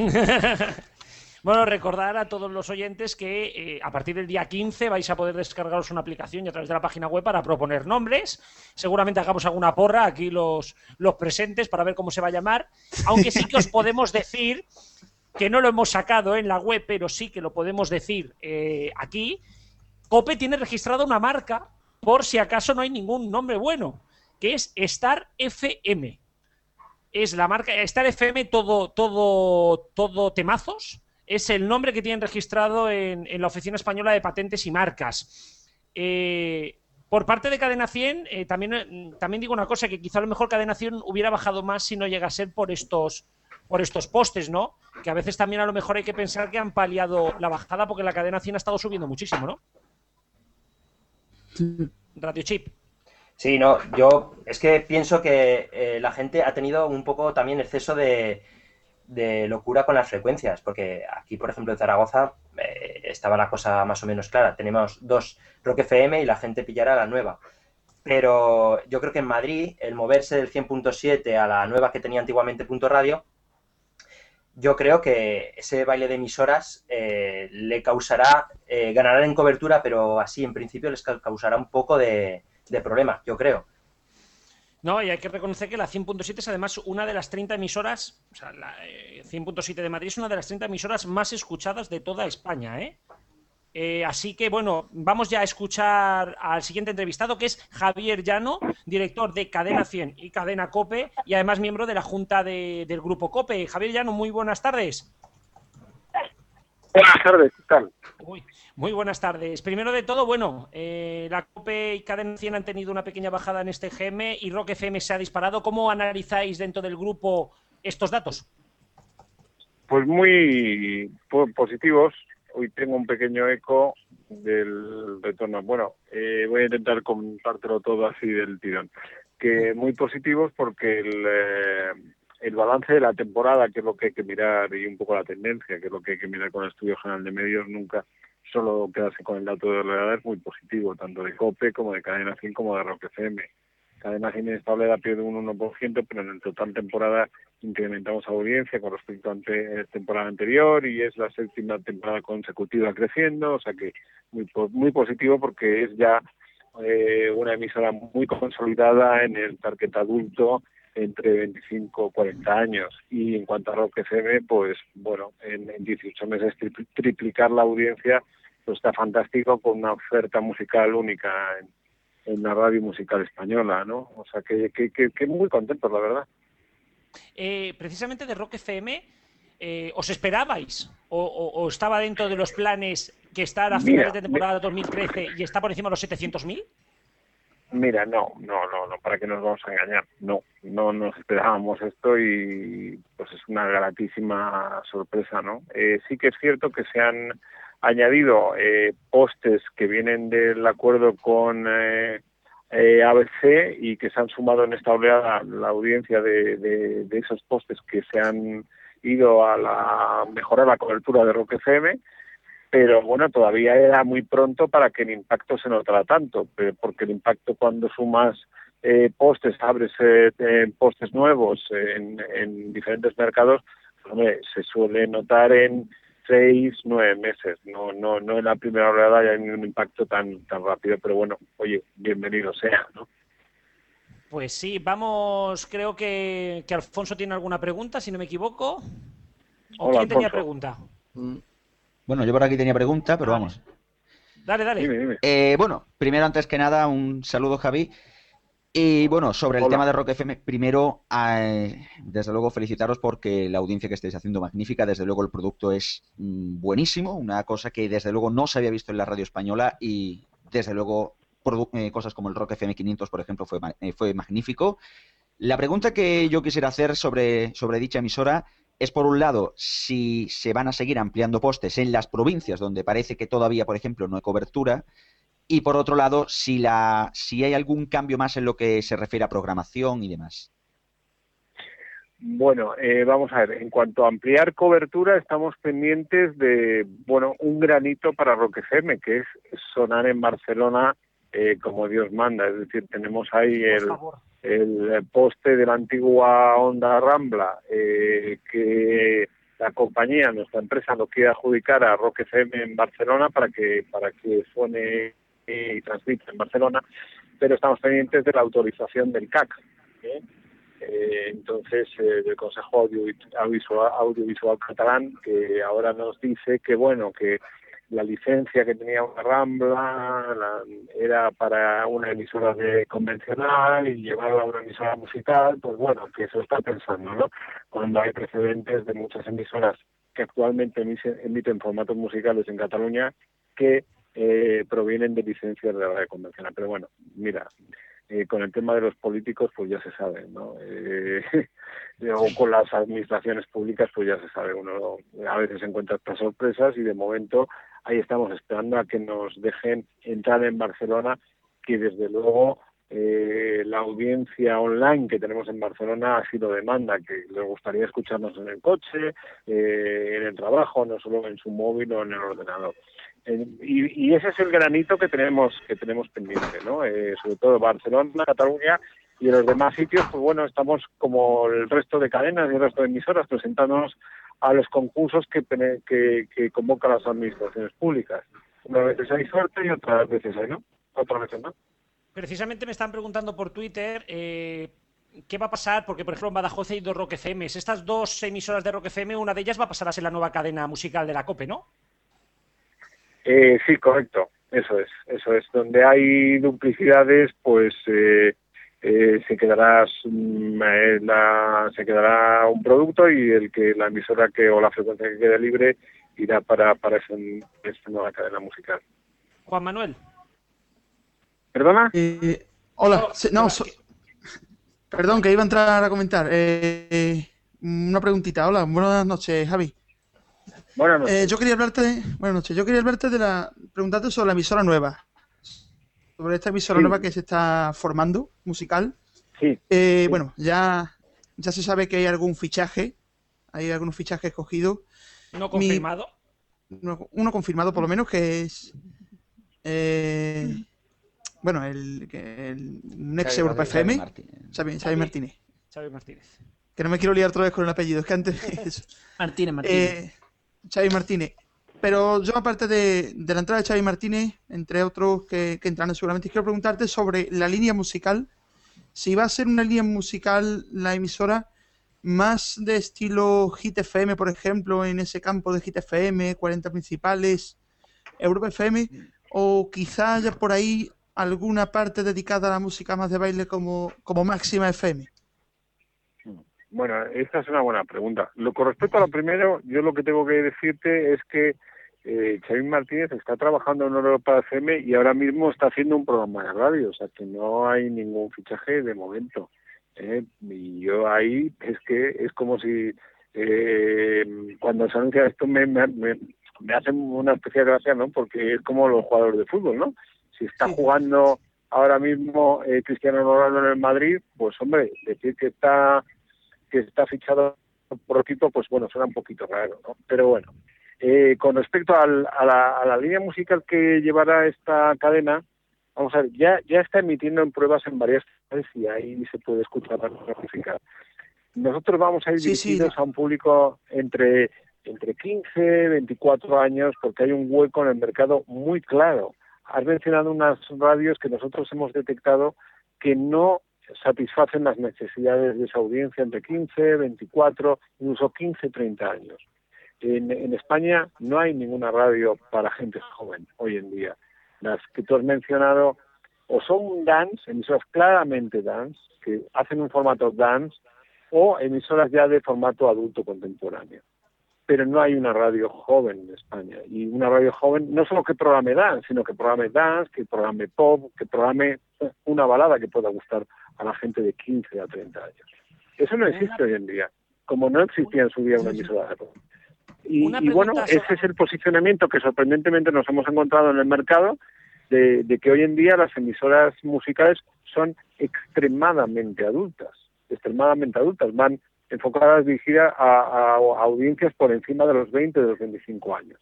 [1.46, 5.14] Bueno, recordar a todos los oyentes que eh, a partir del día 15 vais a
[5.14, 8.42] poder descargaros una aplicación y a través de la página web para proponer nombres.
[8.74, 12.66] Seguramente hagamos alguna porra aquí los, los presentes para ver cómo se va a llamar.
[13.06, 14.66] Aunque sí que os podemos decir
[15.38, 18.92] que no lo hemos sacado en la web, pero sí que lo podemos decir eh,
[18.96, 19.40] aquí.
[20.08, 21.68] Cope tiene registrada una marca
[22.00, 24.00] por si acaso no hay ningún nombre bueno,
[24.40, 26.18] que es Star FM.
[27.12, 31.00] Es la marca Star FM todo, todo, todo temazos.
[31.26, 35.68] Es el nombre que tienen registrado en, la Oficina Española de Patentes y Marcas.
[35.94, 40.22] Eh, por parte de Cadena 100, eh, también, también digo una cosa, que quizá a
[40.22, 43.26] lo mejor Cadena 100 hubiera bajado más si no llega a ser por estos,
[43.68, 44.74] por estos postes, ¿no?
[45.02, 47.86] Que a veces también a lo mejor hay que pensar que han paliado la bajada
[47.86, 49.60] porque la Cadena 100 ha estado subiendo muchísimo, ¿no?
[52.16, 52.68] Radio Chip.
[53.36, 57.60] Sí, no, yo es que pienso que eh, la gente ha tenido un poco también
[57.60, 58.42] exceso de,
[59.06, 63.84] de locura con las frecuencias, porque aquí, por ejemplo, en Zaragoza eh, estaba la cosa
[63.84, 64.56] más o menos clara.
[64.56, 67.38] Tenemos dos Rock FM y la gente pillará la nueva.
[68.02, 72.20] Pero yo creo que en Madrid, el moverse del 100.7 a la nueva que tenía
[72.20, 73.24] antiguamente punto radio,
[74.56, 80.18] yo creo que ese baile de emisoras eh, le causará, eh, ganará en cobertura, pero
[80.18, 83.66] así en principio les ca- causará un poco de, de problema, yo creo.
[84.82, 88.22] No, y hay que reconocer que la 100.7 es además una de las 30 emisoras,
[88.32, 91.88] o sea, la eh, 100.7 de Madrid es una de las 30 emisoras más escuchadas
[91.90, 92.98] de toda España, ¿eh?
[93.78, 98.58] Eh, así que bueno, vamos ya a escuchar al siguiente entrevistado, que es Javier Llano,
[98.86, 103.02] director de Cadena 100 y Cadena Cope, y además miembro de la Junta de- del
[103.02, 103.66] Grupo Cope.
[103.66, 105.14] Javier Llano, muy buenas tardes.
[106.94, 107.92] Buenas tardes, ¿qué tal?
[108.24, 108.42] Uy,
[108.76, 109.60] muy buenas tardes.
[109.60, 113.60] Primero de todo, bueno, eh, la COPE y Cadena 100 han tenido una pequeña bajada
[113.60, 115.62] en este GM y Rock FM se ha disparado.
[115.62, 118.48] ¿Cómo analizáis dentro del grupo estos datos?
[119.86, 122.14] Pues muy po- positivos.
[122.58, 123.94] Hoy tengo un pequeño eco
[124.30, 125.62] del retorno.
[125.62, 128.90] Bueno, eh, voy a intentar contártelo todo así del tirón.
[129.38, 131.92] Que muy positivos porque el, eh,
[132.40, 135.14] el balance de la temporada, que es lo que hay que mirar, y un poco
[135.14, 137.68] la tendencia, que es lo que hay que mirar con el Estudio General de Medios,
[137.68, 138.06] nunca
[138.50, 142.00] solo quedarse con el dato de la es muy positivo, tanto de COPE como de
[142.00, 143.04] Cadena 100 como de Rock.
[143.98, 147.28] Cadena 100 estable da pie de un 1%, pero en el total temporada
[147.62, 153.54] incrementamos audiencia con respecto a ante, temporada anterior y es la séptima temporada consecutiva creciendo,
[153.54, 153.92] o sea que
[154.32, 156.20] muy muy positivo porque es ya
[156.84, 160.62] eh, una emisora muy consolidada en el target adulto
[160.94, 162.94] entre 25 y 40 años.
[163.10, 167.62] Y en cuanto a Rock FM, pues bueno, en, en 18 meses tri- triplicar la
[167.62, 168.22] audiencia
[168.64, 171.68] pues está fantástico con una oferta musical única en,
[172.26, 174.10] en la radio musical española, ¿no?
[174.16, 176.26] O sea que, que, que, que muy contentos, la verdad.
[177.34, 179.02] Eh, precisamente de Rock FM,
[179.60, 180.90] eh, ¿os esperabais?
[181.08, 185.28] O, o- o estaba dentro de los planes que estar a finales de temporada 2013
[185.36, 186.62] y está por encima de los 700.000?
[187.72, 190.04] Mira, no, no, no, no, para que nos vamos a engañar.
[190.20, 195.62] No, no nos esperábamos esto y pues es una gratísima sorpresa, ¿no?
[195.74, 197.32] Eh, sí que es cierto que se han
[197.80, 202.20] añadido eh, postes que vienen del acuerdo con eh,
[202.70, 207.42] eh, ABC y que se han sumado en esta oleada la audiencia de, de- esos
[207.44, 208.64] postes que se han
[209.02, 211.98] ido a la mejorar la cobertura de Rock FM
[212.70, 216.46] pero bueno, todavía era muy pronto para que el impacto se notara tanto,
[216.80, 218.36] porque el impacto cuando sumas
[218.82, 223.62] eh, postes, abres eh, eh, postes nuevos en, en diferentes mercados,
[224.54, 225.88] se suele notar en
[226.26, 230.44] seis, nueve meses, no, no, no en la primera oleada ya hay un impacto tan,
[230.46, 233.08] tan rápido, pero bueno, oye, bienvenido sea, ¿no?
[234.28, 238.82] Pues sí, vamos, creo que, que Alfonso tiene alguna pregunta, si no me equivoco.
[239.78, 240.78] ¿O Hola, quién tenía pregunta?
[242.06, 243.60] Bueno, yo por aquí tenía pregunta, pero vamos.
[244.44, 245.18] Dale, dale.
[245.22, 247.90] Eh, bueno, primero, antes que nada, un saludo, Javi.
[248.78, 249.72] Y bueno, sobre el Hola.
[249.72, 254.42] tema de Rock FM, primero, eh, desde luego, felicitaros porque la audiencia que estáis haciendo
[254.42, 254.84] magnífica.
[254.84, 258.70] Desde luego, el producto es mm, buenísimo, una cosa que desde luego no se había
[258.70, 261.16] visto en la radio española y desde luego,
[261.72, 264.76] eh, cosas como el Rock FM 500, por ejemplo, fue, eh, fue magnífico.
[265.38, 268.44] La pregunta que yo quisiera hacer sobre, sobre dicha emisora
[268.78, 272.84] es, por un lado, si se van a seguir ampliando postes en las provincias donde
[272.84, 274.84] parece que todavía, por ejemplo, no hay cobertura.
[275.48, 278.96] Y por otro lado, si, la, si hay algún cambio más en lo que se
[278.96, 280.52] refiere a programación y demás.
[282.18, 287.60] Bueno, eh, vamos a ver, en cuanto a ampliar cobertura, estamos pendientes de, bueno, un
[287.60, 289.26] granito para Rock FM, que es
[289.74, 290.96] sonar en Barcelona
[291.32, 292.48] eh, como Dios manda.
[292.48, 293.88] Es decir, tenemos ahí el,
[294.42, 299.28] el poste de la antigua Onda Rambla, eh, que
[299.58, 304.10] la compañía, nuestra empresa, lo quiere adjudicar a Rock FM en Barcelona para que, para
[304.12, 305.14] que suene
[305.46, 306.80] y transmita en Barcelona,
[307.38, 309.54] pero estamos pendientes de la autorización del CAC.
[310.02, 310.20] ¿eh?
[310.80, 317.12] Eh, entonces eh, del Consejo Audio- Audiovisual, Audiovisual Catalán que ahora nos dice que bueno
[317.12, 317.38] que
[317.88, 320.62] la licencia que tenía una Rambla la-
[321.00, 326.24] era para una emisora de convencional y llevarla a una emisora musical pues bueno que
[326.24, 327.30] eso está pensando no
[327.70, 329.78] cuando hay precedentes de muchas emisoras
[330.14, 330.82] que actualmente
[331.24, 333.12] emiten formatos musicales en Cataluña
[333.56, 333.84] que
[334.16, 337.46] eh, provienen de licencias de la radio convencional pero bueno mira
[338.08, 340.54] eh, con el tema de los políticos, pues ya se sabe, ¿no?
[340.60, 341.24] Eh,
[342.14, 344.54] o con las administraciones públicas, pues ya se sabe.
[344.54, 344.98] Uno
[345.28, 347.48] a veces encuentra estas sorpresas y de momento
[347.82, 351.18] ahí estamos esperando a que nos dejen entrar en Barcelona,
[351.64, 352.60] que desde luego
[352.90, 358.36] eh, la audiencia online que tenemos en Barcelona así lo demanda, que les gustaría escucharnos
[358.38, 359.14] en el coche,
[359.46, 362.76] eh, en el trabajo, no solo en su móvil o en el ordenador.
[363.26, 366.84] Eh, y, y ese es el granito que tenemos que tenemos pendiente, ¿no?
[366.84, 368.80] Eh, sobre todo Barcelona, Cataluña
[369.18, 372.60] y en los demás sitios, pues bueno, estamos como el resto de cadenas y el
[372.60, 373.96] resto de emisoras presentándonos
[374.40, 375.44] a los concursos que,
[375.86, 378.22] que, que convocan las administraciones públicas.
[378.64, 380.62] Unas veces hay suerte y otras veces hay no,
[380.94, 381.54] otras veces no.
[382.12, 384.70] Precisamente me están preguntando por Twitter eh,
[385.26, 387.56] qué va a pasar, porque por ejemplo en Badajoz hay dos Rock FMs.
[387.56, 390.10] Estas dos emisoras de Rock FM, una de ellas va a pasar a ser la
[390.10, 391.66] nueva cadena musical de la COPE, ¿no?
[393.26, 394.30] Eh, sí, correcto.
[394.50, 395.44] Eso es, eso es.
[395.52, 398.34] Donde hay duplicidades, pues eh,
[398.80, 404.28] eh, se quedará mm, eh, la- se quedará un producto y el que la emisora
[404.28, 405.76] que o la frecuencia que quede libre
[406.16, 408.80] irá para para ese, esa nueva cadena musical.
[409.44, 409.96] Juan Manuel.
[411.52, 411.90] ¿Perdona?
[411.92, 412.46] Eh,
[412.76, 413.64] hola, sí, no, so-
[414.88, 416.28] perdón, que iba a entrar a comentar.
[416.30, 417.28] Eh,
[417.62, 418.46] una preguntita.
[418.46, 419.74] Hola, buenas noches, Javi.
[420.76, 421.14] Buenas noches.
[421.14, 422.56] Eh, yo quería hablarte de, buenas noches.
[422.56, 425.06] Yo quería hablarte de la, preguntarte sobre la emisora nueva,
[426.16, 426.82] sobre esta emisora Sí.
[426.82, 428.94] nueva que se está formando musical.
[429.40, 429.58] Sí.
[429.70, 430.96] Eh, Bueno, ya,
[431.36, 432.96] ya se sabe que hay algún fichaje,
[433.52, 434.78] hay algunos fichajes escogidos.
[435.32, 436.06] No Mi- confirmado.
[436.70, 438.72] uno, uno confirmado por lo menos que es
[439.64, 440.64] eh,
[441.42, 444.52] bueno el, el un ex Xavi Europa Martínez, FM Xavi Martínez.
[444.54, 445.34] Xavi, Xavi Martínez
[445.72, 446.26] Xavi Martínez.
[446.74, 448.86] que no me quiero liar otra vez con el apellido es que antes.
[449.18, 449.90] Martínez, Martínez.
[449.90, 450.14] Eh,
[450.72, 451.34] Xavi Martínez
[451.80, 456.44] pero yo aparte de, la entrada de Xavi Martínez entre otros que, que seguramente quiero
[456.44, 458.28] preguntarte sobre la línea musical
[458.92, 461.50] si va a ser una línea musical la emisora
[462.06, 467.58] más de estilo Hit FM, por ejemplo, en ese campo de Hit FM, 40 principales,
[468.18, 468.88] Europa FM,
[469.30, 473.92] o quizá haya por ahí alguna parte dedicada a la música más de baile como,
[474.04, 475.08] como Máxima FM.
[476.76, 478.30] Bueno, esta es una buena pregunta.
[478.34, 481.54] Lo con respecto a lo primero, yo lo que tengo que decirte es que
[482.04, 486.42] eh, Xavi Martínez está trabajando en Europa FM y ahora mismo está haciendo un programa
[486.42, 489.48] de radio, o sea que no hay ningún fichaje de momento.
[489.94, 490.22] ¿eh?
[490.42, 492.92] Y yo ahí es que es como si
[493.32, 496.18] eh, cuando se anuncia esto me, me, me,
[496.60, 498.10] me hace una especial gracia, ¿no?
[498.10, 499.94] Porque es como los jugadores de fútbol, ¿no?
[500.38, 501.38] Si está jugando
[501.70, 506.04] ahora mismo eh, Cristiano Ronaldo en el Madrid, pues hombre, decir que está
[506.70, 507.56] que está fichado
[508.06, 509.96] por equipo, pues bueno, suena un poquito raro, ¿no?
[510.06, 510.52] Pero bueno,
[510.98, 515.44] eh, con respecto al- a, la, a la línea musical que llevará esta cadena,
[515.94, 519.38] vamos a ver, ya, ya está emitiendo en pruebas en varias ciudades y ahí se
[519.38, 520.76] puede escuchar la música.
[521.54, 522.68] Nosotros vamos a ir Sí, sí.
[522.70, 524.50] dirigidos a un público entre,
[524.84, 529.32] entre 15 24 años porque hay un hueco en el mercado muy claro.
[529.64, 532.54] Has mencionado unas radios que nosotros hemos detectado
[533.00, 533.62] que no
[534.02, 539.38] satisfacen las necesidades de esa audiencia entre 15, 24, incluso 15, 30 años.
[540.00, 544.16] En, en España no hay ninguna radio para gente joven hoy en día.
[544.60, 545.96] Las que tú has mencionado
[546.48, 550.76] o son dance, emisoras claramente dance, que hacen un formato dance,
[551.30, 554.02] o emisoras ya de formato adulto contemporáneo.
[554.64, 556.78] Pero no hay una radio joven en España.
[556.88, 560.68] Y una radio joven no solo que programe dance, sino que programe dance, que programe
[560.68, 561.78] pop, que programe
[562.24, 563.46] una balada que pueda gustar
[563.78, 565.46] a la gente de 15 a 30 años.
[565.98, 567.10] Eso no existe hoy en día,
[567.44, 569.36] como no existía en su día una emisora de pop.
[570.04, 570.20] Y,
[570.54, 574.38] bueno, ese es el posicionamiento que sorprendentemente nos hemos encontrado en el mercado,
[574.90, 579.90] de, de que hoy en día las emisoras musicales son extremadamente adultas,
[580.30, 585.46] extremadamente adultas, van enfocadas, dirigidas a, a- a audiencias por encima de los 20, de
[585.48, 586.38] los 25 años.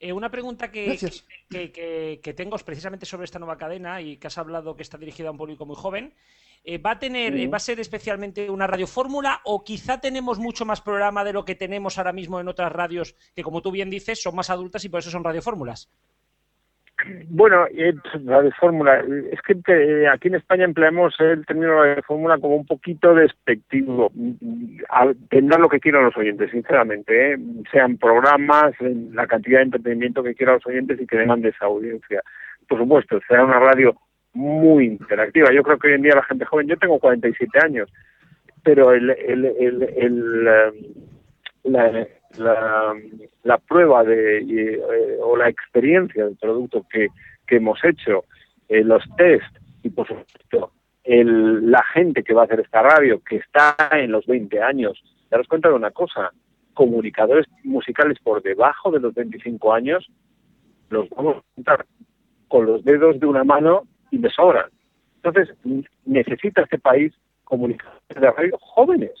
[0.00, 0.98] Eh, una pregunta que,
[1.50, 4.82] que, que- que tengo es precisamente sobre esta nueva cadena y que has hablado que
[4.82, 6.14] está dirigida a un público muy joven.
[6.64, 10.64] Eh, ¿Va a tener, eh, va a ser especialmente una radiofórmula o quizá tenemos mucho
[10.64, 13.90] más programa de lo que tenemos ahora mismo en otras radios que, como tú bien
[13.90, 15.90] dices, son más adultas y por eso son radiofórmulas?
[17.28, 17.94] Bueno, eh,
[18.24, 22.66] radio fórmula, es que eh, aquí en España empleamos el término radio fórmula como un
[22.66, 24.12] poquito despectivo.
[25.28, 27.38] Tendrán lo que quieran los oyentes, sinceramente, ¿eh?
[27.72, 31.66] sean programas, en la cantidad de entretenimiento que quieran los oyentes y que demande esa
[31.66, 32.22] audiencia.
[32.68, 33.96] Por supuesto, será una radio
[34.32, 35.52] muy interactiva.
[35.52, 37.90] Yo creo que hoy en día la gente joven, yo tengo 47 años,
[38.62, 40.72] pero el, el, el, el, eh,
[41.64, 42.06] la,
[42.38, 44.80] la, prueba de eh,
[45.22, 47.08] o la experiencia del producto que,
[47.46, 48.24] que hemos hecho,
[48.68, 50.72] eh, los test y por supuesto
[51.04, 55.02] el, la gente que va a hacer esta radio, que está en los 20 años,
[55.30, 56.30] daros cuenta de una cosa,
[56.74, 60.08] comunicadores musicales por debajo de los 25 años,
[60.88, 61.86] los vamos a contar
[62.48, 64.70] con los dedos de una mano y me sobran.
[65.22, 65.54] Entonces,
[66.04, 67.12] necesita este país
[67.44, 69.12] comunicadores de radio jóvenes.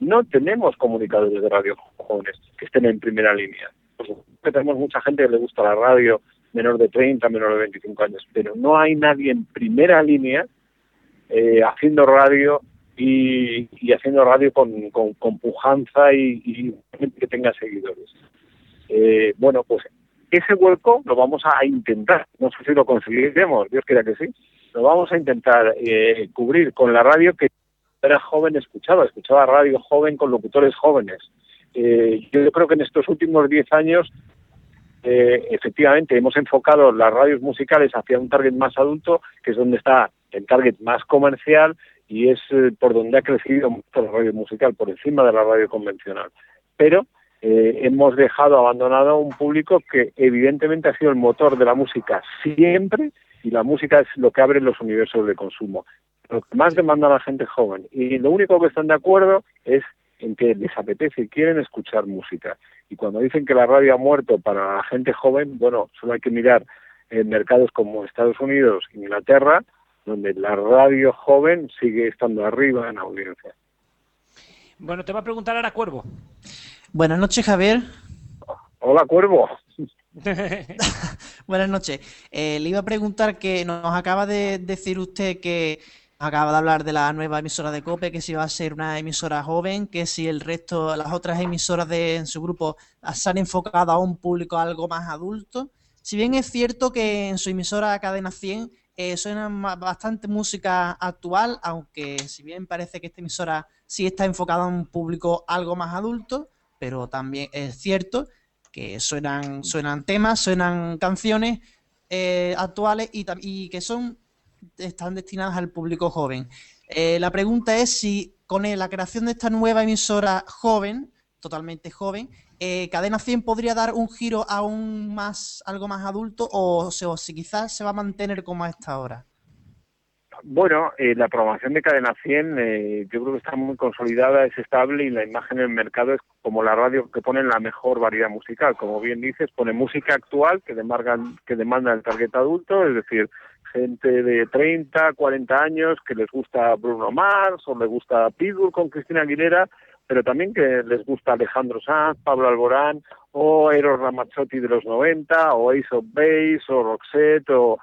[0.00, 3.70] No tenemos comunicadores de radio jóvenes que estén en primera línea.
[3.96, 4.06] Por
[4.42, 6.20] que tenemos mucha gente que le gusta la radio,
[6.52, 10.46] menor de 30, menor de 25 años, pero no hay nadie en primera línea
[11.28, 12.60] eh, haciendo radio
[12.96, 14.90] y, haciendo radio con,
[15.40, 16.74] pujanza y,
[17.18, 18.12] que tenga seguidores.
[18.88, 19.84] Eh, bueno, pues
[20.30, 24.26] ese hueco lo vamos a intentar, no sé si lo conseguiremos, Dios quiera que sí,
[24.74, 27.48] lo vamos a intentar eh, cubrir con la radio que
[28.06, 31.18] era joven escuchaba, escuchaba radio joven con locutores jóvenes.
[31.74, 34.12] Eh, yo creo que en estos últimos 10 años
[35.02, 39.78] eh, efectivamente hemos enfocado las radios musicales hacia un target más adulto, que es donde
[39.78, 41.76] está el target más comercial
[42.08, 45.42] y es eh, por donde ha crecido mucho la radio musical, por encima de la
[45.42, 46.30] radio convencional.
[46.76, 47.06] Pero
[47.46, 52.22] hemos dejado abandonado a un público que evidentemente ha sido el motor de la música
[52.42, 53.12] siempre
[53.42, 55.84] y la música es lo que abre los universos de consumo.
[56.30, 59.82] Lo que más demanda la gente joven y lo único que están de acuerdo es
[60.18, 62.56] en que les apetece y quieren escuchar música.
[62.88, 66.20] Y cuando dicen que la radio ha muerto para la gente joven, bueno, solo hay
[66.20, 66.64] que mirar
[67.10, 69.62] en mercados como Estados Unidos, Inglaterra,
[70.06, 73.54] donde la radio joven sigue estando arriba en audiencia.
[74.78, 76.04] Bueno, te va a preguntar ahora Cuervo.
[76.92, 77.80] Buenas noches, Javier.
[78.80, 79.48] Hola, Cuervo.
[81.46, 82.00] Buenas noches.
[82.30, 85.80] Eh, le iba a preguntar que nos acaba de decir usted que
[86.24, 88.98] acaba de hablar de la nueva emisora de COPE, que si va a ser una
[88.98, 92.76] emisora joven, que si el resto, las otras emisoras de su grupo
[93.12, 95.70] se han enfocado a un público algo más adulto.
[96.02, 101.58] Si bien es cierto que en su emisora Cadena 100 eh, suena bastante música actual,
[101.62, 105.94] aunque si bien parece que esta emisora sí está enfocada a un público algo más
[105.94, 106.48] adulto,
[106.78, 108.28] pero también es cierto
[108.70, 111.60] que suenan, suenan temas, suenan canciones
[112.08, 114.18] eh, actuales y, y que son
[114.78, 116.48] están destinadas al público joven.
[116.88, 121.10] Eh, la pregunta es si con la creación de esta nueva emisora joven,
[121.40, 122.28] totalmente joven,
[122.60, 127.16] eh, Cadena 100 podría dar un giro aún más, algo más adulto o, se- o
[127.16, 129.26] si quizás se va a mantener como a esta hora.
[130.42, 134.56] Bueno, eh, la programación de Cadena 100 eh, yo creo que está muy consolidada, es
[134.58, 137.98] estable y la imagen en el mercado es como la radio que pone la mejor
[137.98, 138.76] variedad musical.
[138.76, 143.30] Como bien dices, pone música actual que demanda, que demanda el target adulto, es decir,
[143.74, 148.88] gente de 30, 40 años que les gusta Bruno Mars o les gusta Pitbull con
[148.88, 149.68] Cristina Aguilera,
[150.06, 153.02] pero también que les gusta Alejandro Sanz, Pablo Alborán
[153.32, 157.78] o Eros Ramazzotti de los 90 o Ace of Base o Roxette o,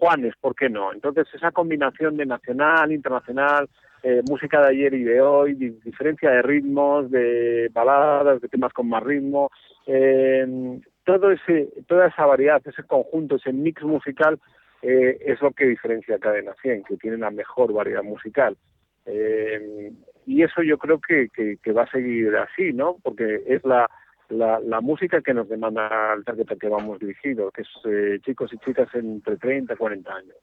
[0.00, 0.92] Juanes, ¿por qué no?
[0.92, 3.68] Entonces esa combinación de nacional, internacional,
[4.02, 8.72] eh, música de ayer y de hoy, di- diferencia de ritmos, de baladas, de temas
[8.72, 9.50] con más ritmo,
[9.86, 14.38] eh, todo ese, toda esa variedad, ese conjunto, ese mix musical
[14.82, 18.56] eh, es lo que diferencia a Cadena 100, que tiene la mejor variedad musical.
[19.06, 19.92] Eh,
[20.26, 22.98] y eso yo creo que, que, va a seguir así, ¿no?
[23.02, 23.88] Porque es la,
[24.28, 28.52] la, música que nos demanda el target al que vamos dirigido, que es eh, chicos
[28.52, 30.36] y chicas entre 30 y 40 años.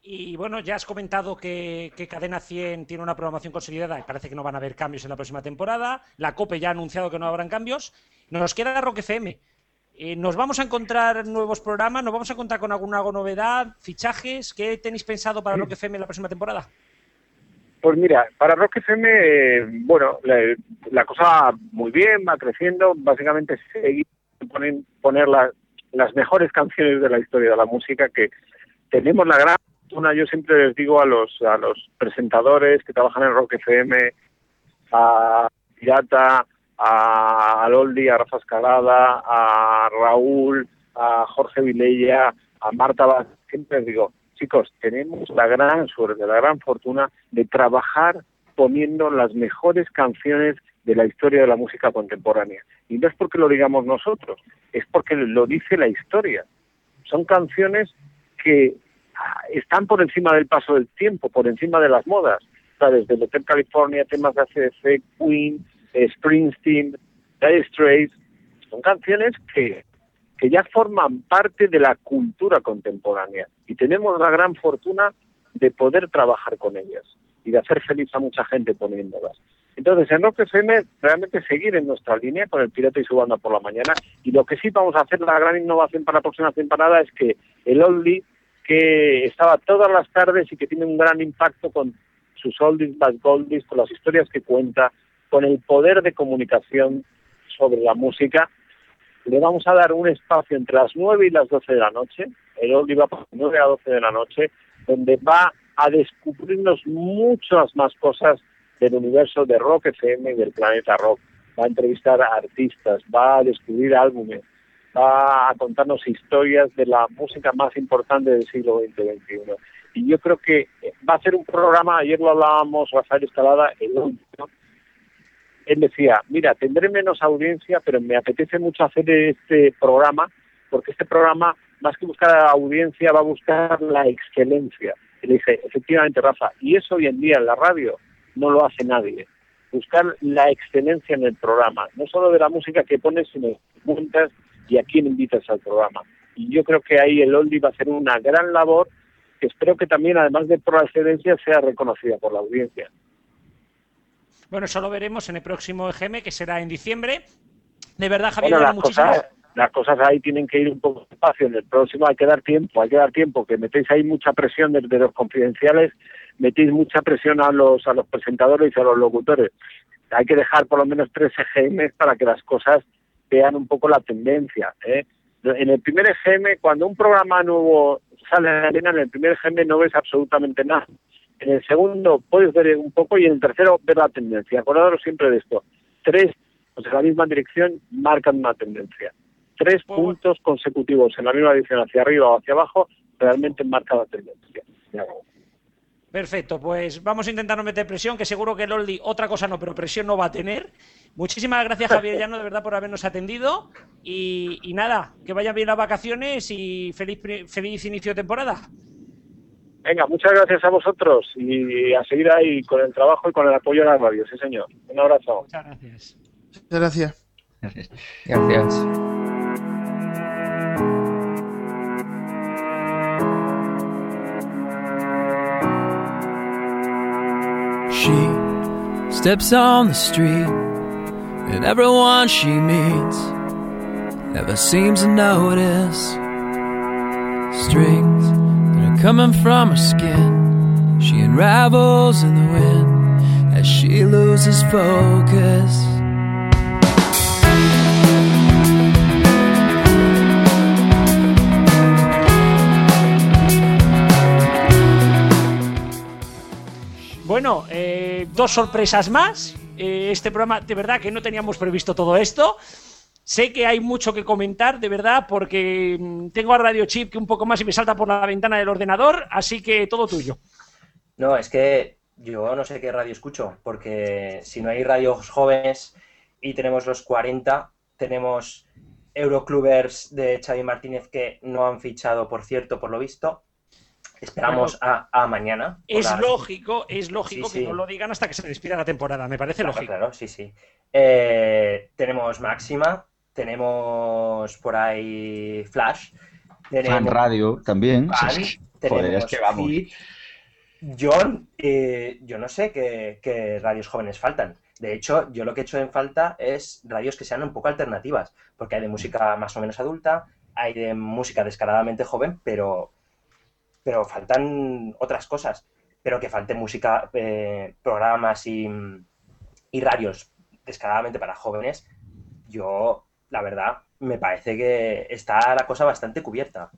[0.00, 4.30] Y bueno, ya has comentado que, que Cadena 100 tiene una programación consolidada y parece
[4.30, 6.02] que no van a haber cambios en la próxima temporada.
[6.16, 7.92] La COPE ya ha anunciado que no habrán cambios.
[8.30, 9.38] Nos queda Rock FM.
[10.00, 12.04] Eh, ¿Nos vamos a encontrar nuevos programas?
[12.04, 13.74] ¿Nos vamos a encontrar con alguna novedad?
[13.80, 14.54] ¿Fichajes?
[14.54, 16.68] ¿Qué tenéis pensado para Rock FM la próxima temporada?
[17.80, 20.36] Pues mira, para Rock FM, eh, bueno, la,
[20.92, 24.06] la cosa va muy bien, va creciendo, básicamente seguir
[24.50, 25.50] poner, poner la-
[25.92, 28.30] las mejores canciones de la historia de la música que
[28.90, 33.22] tenemos la gran fortuna, yo siempre les digo a los a los presentadores que trabajan
[33.24, 33.96] en Rock FM,
[34.92, 36.46] a Pirata,
[36.78, 43.82] a, a Loldi, a Rafa Escalada, a Raúl, a Jorge Vilella, a Marta Vaz, siempre
[43.82, 48.24] digo, chicos, tenemos la gran suerte, la gran fortuna de trabajar
[48.54, 52.62] poniendo las mejores canciones de la historia de la música contemporánea.
[52.88, 54.40] Y no es porque lo digamos nosotros,
[54.72, 56.44] es porque lo dice la historia.
[57.04, 57.94] Son canciones
[58.42, 58.74] que
[59.14, 62.42] ah, están por encima del paso del tiempo, por encima de las modas.
[62.78, 63.08] ¿Sabes?
[63.08, 66.96] Desde Hotel California, temas de ACDC, Queen, Springsteen,
[67.40, 68.14] Dire Straits.
[68.70, 69.84] Son canciones que,
[70.38, 73.48] que ya forman parte de la cultura contemporánea.
[73.66, 75.12] Y tenemos la gran fortuna
[75.54, 77.04] de poder trabajar con ellas
[77.44, 79.38] y de hacer feliz a mucha gente poniéndolas.
[79.76, 83.36] Entonces, en Rock FM, realmente seguir en nuestra línea con el Pirata y su banda
[83.36, 83.94] por la mañana.
[84.24, 87.10] Y lo que sí vamos a hacer, la gran innovación para la próxima temporada, es
[87.12, 88.24] que el Oldie,
[88.64, 91.94] que estaba todas las tardes y que tiene un gran impacto con
[92.34, 94.92] sus oldies, bad goldies, con las historias que cuenta,
[95.30, 97.04] con el poder de comunicación
[97.56, 98.50] sobre la música,
[99.24, 102.26] le vamos a dar un espacio entre las 9 y las 12 de la noche,
[102.60, 104.50] el Oldie va por 9 a 12 de la noche,
[104.86, 108.40] donde va a descubrirnos muchas más cosas
[108.80, 111.20] del universo de Rock FM y del planeta Rock.
[111.58, 114.42] Va a entrevistar a artistas, va a descubrir álbumes,
[114.96, 119.54] va a contarnos historias de la música más importante del siglo XX-XXI.
[119.94, 120.68] Y yo creo que
[121.08, 124.48] va a ser un programa, ayer lo hablábamos, Rafael Escalada, el último,
[125.68, 130.30] él decía, mira, tendré menos audiencia, pero me apetece mucho hacer este programa,
[130.70, 134.94] porque este programa, más que buscar a la audiencia, va a buscar la excelencia.
[135.22, 137.98] Y le dije, efectivamente, Rafa, y eso hoy en día en la radio
[138.34, 139.26] no lo hace nadie.
[139.70, 143.80] Buscar la excelencia en el programa, no solo de la música que pones, sino que
[143.84, 144.32] cuentas
[144.68, 146.00] y a quién invitas al programa.
[146.34, 148.88] Y yo creo que ahí el Oldie va a hacer una gran labor
[149.38, 152.90] que espero que también, además de por la excelencia, sea reconocida por la audiencia.
[154.50, 157.22] Bueno, eso lo veremos en el próximo EGM, que será en diciembre.
[157.98, 161.06] De verdad, Javier, Bueno, las muchísimas cosas, las cosas ahí tienen que ir un poco
[161.10, 161.48] despacio.
[161.48, 164.32] En el próximo hay que dar tiempo, hay que dar tiempo, que metéis ahí mucha
[164.32, 165.92] presión desde los confidenciales,
[166.38, 169.50] metéis mucha presión a los, a los presentadores y a los locutores.
[170.10, 172.84] Hay que dejar por lo menos tres EGM para que las cosas
[173.28, 174.72] vean un poco la tendencia.
[174.86, 175.04] ¿eh?
[175.42, 178.00] En el primer EGM, cuando un programa nuevo
[178.30, 180.86] sale a la arena, en el primer EGM no ves absolutamente nada.
[181.40, 184.60] En el segundo puedes ver un poco y en el tercero ver la tendencia.
[184.60, 185.64] Acordaros siempre de esto.
[186.04, 186.34] Tres,
[186.74, 189.12] pues en la misma dirección, marcan una tendencia.
[189.56, 192.88] Tres puntos consecutivos en la misma dirección, hacia arriba o hacia abajo,
[193.18, 194.62] realmente marcan la tendencia.
[196.10, 199.46] Perfecto, pues vamos a intentar no meter presión, que seguro que el Oldie otra cosa
[199.46, 200.72] no, pero presión no va a tener.
[201.16, 203.70] Muchísimas gracias, Javier Llano, de verdad, por habernos atendido.
[204.02, 208.56] Y, y nada, que vayan bien las vacaciones y feliz, feliz inicio de temporada.
[209.82, 213.54] Venga, muchas gracias a vosotros y a seguir ahí con el trabajo y con el
[213.54, 214.66] apoyo a la radio, sí señor.
[214.88, 215.42] Un abrazo.
[215.42, 216.18] Muchas gracias.
[217.60, 217.90] Gracias.
[218.26, 218.86] Gracias.
[227.90, 230.46] She steps on the street,
[231.50, 233.18] and everyone she meets
[234.32, 236.12] never seems to notice
[237.66, 238.37] strings
[239.00, 240.98] coming from her skin.
[241.00, 245.72] She unravels in the wind as she loses focus.
[257.24, 259.54] Bueno, eh, dos sorpresas más.
[259.76, 262.56] Eh, este programa, de verdad que no teníamos previsto todo esto.
[263.30, 267.18] Sé que hay mucho que comentar, de verdad, porque mm, tengo a Radio Chip que
[267.18, 270.38] un poco más y me salta por la ventana del ordenador, así que todo tuyo.
[271.18, 275.94] No, es que yo no sé qué radio escucho, porque si no hay radios jóvenes
[276.40, 278.66] y tenemos los 40, tenemos
[279.12, 283.42] Euroclubers de Xavi Martínez que no han fichado, por cierto, por lo visto.
[284.22, 285.80] Esperamos a, a mañana.
[285.86, 287.60] Es lógico, es lógico Sí, sí.
[287.60, 289.92] que no lo digan hasta que se despida la temporada, me parece Claro, lógico.
[289.92, 290.50] claro, sí, sí.
[290.94, 293.04] Eh, tenemos Máxima,
[293.38, 296.12] tenemos por ahí Flash,
[296.70, 298.10] tenemos Fan Radio también.
[298.12, 298.42] Fan,
[298.80, 299.70] tenemos que vamos.
[300.98, 304.56] John, eh, yo no sé qué, qué radios jóvenes faltan.
[304.80, 307.68] De hecho, yo lo que he hecho en falta es radios que sean un poco
[307.68, 312.92] alternativas, porque hay de música más o menos adulta, hay de música descaradamente joven, pero,
[313.84, 315.64] pero faltan otras cosas.
[316.02, 318.68] Pero que falte música, eh, programas y,
[319.70, 320.32] y radios
[320.66, 321.86] descaradamente para jóvenes,
[322.48, 326.70] yo, la verdad, me parece que está la cosa bastante cubierta.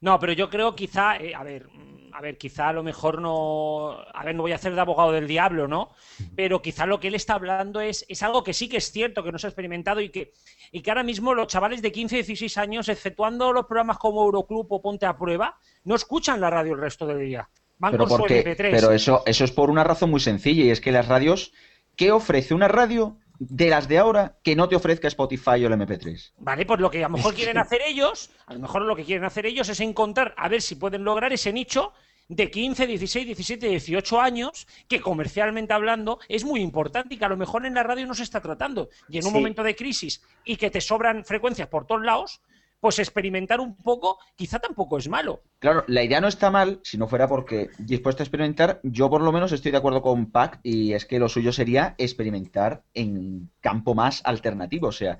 [0.00, 3.20] No, pero yo creo quizá, eh, a ver, mm, a ver, quizá a lo mejor
[3.20, 5.90] no, a ver, no voy a hacer de abogado del diablo, ¿no?
[6.34, 9.22] Pero quizá lo que él está hablando es, es algo que sí que es cierto,
[9.22, 10.32] que no se ha experimentado y que,
[10.70, 14.66] y que ahora mismo los chavales de 15, 16 años, exceptuando los programas como Euroclub
[14.70, 17.48] o Ponte a Prueba, no escuchan la radio el resto del día.
[17.78, 18.70] Van Pero, con su porque, MP3.
[18.70, 21.52] pero eso, eso es por una razón muy sencilla y es que las radios,
[21.96, 25.72] ¿qué ofrece una radio de las de ahora que no te ofrezca Spotify o el
[25.74, 26.32] MP3?
[26.38, 29.04] Vale, pues lo que a lo mejor quieren hacer ellos, a lo mejor lo que
[29.04, 31.92] quieren hacer ellos es encontrar, a ver si pueden lograr ese nicho
[32.28, 37.28] de 15, 16, 17, 18 años, que comercialmente hablando es muy importante y que a
[37.28, 38.88] lo mejor en la radio no se está tratando.
[39.08, 39.36] Y en un Sí.
[39.36, 42.40] momento de crisis y que te sobran frecuencias por todos lados,
[42.80, 45.42] pues experimentar un poco quizá tampoco es malo.
[45.58, 49.22] Claro, la idea no está mal si no fuera porque dispuesto a experimentar, yo por
[49.22, 53.50] lo menos estoy de acuerdo con Pac y es que lo suyo sería experimentar en
[53.60, 55.18] campo más alternativo, o sea,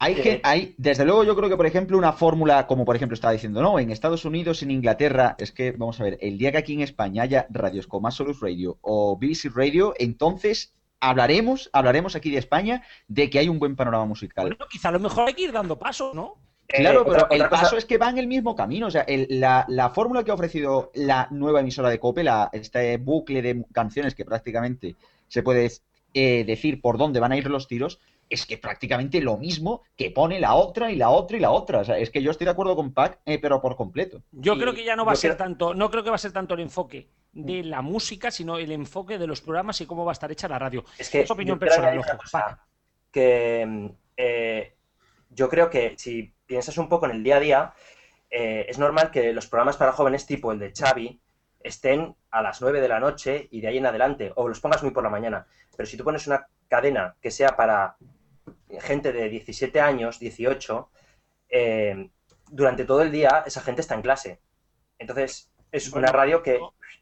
[0.00, 3.14] hay que, hay, desde luego yo creo que por ejemplo una fórmula como por ejemplo
[3.14, 6.52] estaba diciendo, no, en Estados Unidos, en Inglaterra, es que vamos a ver, el día
[6.52, 12.16] que aquí en España haya radios como Absolute Radio o BBC Radio, entonces hablaremos, hablaremos
[12.16, 14.48] aquí de España de que hay un buen panorama musical.
[14.48, 16.36] Bueno, quizá a lo mejor hay que ir dando paso, ¿no?
[16.66, 18.88] Claro, Eh, pero otra- el otra cosa- paso es que va en el mismo camino.
[18.88, 22.50] O sea, el- la, la fórmula que ha ofrecido la nueva emisora de Cope, la,
[22.52, 24.96] este bucle de canciones que prácticamente
[25.28, 25.70] se puede
[26.14, 28.00] eh, decir por dónde van a ir los tiros,
[28.30, 31.78] es que prácticamente lo mismo que pone la otra y la otra y la otra.
[31.80, 34.22] O sea, es que yo estoy de acuerdo con Pac, eh, pero por completo.
[34.32, 36.16] Yo Y creo que ya no va a ser creo- tanto, no creo que va
[36.16, 37.08] a ser tanto el enfoque
[37.38, 40.48] de la música, sino el enfoque de los programas y cómo va a estar hecha
[40.48, 40.84] la radio.
[40.98, 42.18] Es que es opinión personal, ojo.
[42.18, 42.66] cosa,
[43.12, 43.86] que mm,
[44.16, 44.74] eh,
[45.30, 47.72] yo creo que si piensas un poco en el día a día,
[48.28, 51.20] eh, es normal que los programas para jóvenes tipo el de Xavi
[51.60, 54.82] estén a las 9 de la noche y de ahí en adelante, o los pongas
[54.82, 55.46] muy por la mañana.
[55.76, 57.96] Pero si tú pones una cadena que sea para
[58.80, 60.90] gente de 17 años, 18,
[61.50, 62.10] eh,
[62.50, 64.40] durante todo el día esa gente está en clase.
[64.98, 66.58] Entonces, es una radio que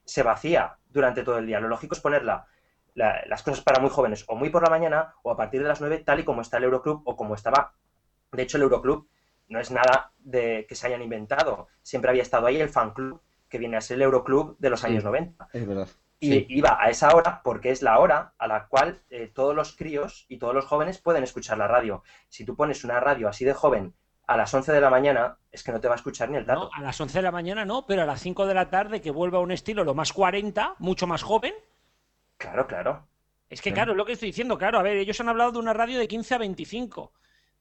[0.06, 1.60] se vacía durante todo el día.
[1.60, 2.46] Lo lógico es ponerla
[2.94, 5.68] la- las cosas para muy jóvenes o muy por la mañana o a partir de
[5.68, 7.74] las 9, tal y como está el Euroclub o como estaba.
[8.32, 9.06] De hecho, el Euroclub
[9.48, 11.68] no es nada de que se hayan inventado.
[11.82, 14.82] Siempre había estado ahí el fan club, que viene a ser el Euroclub de los
[14.84, 15.48] años 90.
[15.52, 15.88] Es verdad.
[16.18, 16.46] Y Sí.
[16.48, 20.24] iba a esa hora porque es la hora a la cual eh, todos los críos
[20.28, 22.02] y todos los jóvenes pueden escuchar la radio.
[22.30, 23.94] Si tú pones una radio así de joven
[24.26, 26.46] a las 11 de la mañana, es que no te va a escuchar ni el
[26.46, 26.64] tato.
[26.64, 29.00] No, a las 11 de la mañana no, pero a las 5 de la tarde
[29.00, 31.54] que vuelva a un estilo lo más 40, mucho más joven.
[32.36, 33.06] Claro, claro.
[33.48, 35.58] Es que claro, es lo que estoy diciendo, claro, a ver, ellos han hablado de
[35.58, 37.12] una radio de 15 a 25.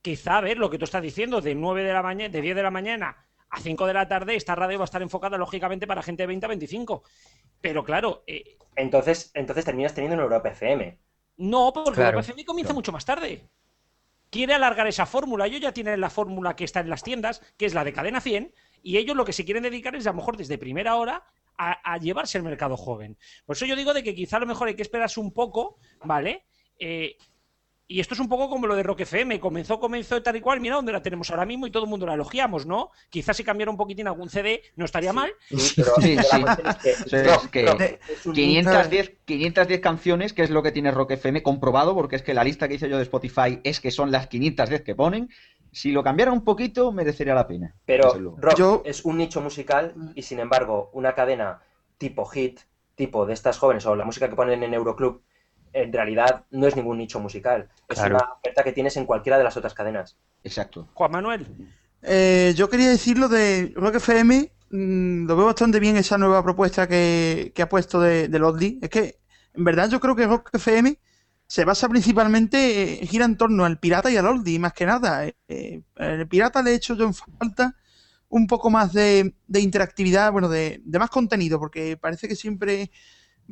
[0.01, 2.55] Quizá, a ver, lo que tú estás diciendo, de 9 de la mañana, de 10
[2.55, 3.15] de la mañana
[3.49, 6.27] a 5 de la tarde, esta radio va a estar enfocada lógicamente para gente de
[6.27, 7.03] 20 a 25.
[7.61, 10.97] Pero claro, eh, Entonces, entonces terminas teniendo un Europa FM.
[11.37, 13.47] no, porque Claro, el PCM comienza mucho más tarde.
[14.35, 15.45] Quiere alargar esa fórmula.
[15.45, 18.19] Ellos ya tienen la fórmula que está en las tiendas, que es la de cadena
[18.19, 18.53] 100,
[18.83, 21.23] y ellos lo que se quieren dedicar es a lo mejor desde primera hora
[21.57, 23.17] a, llevarse el mercado joven.
[23.45, 25.77] Por eso yo digo de que quizá a lo mejor hay que esperarse un poco,
[26.03, 26.43] ¿vale?
[26.77, 27.15] Eh,
[27.87, 29.39] y esto es un poco como lo de Rock FM.
[29.39, 30.59] Comenzó, comenzó tal y cual.
[30.59, 32.89] Mira dónde la tenemos ahora mismo y todo el mundo la elogiamos, ¿no?
[33.09, 35.31] Quizás si cambiara un poquitín algún CD no estaría mal.
[35.49, 36.15] Sí, sí.
[36.15, 37.99] Eso es que
[38.33, 42.43] 510, 510 canciones, que es lo que tiene Rock FM comprobado, porque es que la
[42.43, 45.29] lista que hice yo de Spotify es que son las 510 que ponen.
[45.71, 47.75] Si lo cambiara un poquito, merecería la pena.
[47.85, 51.61] Pero rock es un nicho musical y sin embargo una cadena
[51.97, 52.61] tipo hit,
[52.95, 55.21] tipo de estas jóvenes o la música que ponen en Euroclub,
[55.75, 57.67] en realidad no es ningún nicho musical.
[57.89, 58.15] Es Claro.
[58.15, 60.15] una oferta que tienes en cualquiera de las otras cadenas.
[60.43, 60.87] Exacto.
[60.93, 61.45] Juan Manuel.
[62.01, 66.41] Eh, yo quería decir lo de Rock FM, mm, lo veo bastante bien esa nueva
[66.43, 68.79] propuesta que, que ha puesto de, de Lodley.
[68.81, 69.19] Es que,
[69.53, 70.97] en verdad, yo creo que Rock FM
[71.47, 75.25] se basa principalmente, eh, gira en torno al pirata y al oldie, más que nada.
[75.25, 77.75] Eh, eh, el pirata le he hecho yo en falta
[78.29, 82.91] un poco más de, de interactividad, bueno, de, de más contenido, porque parece que siempre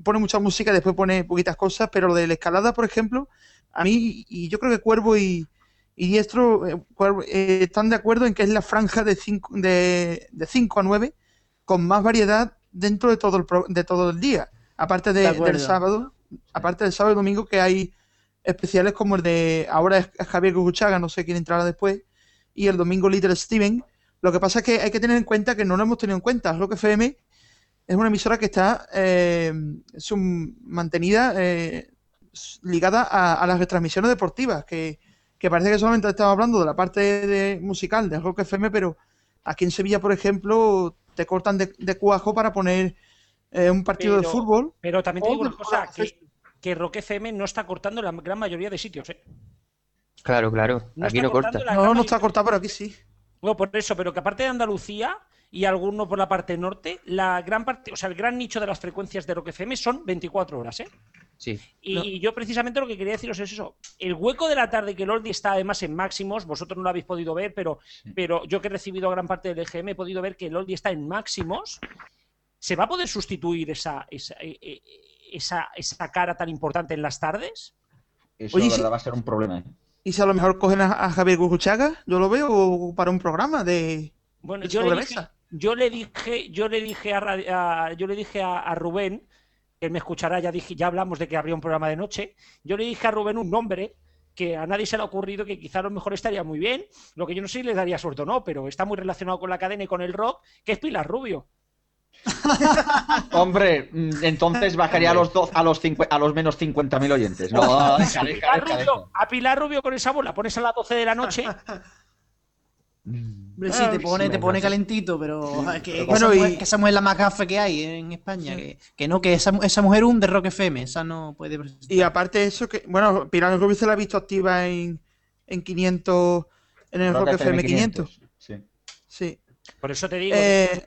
[0.03, 3.29] pone mucha música después pone poquitas cosas, pero lo de la escalada, por ejemplo,
[3.73, 5.47] a mí, y yo creo que Cuervo y,
[5.95, 6.81] y Diestro eh,
[7.27, 10.83] eh, están de acuerdo en que es la franja de 5 de, de cinco a
[10.83, 11.13] 9
[11.65, 14.49] con más variedad dentro de todo el, pro- de todo el día.
[14.77, 15.53] Aparte de- De acuerdo.
[15.57, 16.13] del sábado,
[16.53, 17.93] aparte del sábado y domingo que hay
[18.43, 22.01] especiales como el de ahora es Javier Guguchaga, no sé quién entrará después,
[22.53, 23.83] y el domingo Little Steven.
[24.21, 26.15] Lo que pasa es que hay que tener en cuenta que no lo hemos tenido
[26.17, 26.53] en cuenta.
[26.57, 27.17] Rock FM
[27.87, 29.53] es una emisora que está eh,
[30.63, 31.89] mantenida eh,
[32.61, 34.99] ligada a, a las retransmisiones deportivas, que,
[35.37, 38.97] que parece que solamente estamos hablando de la parte de, musical de Rock FM, pero
[39.43, 42.95] aquí en Sevilla, por ejemplo, te cortan de, de cuajo para poner
[43.51, 44.73] eh, un partido de fútbol.
[44.79, 46.19] Pero también te digo una cosa, que,
[46.59, 49.21] que Rock FM no está cortando la gran mayoría de sitios, ¿eh?
[50.23, 50.91] Claro, claro.
[50.95, 51.59] No Aquí no corta.
[51.75, 52.95] No, no está cortado, pero aquí sí.
[53.41, 55.17] Bueno, por eso, pero que aparte de Andalucía
[55.53, 58.65] y alguno por la parte norte, la gran parte, o sea, el gran nicho de
[58.65, 60.87] las frecuencias de Rock FM son 24 horas, ¿eh?
[61.37, 61.61] Sí.
[61.79, 63.75] Y yo precisamente lo que quería deciros es eso.
[63.99, 66.89] El hueco de la tarde que el Oldie está además en máximos, vosotros no lo
[66.89, 67.77] habéis podido ver, pero,
[68.15, 70.73] pero yo que he recibido gran parte del EGM he podido ver que el Oldie
[70.73, 71.79] está en máximos.
[72.57, 74.81] ¿Se va a poder sustituir esa, esa, eh, eh,
[75.33, 77.75] esa, esa cara tan importante en las tardes?
[78.39, 79.59] Eso Oye, la verdad va a ser un problema.
[79.59, 79.63] ¿eh?
[80.03, 83.19] Y si a lo mejor cogen a, a Javier Guguchaga, yo lo veo para un
[83.19, 85.33] programa de, Bueno, de yo le, dije, sobremesa.
[85.55, 89.27] Yo le dije, yo le dije a, yo le dije a, a Rubén,
[89.79, 92.35] que él me escuchará, ya dije, ya hablamos de que habría un programa de noche.
[92.63, 93.95] Yo le dije a Rubén un nombre
[94.33, 96.83] que a nadie se le ha ocurrido que quizá a lo mejor estaría muy bien.
[97.15, 99.39] Lo que yo no sé si le daría suerte o no, pero está muy relacionado
[99.39, 101.47] con la cadena y con el rock, que es Pilar Rubio.
[103.31, 107.51] Hombre, mm, entonces bajaría a los, 12 a los, cincu- a los menos 50.000 oyentes.
[107.51, 108.61] No, deja, a, deja, Pilar.
[108.79, 111.45] Rubio, a Pilar Rubio con esa bola, pones a las 12 de la noche.
[113.05, 116.63] Hombre, sí, te pone, te pone calentito, pero es que, Bueno, esa y- mujer, que
[116.63, 118.55] esa mujer es la más gafe que hay en España.
[118.55, 121.91] Que, que no, que esa, esa mujer un de Rock FM, esa no puede presentar.
[121.91, 124.99] Y aparte de eso, que bueno, Pilar Rubio se la ha visto activa en,
[125.47, 126.45] en 500,
[126.91, 128.21] en el Rock, FM 500.
[128.37, 128.53] Sí.
[129.07, 129.39] Sí.
[129.81, 130.85] Por eso te digo, Eh,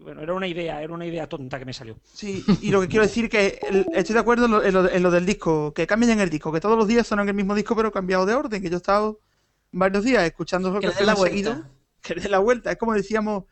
[0.00, 1.98] bueno, era una idea, era una idea tonta que me salió.
[2.14, 4.90] Sí, y lo que quiero decir que el- estoy de acuerdo en lo, en lo-
[4.90, 7.34] en lo del disco, que cambien en el disco, que todos los días suenan el
[7.34, 9.20] mismo disco pero cambiado de orden, que yo he estado
[9.72, 11.54] varios días escuchando Que le la vuelta.
[11.54, 11.64] seguido,
[12.02, 13.44] que le den la vuelta, es como decíamos,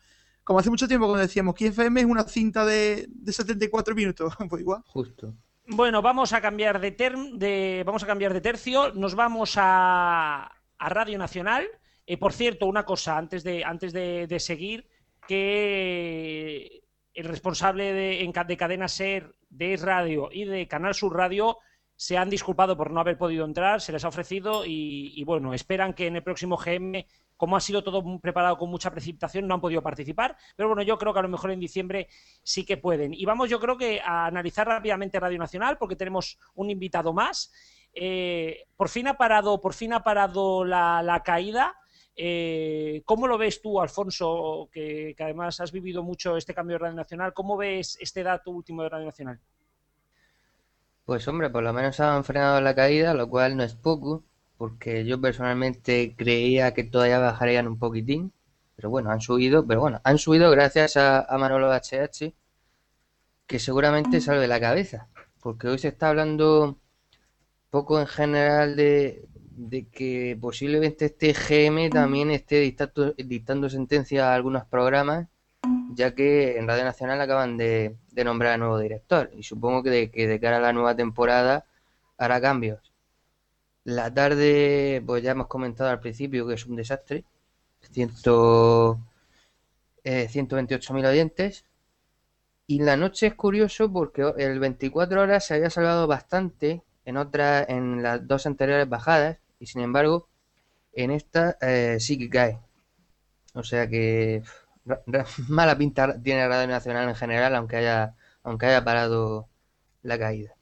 [0.44, 4.34] como hace mucho tiempo cuando decíamos que FM es una cinta de, de 74 minutos,
[4.48, 4.82] pues igual.
[4.86, 5.34] Justo.
[5.68, 10.44] Bueno, vamos a cambiar de, term, de vamos a cambiar de tercio, nos vamos a,
[10.78, 11.66] a Radio Nacional.
[12.06, 14.88] Eh, por cierto, una cosa antes de antes de, de seguir
[15.26, 16.84] que
[17.14, 21.58] el responsable de, de Cadena Ser, de Radio y de Canal Sur Radio
[21.96, 25.94] se han disculpado por no haber podido entrar, se les ha ofrecido y, bueno, esperan
[25.94, 27.06] que en el próximo GM
[27.36, 30.36] como ha sido todo preparado con mucha precipitación, no han podido participar.
[30.56, 32.08] Pero bueno, yo creo que a lo mejor en diciembre
[32.42, 33.12] sí que pueden.
[33.12, 37.52] Y vamos, yo creo que a analizar rápidamente Radio Nacional, porque tenemos un invitado más.
[37.92, 41.76] Eh, por fin ha parado, por fin ha parado la, la caída.
[42.14, 46.84] Eh, ¿Cómo lo ves tú, Alfonso, que, que además has vivido mucho este cambio de
[46.84, 47.34] Radio Nacional?
[47.34, 49.40] ¿Cómo ves este dato último de Radio Nacional?
[51.06, 54.24] Pues hombre, por lo menos han frenado la caída, lo cual no es poco,
[54.58, 58.32] porque yo personalmente creía que todavía bajarían un poquitín,
[58.76, 62.34] pero bueno, han subido, pero bueno, han subido gracias a, a Manolo HH,
[63.46, 65.08] que seguramente salve la cabeza,
[65.42, 66.78] porque hoy se está hablando
[67.70, 74.34] poco en general de, de que posiblemente este GM también esté dictando, dictando sentencia a
[74.34, 75.28] algunos programas,
[75.94, 79.90] ya que en Radio Nacional acaban de, de nombrar a nuevo director y supongo que
[79.90, 81.66] de, cara a la nueva temporada
[82.18, 82.92] hará cambios.
[83.84, 87.24] La tarde, pues ya hemos comentado al principio que es un desastre.
[90.04, 91.64] Eh, 128.000 oyentes.
[92.66, 97.62] Y la noche es curioso porque el 24 horas se había salvado bastante en otra,
[97.62, 100.28] en las dos anteriores bajadas y sin embargo
[100.92, 102.58] en esta eh, sí que cae.
[103.54, 104.42] O sea que
[105.48, 109.48] mala pinta tiene Radio Nacional en general, aunque haya, aunque haya parado
[110.02, 110.56] la caída.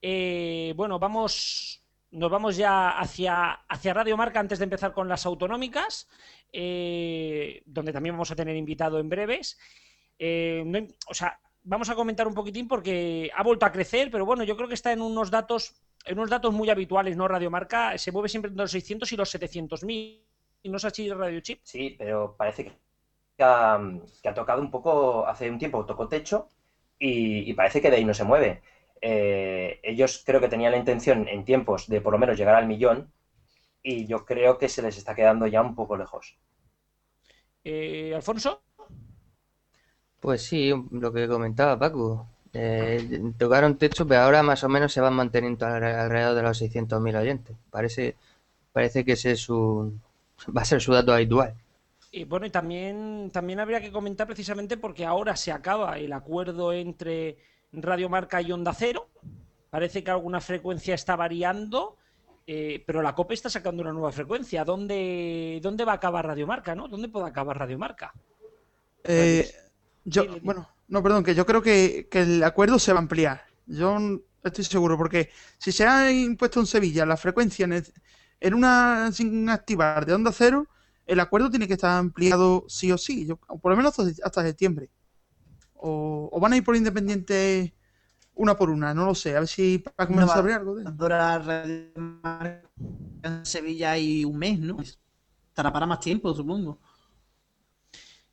[0.00, 5.26] Eh, bueno, vamos, nos vamos ya hacia, hacia Radio Marca antes de empezar con las
[5.26, 6.08] autonómicas,
[6.52, 9.58] eh, donde también vamos a tener invitado en breves.
[10.18, 14.44] Eh, o sea, vamos a comentar un poquitín porque ha vuelto a crecer, pero bueno,
[14.44, 15.74] yo creo que está en unos datos,
[16.04, 17.28] en unos datos muy habituales, ¿no?
[17.28, 20.25] Radio Marca se mueve siempre entre los 600 y los 700 mil.
[20.66, 21.60] ¿Y no así Radio Chip?
[21.62, 22.72] Sí, pero parece que
[23.44, 23.80] ha,
[24.22, 26.48] que ha tocado un poco, hace un tiempo tocó techo
[26.98, 28.62] y, y parece que de ahí no se mueve.
[29.00, 32.66] Eh, ellos creo que tenían la intención en tiempos de por lo menos llegar al
[32.68, 33.12] millón
[33.82, 36.38] y yo creo que se les está quedando ya un poco lejos.
[37.64, 38.62] Eh, Alfonso.
[40.20, 42.26] Pues sí, lo que comentaba Paco.
[42.52, 46.58] Eh, tocaron techo, pero ahora más o menos se van manteniendo alre- alrededor de los
[46.58, 47.56] 600.000 oyentes.
[47.70, 48.16] Parece,
[48.72, 49.92] parece que ese es su,
[50.56, 51.54] va a ser su dato habitual.
[52.12, 56.72] Y bueno, y también, también habría que comentar precisamente porque ahora se acaba el acuerdo
[56.72, 57.36] entre
[57.72, 59.08] Radio Marca y Onda Cero.
[59.70, 61.96] Parece que alguna frecuencia está variando,
[62.46, 64.64] eh, pero la COPE está sacando una nueva frecuencia.
[64.64, 66.74] ¿Dónde, dónde va a acabar Radio Marca?
[66.74, 66.88] ¿no?
[66.88, 68.14] ¿Dónde puede acabar Radio Marca?
[69.04, 69.50] Eh,
[70.04, 73.42] yo, bueno, no, perdón, que yo creo que, que el acuerdo se va a ampliar.
[73.66, 73.98] Yo
[74.42, 77.92] estoy seguro, porque si se ha impuesto en Sevilla la frecuencia en, el-
[78.46, 80.66] en una sin activar de onda cero,
[81.06, 84.42] el acuerdo tiene que estar ampliado sí o sí, yo, por lo menos hasta, hasta
[84.42, 84.90] septiembre.
[85.74, 87.74] O, o van a ir por independiente
[88.34, 89.36] una por una, no lo sé.
[89.36, 91.42] A ver si Paco me No sabe algo de Dura
[93.22, 94.76] en Sevilla hay un mes, ¿no?
[94.80, 96.78] Estará para más tiempo, supongo.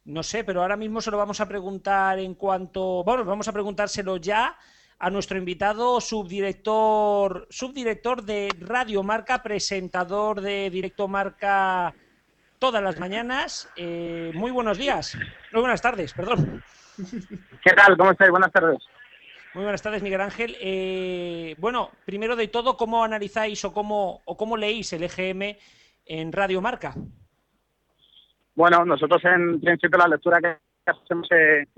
[0.06, 3.04] No sé, pero ahora mismo se lo vamos a preguntar en cuanto.
[3.04, 4.56] Bueno, vamos a preguntárselo ya
[5.00, 11.94] a nuestro invitado, subdirector, subdirector de Radio Marca, presentador de Directo Marca
[12.64, 13.70] todas las mañanas.
[13.76, 15.18] Eh, muy buenos días.
[15.52, 16.64] Muy buenas tardes, perdón.
[17.62, 17.98] ¿Qué tal?
[17.98, 18.32] ¿Cómo estáis?
[18.32, 18.80] Buenas tardes.
[19.54, 20.56] Muy buenas tardes, Miguel Ángel.
[20.62, 25.58] Eh, bueno, primero de todo, ¿cómo analizáis o cómo, o cómo leéis el EGM
[26.06, 26.94] en Radio Marca?
[28.56, 30.58] Bueno, nosotros en principio la lectura que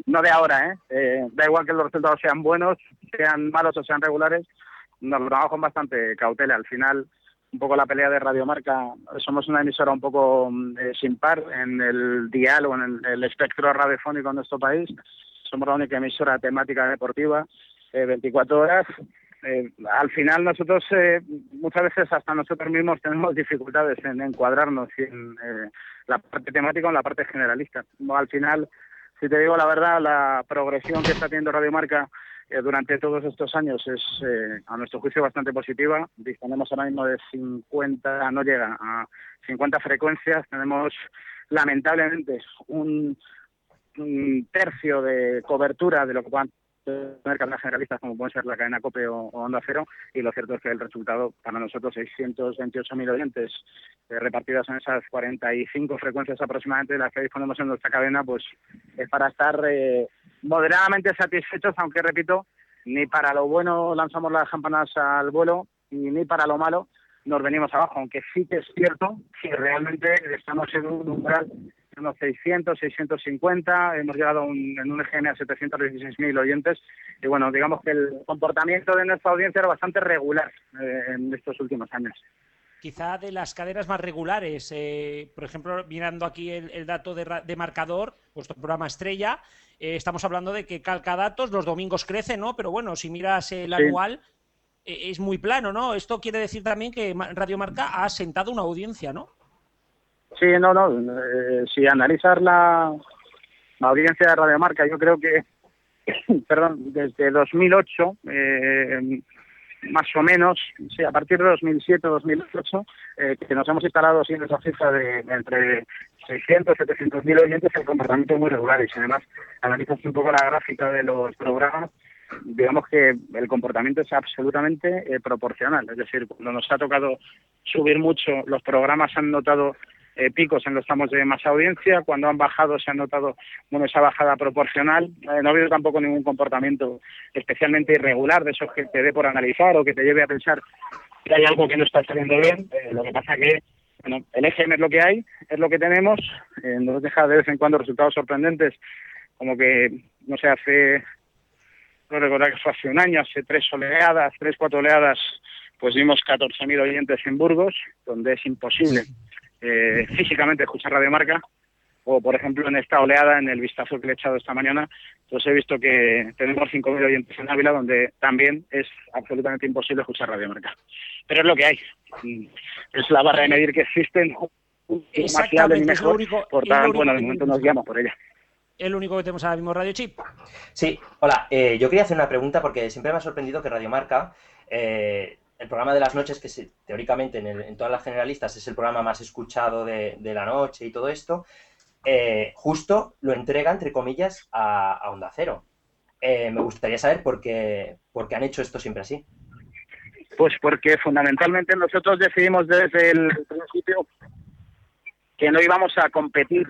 [0.05, 0.75] no de ahora, ¿eh?
[0.89, 2.77] Eh, da igual que los resultados sean buenos,
[3.15, 4.47] sean malos o sean regulares,
[5.01, 6.55] nos lo con bastante cautela.
[6.55, 7.07] Al final,
[7.51, 11.17] un poco la pelea de Radio Marca, somos una emisora un poco mm, eh, sin
[11.17, 14.89] par en el dial o en el, espectro radiofónico en nuestro país.
[15.49, 17.45] Somos la única emisora temática deportiva,
[17.93, 18.85] eh, 24 horas.
[19.43, 21.21] Eh, al final nosotros eh,
[21.53, 25.35] muchas veces hasta nosotros mismos tenemos dificultades en encuadrarnos en
[26.07, 27.85] la parte temática o en la parte generalista.
[28.09, 28.67] Al final,
[29.19, 32.09] si te digo la verdad, la progresión que está teniendo Radio Marca
[32.49, 36.07] eh, durante todos estos años es, eh, a nuestro juicio, bastante positiva.
[36.15, 39.05] Disponemos ahora mismo de 50, no llega a
[39.47, 40.47] 50 frecuencias.
[40.49, 40.93] Tenemos,
[41.49, 43.17] lamentablemente, un,
[43.97, 46.29] un tercio de cobertura de lo que
[46.85, 50.53] tener cadenas generalistas como pueden ser la cadena COPE o, Onda Cero y lo cierto
[50.53, 53.51] es que el resultado para nosotros 628.000 oyentes
[54.09, 58.43] eh, repartidas en esas 45 frecuencias aproximadamente de las que disponemos en nuestra cadena pues
[58.97, 60.07] es para estar eh,
[60.43, 62.45] moderadamente satisfechos aunque repito
[62.85, 66.87] ni para lo bueno lanzamos las campanas al vuelo y ni para lo malo
[67.25, 71.51] nos venimos abajo aunque sí que es cierto que realmente estamos en un umbral
[71.97, 76.79] unos 600, 650, hemos llegado a un- en un EGM a 716.000 oyentes
[77.21, 80.51] y bueno, digamos que el comportamiento de nuestra audiencia era bastante regular
[80.81, 82.13] eh, en estos últimos años.
[82.81, 84.71] quizá de las cadenas más regulares.
[84.71, 89.39] Eh, por ejemplo, mirando aquí el, el dato de, de marcador, vuestro programa estrella,
[89.79, 92.55] eh, estamos hablando de que calca datos, los domingos crece, ¿no?
[92.55, 94.21] Pero bueno, si miras el anual,
[94.85, 95.95] eh, es muy plano, ¿no?
[95.95, 99.29] Esto quiere decir también que Radio Marca ha asentado una audiencia, ¿no?
[100.39, 100.89] Sí, no, no.
[100.91, 102.93] eh, si analizar la,
[103.81, 105.43] audiencia de Radio Marca, yo creo que,
[106.47, 109.21] perdón, desde 2008, eh,
[109.91, 110.59] más o menos,
[110.95, 112.85] sí, a partir de 2007-2008,
[113.17, 115.85] eh, que nos hemos instalado así en esa cifra de, entre
[116.27, 118.81] 600 700 mil oyentes, el comportamiento es muy regular.
[118.81, 119.23] Y además
[119.61, 121.91] analizas un poco la gráfica de los programas,
[122.43, 125.87] digamos que el comportamiento es absolutamente eh, proporcional.
[125.89, 127.19] Es decir, cuando nos ha tocado
[127.63, 129.75] subir mucho, los programas han notado
[130.15, 133.35] eh, picos en los tramos de más audiencia, cuando han bajado se ha notado
[133.69, 135.05] bueno, esa bajada proporcional.
[135.05, 137.01] Eh, no ha habido tampoco ningún comportamiento
[137.33, 140.61] especialmente irregular de esos que te dé por analizar o que te lleve a pensar
[141.25, 142.69] que hay algo que no está saliendo bien.
[142.71, 143.59] Eh, lo que pasa que
[144.03, 146.19] bueno, el EGM es lo que hay, es lo que tenemos,
[146.79, 148.75] nos deja de vez en cuando resultados sorprendentes,
[149.35, 149.89] como que,
[150.27, 151.03] no sé, hace,
[152.11, 155.17] no recordar que fue hace un año, hace tres oleadas, tres, cuatro oleadas,
[155.79, 157.73] pues vimos 14.000 oyentes en Burgos,
[158.05, 159.05] donde es imposible
[159.61, 161.41] eh, físicamente escuchar Radio Marca,
[162.03, 164.87] o por ejemplo en esta oleada, en el vistazo que le he echado esta mañana,
[165.29, 170.29] pues he visto que tenemos 5.000 oyentes en Ávila, donde también es absolutamente imposible escuchar
[170.29, 170.75] Radio Marca.
[171.27, 171.79] Pero es lo que hay.
[172.21, 172.45] Mm,
[172.93, 174.49] Es la barra de medir que existe, no
[174.87, 176.15] más fiable ni mejor.
[176.15, 178.13] único- por único bueno, de momento nos guiamos por ella.
[178.77, 180.19] El único que tenemos ahora mismo Radio Chip.
[180.73, 181.47] Sí, hola.
[181.49, 184.33] eh, yo quería hacer una pregunta porque siempre me ha sorprendido que Radio Marca,
[184.69, 188.75] eh, el programa de las noches, que se- teóricamente en, todas las generalistas es el
[188.75, 191.45] programa más escuchado de, la noche y todo esto,
[192.05, 195.63] eh, justo lo entrega, entre comillas, a, Onda Cero.
[196.21, 199.25] Eh, me gustaría saber por qué, por qué han hecho esto siempre así.
[200.37, 204.05] Pues porque fundamentalmente nosotros decidimos desde el principio
[205.37, 206.67] que no íbamos a competir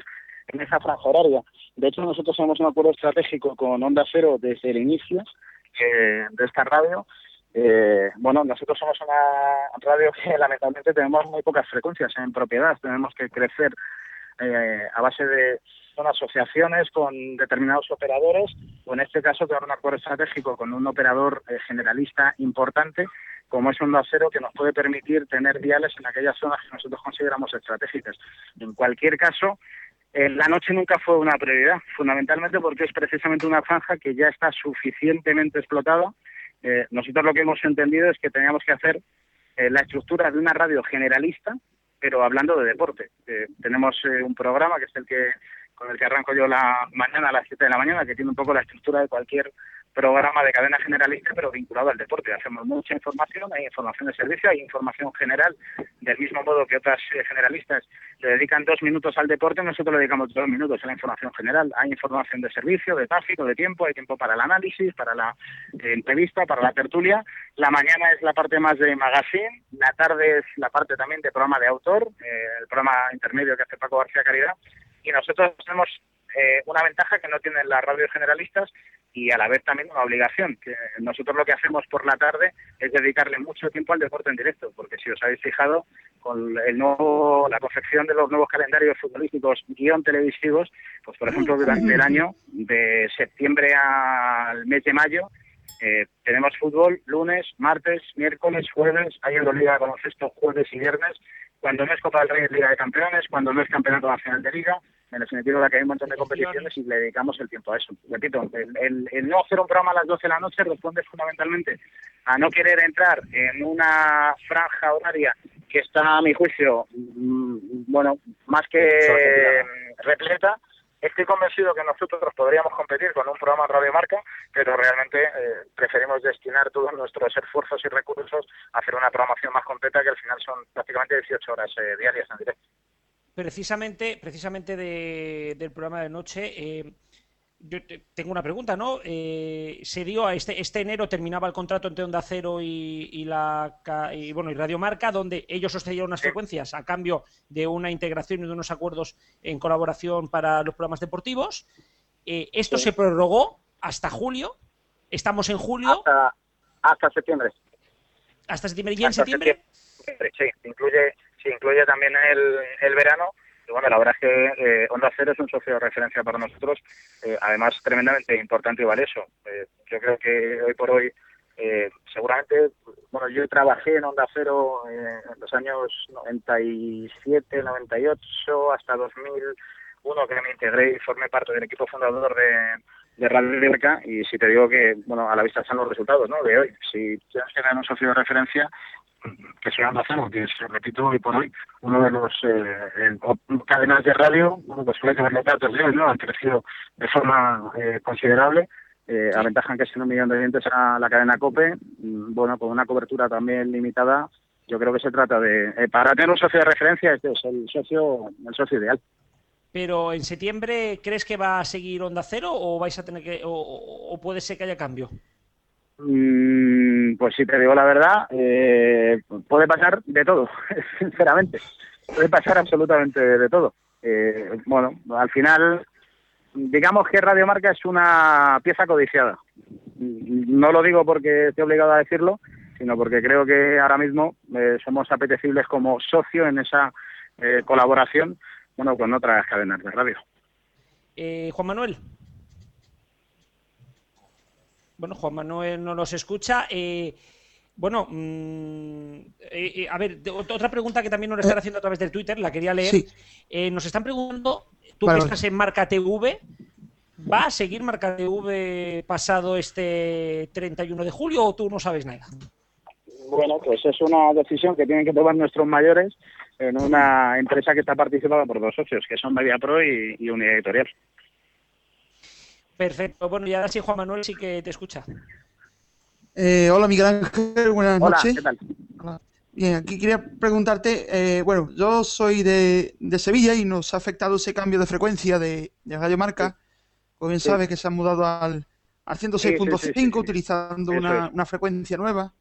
[0.47, 1.41] en esa franja horaria.
[1.75, 5.23] De hecho, nosotros tenemos un acuerdo estratégico con Onda Cero desde el inicio
[5.79, 7.05] eh, de esta radio.
[7.57, 12.77] Eh, bueno, nosotros somos una radio que lamentablemente tenemos muy pocas frecuencias en propiedad.
[12.81, 13.73] Tenemos que crecer
[14.39, 15.59] eh, a base de
[15.95, 18.51] son asociaciones con determinados operadores,
[18.83, 23.05] o en este caso tener un acuerdo estratégico con un operador eh, generalista importante,
[23.47, 27.01] como es un Cero, que nos puede permitir tener viales en aquellas zonas que nosotros
[27.01, 28.17] consideramos estratégicas.
[28.59, 29.57] En cualquier caso,
[30.11, 34.27] eh, la noche nunca fue una prioridad, fundamentalmente porque es precisamente una franja que ya
[34.27, 36.11] está suficientemente explotada.
[36.65, 38.99] Eh, nosotros lo que hemos entendido es que teníamos que hacer
[39.55, 41.53] eh, la estructura de una radio generalista,
[41.99, 43.11] pero hablando de deporte.
[43.27, 45.31] Eh, tenemos eh, un programa que es el que
[45.75, 48.29] con el que arranco yo la mañana a las 7 de la mañana, que tiene
[48.29, 49.51] un poco la estructura de cualquier
[49.95, 52.33] programa de cadena generalista, pero vinculado al deporte.
[52.33, 55.55] Hacemos mucha información, hay información de servicio, hay información general,
[56.01, 57.83] del mismo modo que otras eh, generalistas
[58.19, 61.71] le dedican dos minutos al deporte, nosotros le dedicamos dos minutos a la información general.
[61.77, 65.33] Hay información de servicio, de tráfico, de tiempo, hay tiempo para el análisis, para la
[65.73, 67.23] eh, entrevista, para la tertulia.
[67.55, 71.31] La mañana es la parte más de magazine, la tarde es la parte también de
[71.31, 74.53] programa de autor, eh, el programa intermedio que hace Paco García Caridad,
[75.03, 75.87] y nosotros tenemos
[76.35, 78.69] eh, una ventaja que no tienen las radios generalistas
[79.15, 82.51] y a la vez también una obligación, que nosotros lo que hacemos por la tarde
[82.77, 85.85] es dedicarle mucho tiempo al deporte en directo, porque si os habéis fijado,
[86.19, 90.69] con el nuevo, la confección de los nuevos calendarios futbolísticos guion televisivos,
[91.05, 95.29] pues por ejemplo durante el año, de septiembre al mes de mayo,
[95.81, 101.17] eh, tenemos fútbol lunes, martes, miércoles, jueves, hay Euroliga de baloncesto jueves y viernes,
[101.65, 104.43] cuando no es Copa del Rey es Liga de Campeones, cuando no es Campeonato Nacional
[104.43, 104.77] de Liga,
[105.11, 107.91] en definitiva que hay un montón de competiciones y le dedicamos el tiempo a eso.
[108.07, 111.01] Repito, el, el- el no hacer un programa a las 12 de la noche responde
[111.05, 111.79] fundamentalmente
[112.25, 115.35] a no querer entrar en una franja horaria
[115.67, 118.79] que está, a mi juicio, mm, bueno, más que
[120.03, 120.57] repleta.
[121.01, 124.17] Estoy convencido que nosotros podríamos competir con un programa Radio Marca,
[124.53, 129.63] pero realmente eh, preferimos destinar todos nuestros esfuerzos y recursos a hacer una programación más
[129.65, 132.67] completa que al final son prácticamente 18 horas eh, diarias en directo.
[133.35, 136.93] Precisamente, precisamente de- del programa de noche, eh,
[137.67, 138.99] yo te- tengo una pregunta, ¿no?
[139.03, 143.25] Eh, se dio a este, este enero terminaba el contrato entre Onda Cero y, y
[143.25, 143.81] la
[144.13, 148.43] y, bueno y Radio Marca, donde ellos sostenieron unas frecuencias a cambio de una integración
[148.43, 151.67] y de unos acuerdos en colaboración para los programas deportivos.
[152.25, 154.57] Eh, esto se prorrogó hasta julio.
[155.11, 155.91] Estamos en julio.
[155.91, 156.35] Hasta,
[156.81, 157.49] hasta septiembre.
[158.47, 158.95] Hasta septiembre.
[158.97, 159.63] ¿Y en septiembre?
[159.71, 163.25] septiembre, Sí, incluye, sí, incluye también el, el verano.
[163.67, 166.37] Y bueno, la verdad es que eh, Onda Cero es un socio de referencia para
[166.37, 166.79] nosotros,
[167.23, 169.25] eh, además tremendamente importante y valioso.
[169.45, 171.11] Eh, yo creo que hoy por hoy
[171.57, 172.69] eh, seguramente,
[173.11, 180.51] bueno, yo trabajé en Onda Cero en los años 97, 98 hasta 2001 que me
[180.51, 182.83] integré y formé parte del equipo fundador de,
[183.17, 186.29] de Radio Liberca y si te digo que, bueno, a la vista están los resultados,
[186.29, 186.43] ¿no?
[186.43, 186.75] De hoy.
[186.91, 188.69] Si tienes que tener un socio de referencia,
[189.61, 192.63] que soy Onda Cero, que es, repito, hoy por hoy, uno de los eh,
[192.97, 193.17] eh,
[193.65, 196.07] cadenas de radio, bueno, pues suele tener los datos de hoy, ¿no?
[196.07, 196.63] Han crecido
[196.97, 198.67] de forma eh, considerable.
[199.07, 202.85] Eh, aventajan casi un millón de oyentes a la cadena COPE, mm, bueno, con una
[202.85, 204.27] cobertura también limitada.
[204.67, 207.39] Yo creo que se trata de, eh, para tener un socio de referencia, este es
[207.45, 208.99] el socio, el socio ideal.
[209.71, 213.41] Pero en septiembre, ¿crees que va a seguir Onda Cero o vais a tener que
[213.43, 215.09] o, o- o puede ser que haya cambio?
[215.97, 216.84] Mm,
[217.17, 220.49] pues si te digo la verdad, eh, puede pasar de todo,
[220.99, 221.59] sinceramente.
[222.05, 223.73] Puede pasar absolutamente de todo.
[224.01, 225.85] Eh, bueno, al final,
[226.53, 229.37] digamos que Radio Marca es una pieza codiciada.
[229.97, 232.39] No lo digo porque estoy obligado a decirlo,
[232.77, 236.91] sino porque creo que ahora mismo eh, somos apetecibles como socio en esa
[237.65, 238.39] colaboración,
[238.77, 240.15] bueno, con otras cadenas de radio.
[241.51, 241.97] Juan Manuel.
[244.97, 246.67] Bueno, Juan Manuel no nos escucha.
[246.69, 247.15] Eh,
[247.77, 249.15] bueno, mm,
[249.51, 250.19] eh, eh, a ver,
[250.49, 252.91] otra pregunta que también nos están haciendo a través del Twitter, la quería leer.
[252.91, 253.05] Sí.
[253.49, 254.67] Eh, nos están preguntando,
[254.97, 255.23] tú Vale, que vale.
[255.25, 256.39] estás en Marca TV,
[257.31, 262.25] ¿va a seguir Marca TV pasado este 31 de julio o tú no sabes nada?
[263.29, 266.15] Bueno, pues es una decisión que tienen que tomar nuestros mayores
[266.59, 270.53] en una empresa que está participada por dos socios, que son MediaPro y, y Unidad
[270.53, 270.87] Editorial.
[272.77, 273.27] Perfecto.
[273.29, 275.05] Bueno, y ahora sí, Juan Manuel sí que te escucha.
[276.35, 278.35] Eh, hola Miguel Ángel, buenas Hola, noches.
[278.35, 278.57] ¿qué tal?
[279.51, 284.35] Bien, aquí quería preguntarte, eh, bueno, yo soy de, de Sevilla y nos ha afectado
[284.35, 286.57] ese cambio de frecuencia de, de Radio Marca.
[287.17, 287.49] Como bien Sí.
[287.49, 288.67] sabes que se han mudado al,
[289.05, 290.31] al 106.5 Sí, sí, sí, sí, sí.
[290.31, 292.33] utilizando una, una frecuencia nueva.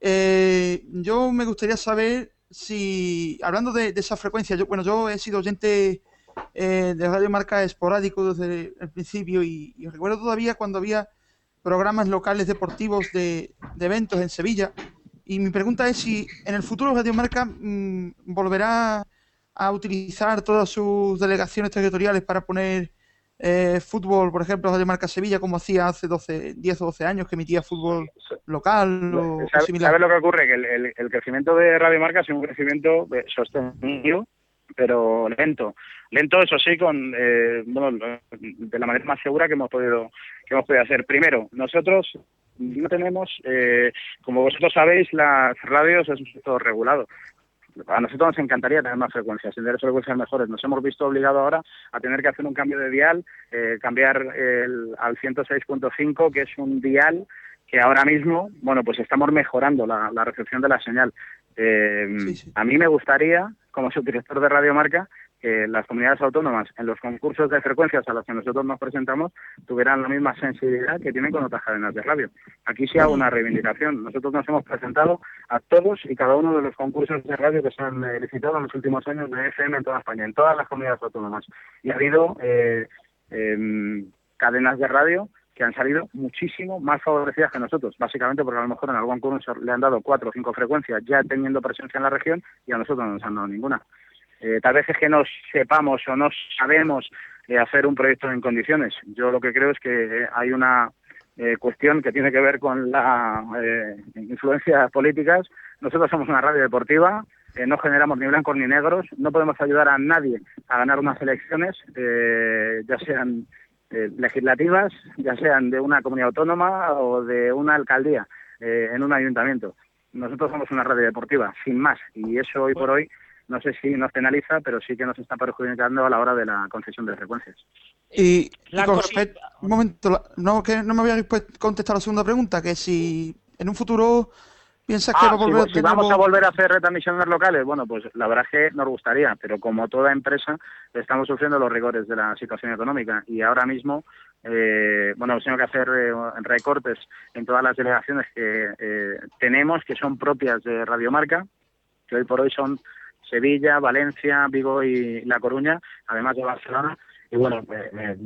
[0.00, 5.18] Eh, yo me gustaría saber si, hablando de, de esa frecuencia, yo, bueno, yo he
[5.18, 6.02] sido oyente
[6.54, 11.08] eh, de Radio Marca esporádico desde el principio y, y recuerdo todavía cuando había
[11.62, 14.72] programas locales deportivos de, de eventos en Sevilla.
[15.24, 19.04] Y mi pregunta es si en el futuro Radio Marca mm, volverá
[19.54, 22.90] a utilizar todas sus delegaciones territoriales para poner
[23.38, 27.28] eh, fútbol, por ejemplo, Radio Marca Sevilla, como hacía hace 12, 10 o 12 años,
[27.28, 28.08] que emitía fútbol
[28.46, 29.98] local o ¿Sabes similar.
[30.00, 30.46] lo que ocurre?
[30.46, 34.26] Que el, el- el crecimiento de Radio Marca es un crecimiento eh, sostenido,
[34.76, 35.74] pero lento.
[36.10, 40.10] Lento, eso sí, con eh, bueno, de la manera más segura que hemos podido
[40.46, 41.04] que hemos podido hacer.
[41.06, 42.12] Primero, nosotros
[42.58, 43.92] no tenemos, eh,
[44.22, 47.08] como vosotros sabéis, las radios es un sector regulado.
[47.86, 50.48] A nosotros nos encantaría tener más frecuencias, tener frecuencias mejores.
[50.48, 51.62] Nos hemos visto obligados ahora
[51.92, 56.50] a tener que hacer un cambio de dial, eh, cambiar el, al 106.5, que es
[56.58, 57.26] un dial
[57.66, 61.14] que ahora mismo, bueno, pues estamos mejorando la, la recepción de la señal.
[61.56, 65.08] Eh, A mí me gustaría, como subdirector de Radio Marca,
[65.40, 69.32] que las comunidades autónomas en los concursos de frecuencias a los que nosotros nos presentamos
[69.66, 72.30] tuvieran la misma sensibilidad que tienen con otras cadenas de radio.
[72.64, 74.04] Aquí sí hago una reivindicación.
[74.04, 77.72] Nosotros nos hemos presentado a todos y cada uno de los concursos de radio que
[77.72, 80.56] se han eh, licitado en los últimos años de FM en toda España, en todas
[80.56, 81.44] las comunidades autónomas.
[81.82, 82.86] Y ha habido eh,
[83.30, 88.62] em, cadenas de radio que han salido muchísimo más favorecidas que nosotros, básicamente porque a
[88.62, 91.98] lo mejor en algún concurso le han dado cuatro o cinco frecuencias ya teniendo presencia
[91.98, 93.82] en la región y a nosotros no nos han dado ninguna.
[94.40, 95.22] Eh, tal vez es que no
[95.52, 97.08] sepamos o no sabemos
[97.46, 98.94] eh, hacer un proyecto en condiciones.
[99.14, 100.90] Yo lo que creo es que hay una
[101.36, 105.48] eh, cuestión que tiene que ver con la eh, influencias políticas.
[105.80, 107.24] Nosotros somos una radio deportiva,
[107.56, 111.20] eh, no generamos ni blancos ni negros, no podemos ayudar a nadie a ganar unas
[111.20, 113.46] elecciones, eh, ya sean
[113.92, 118.26] eh, legislativas, ya sean de una comunidad autónoma o de una alcaldía
[118.60, 119.76] eh, en un ayuntamiento.
[120.12, 123.08] Nosotros somos una radio deportiva, sin más, y eso hoy por hoy
[123.48, 126.46] no sé si nos penaliza, pero sí que nos está perjudicando a la hora de
[126.46, 127.56] la concesión de frecuencias.
[128.10, 131.96] Y, y La con respecto, un momento, la- no, que no me había pues, contestado
[131.96, 134.30] la segunda pregunta, que si en un futuro
[134.86, 135.36] piensas que Ah,
[135.72, 138.88] si, vamos a volver a hacer retransmisiones locales, bueno, pues la verdad es que nos
[138.88, 140.56] gustaría, pero como toda empresa
[140.92, 144.04] estamos sufriendo los rigores de la situación económica y ahora mismo,
[144.42, 146.98] eh, bueno, hemos tenido que hacer eh, recortes
[147.34, 151.46] en todas las delegaciones que eh, tenemos, que son propias de Radiomarca,
[152.06, 152.78] que hoy por hoy son
[153.32, 156.98] Sevilla, Valencia, Vigo y La Coruña, además de Barcelona.
[157.30, 158.16] Y bueno, eh, eh,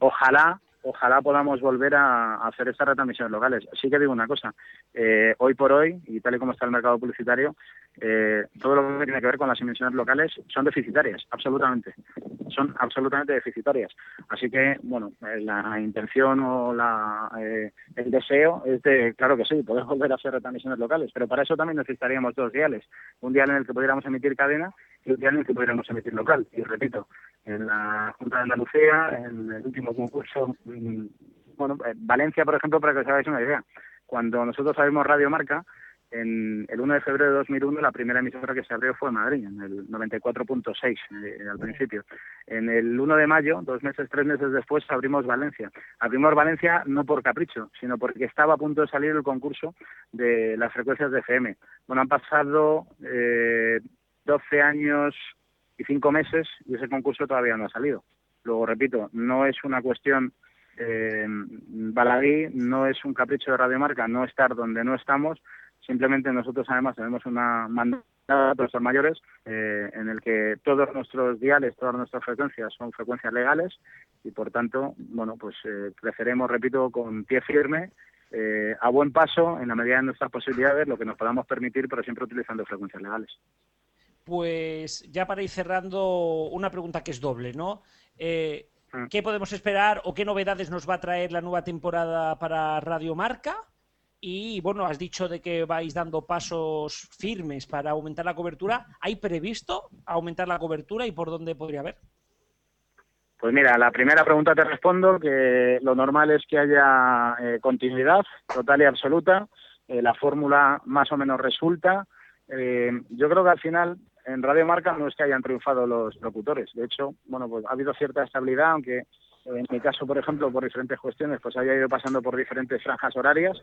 [0.00, 3.66] ojalá, ojalá podamos volver a, hacer estas retransmisiones locales.
[3.80, 4.54] Sí que digo una cosa,
[4.92, 7.56] eh, hoy por hoy, y tal y como está el mercado publicitario,
[8.00, 11.94] eh, todo lo que tiene que ver con las emisiones locales son deficitarias, absolutamente.
[12.48, 13.92] son absolutamente deficitarias.
[14.28, 19.44] Así que, bueno, eh, la intención o la, eh, el deseo es de, claro que
[19.44, 22.84] sí, poder volver a hacer retransmisiones locales, pero para eso también necesitaríamos dos diales.
[23.20, 24.72] Un dial en el que pudiéramos emitir cadena
[25.04, 26.46] que pudiéramos emitir local.
[26.52, 27.08] Y repito,
[27.44, 31.06] en la Junta de Andalucía, en el último concurso, mm,
[31.56, 33.62] bueno, eh, Valencia, por ejemplo, para que os hagáis una idea,
[34.06, 35.64] cuando nosotros abrimos Radio Marca,
[36.14, 39.16] en el 1 de febrero de 2001 la primera emisora que se abrió fue en
[39.16, 42.04] Madrid, en el 94.6 eh, al principio.
[42.46, 45.72] En el 1 de mayo, dos meses, tres meses después, abrimos Valencia.
[45.98, 49.74] Abrimos Valencia no por capricho, sino porque estaba a punto de salir el concurso
[50.12, 51.56] de las frecuencias de FM.
[51.88, 53.80] Bueno, han pasado eh,
[54.24, 55.14] 12 años
[55.78, 58.04] y 5 meses y ese concurso todavía no ha salido.
[58.44, 60.32] Luego, repito, no es una cuestión
[60.76, 65.40] eh, baladí, no es un capricho de Radiomarca no estar donde no estamos,
[65.86, 71.38] simplemente nosotros además tenemos una mandada a nuestros mayores eh, en el que todos nuestros
[71.38, 73.78] diales, todas nuestras frecuencias son frecuencias legales
[74.24, 77.90] y por tanto, bueno, pues eh, creceremos, repito, con pie firme,
[78.80, 82.02] a buen paso, en la medida de nuestras posibilidades, lo que nos podamos permitir, pero
[82.02, 83.30] siempre utilizando frecuencias legales.
[84.24, 87.82] Pues ya para ir cerrando, una pregunta que es doble, ¿no?
[88.16, 88.70] Eh,
[89.10, 93.14] ¿Qué podemos esperar o qué novedades nos va a traer la nueva temporada para Radio
[93.14, 93.56] Marca?
[94.20, 98.86] Y bueno, has dicho de que vais dando pasos firmes para aumentar la cobertura.
[99.00, 101.96] ¿Hay previsto aumentar la cobertura y por dónde podría haber?
[103.38, 108.22] Pues mira, la primera pregunta te respondo que lo normal es que haya eh, continuidad
[108.46, 109.46] total y absoluta.
[109.86, 112.06] Eh, la fórmula más o menos resulta.
[112.48, 116.16] Eh, yo creo que al final en Radio Marca no es que hayan triunfado los
[116.20, 116.70] locutores.
[116.74, 119.02] De hecho, bueno, pues ha habido cierta estabilidad, aunque
[119.46, 123.14] en mi caso, por ejemplo, por diferentes cuestiones, pues haya ido pasando por diferentes franjas
[123.14, 123.56] horarias,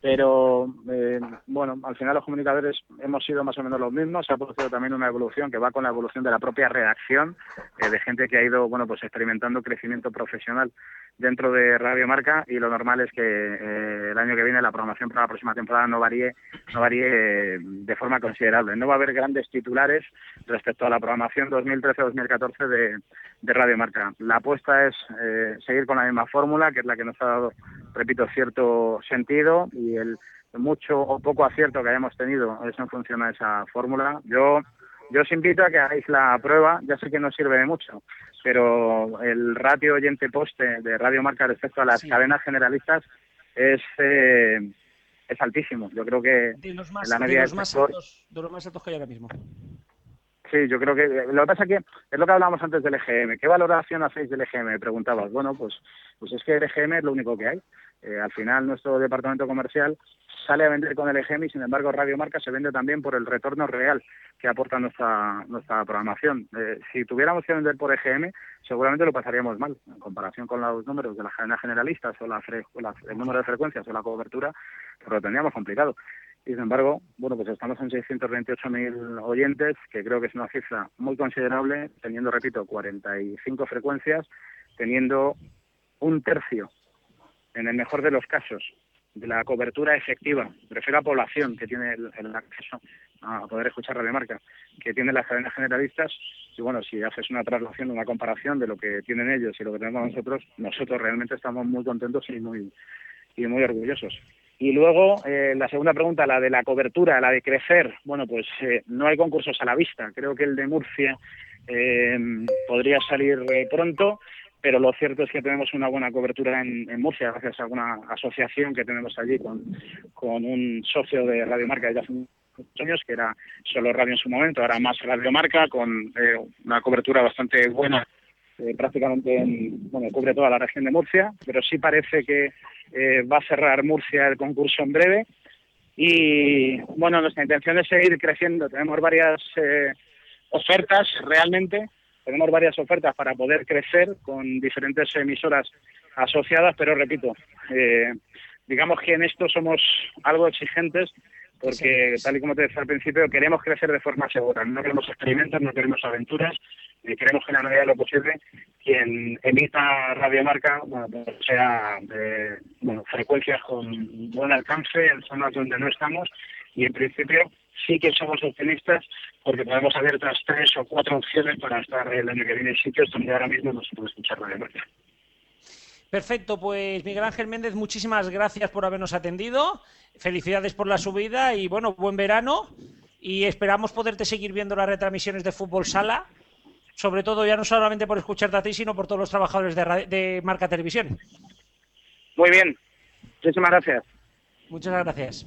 [0.00, 4.32] pero eh, bueno, al final los comunicadores hemos sido más o menos los mismos, se
[4.32, 7.36] ha producido también una evolución que va con la evolución de la propia redacción,
[7.78, 10.70] eh, de gente que ha ido, bueno, pues experimentando crecimiento profesional
[11.18, 14.72] dentro de Radio Marca y lo normal es que eh, el año que viene la
[14.72, 16.34] programación para la próxima temporada no varíe,
[16.72, 18.76] no varíe de forma considerable.
[18.76, 20.04] No va a haber grandes titulares
[20.46, 22.98] respecto a la programación 2013-2014 de,
[23.40, 24.12] de Radio Marca.
[24.18, 24.94] La apuesta es
[25.24, 27.52] eh, seguir con la misma fórmula, que es la que nos ha dado,
[27.94, 30.16] repito, cierto sentido y el
[30.52, 34.20] mucho o poco acierto que hayamos tenido es en función a esa fórmula.
[34.24, 34.60] Yo
[35.10, 38.02] yo os invito a que hagáis la prueba, ya sé que no sirve de mucho,
[38.42, 43.02] pero el ratio oyente poste de Radio Marca respecto a las cadenas generalistas
[43.54, 44.70] es eh,
[45.28, 45.90] es altísimo.
[45.94, 48.26] Yo creo que De los más, en la de media los del más sector- altos,
[48.30, 49.28] de los más altos que hay ahora mismo.
[50.50, 51.76] Sí, yo creo que lo que pasa es que
[52.10, 53.38] es lo que hablábamos antes del EGM.
[53.38, 54.78] ¿Qué valoración hacéis del EGM?
[54.78, 55.32] Preguntabas.
[55.32, 55.74] Bueno, pues,
[56.18, 57.60] pues es que el EGM es lo único que hay.
[58.02, 59.96] Eh, al final nuestro departamento comercial
[60.46, 63.14] sale a vender con el EGM y sin embargo Radio Marca se vende también por
[63.14, 64.02] el retorno real
[64.38, 66.46] que aporta nuestra nuestra programación.
[66.54, 68.30] Eh, si tuviéramos que vender por EGM
[68.68, 72.42] seguramente lo pasaríamos mal en comparación con los números de las cadenas generalistas o la
[72.42, 72.66] fre-
[73.08, 74.52] el número de frecuencias o la cobertura,
[74.98, 75.96] pues lo tendríamos complicado.
[76.46, 80.90] Y sin embargo, bueno, pues estamos en 628.000 oyentes, que creo que es una cifra
[80.98, 84.28] muy considerable, teniendo, repito, 45 frecuencias,
[84.76, 85.36] teniendo
[86.00, 86.70] un tercio,
[87.54, 88.62] en el mejor de los casos,
[89.14, 92.80] de la cobertura efectiva, prefiero a población que tiene el, el acceso
[93.22, 94.40] a poder escuchar Radio Marca,
[94.80, 96.12] que tienen las cadenas generalistas,
[96.56, 99.72] y bueno, si haces una traslación, una comparación de lo que tienen ellos y lo
[99.72, 102.72] que tenemos nosotros, nosotros realmente estamos muy contentos y muy,
[103.36, 104.18] y muy orgullosos.
[104.58, 107.94] Y luego, eh, la segunda pregunta, la de la cobertura, la de crecer.
[108.04, 110.10] Bueno, pues eh, no hay concursos a la vista.
[110.14, 111.18] Creo que el de Murcia
[111.66, 112.18] eh,
[112.68, 114.20] podría salir eh, pronto,
[114.60, 118.00] pero lo cierto es que tenemos una buena cobertura en, en Murcia, gracias a una
[118.10, 119.62] asociación que tenemos allí con,
[120.12, 121.90] con un socio de Radio Marca
[122.56, 126.38] muchos años, que era solo radio en su momento, ahora más Radio Marca, con eh,
[126.64, 128.06] una cobertura bastante buena
[128.58, 132.52] eh, prácticamente en- bueno, cubre toda la región de Murcia, pero sí parece que
[132.92, 135.26] eh, va a cerrar Murcia el concurso en breve.
[135.96, 138.68] Y bueno, nuestra intención es seguir creciendo.
[138.68, 139.92] Tenemos varias eh,
[140.50, 141.88] ofertas realmente,
[142.24, 145.70] tenemos varias ofertas para poder crecer con diferentes emisoras
[146.16, 147.34] asociadas, pero repito,
[148.66, 149.82] digamos que en esto somos
[150.22, 151.12] algo exigentes
[151.60, 155.08] porque tal y como te decía al principio, queremos crecer de forma segura, no queremos
[155.08, 156.54] experimentos, no queremos aventuras,
[157.04, 158.40] y queremos que en la medida de lo posible
[158.82, 165.78] quien emita radiomarca bueno, pues sea de bueno, frecuencias con buen alcance en zonas donde
[165.78, 166.28] no estamos
[166.74, 167.50] y en principio
[167.86, 169.04] sí que somos optimistas
[169.42, 173.10] porque tenemos abiertas tres o cuatro opciones para estar el año que viene en sitios
[173.10, 174.84] donde ahora mismo no se puede escuchar radiomarca.
[176.10, 179.82] Perfecto, pues Miguel Ángel Méndez, muchísimas gracias por habernos atendido.
[180.16, 182.68] Felicidades por la subida y bueno, buen verano.
[183.20, 186.26] Y esperamos poderte seguir viendo las retransmisiones de Fútbol Sala
[186.94, 190.40] sobre todo ya no solamente por escucharte a ti, sino por todos los trabajadores de,
[190.44, 191.18] Marca Televisión.
[192.36, 192.76] Muy bien.
[193.42, 194.04] Muchísimas gracias.
[194.70, 195.46] Muchas gracias.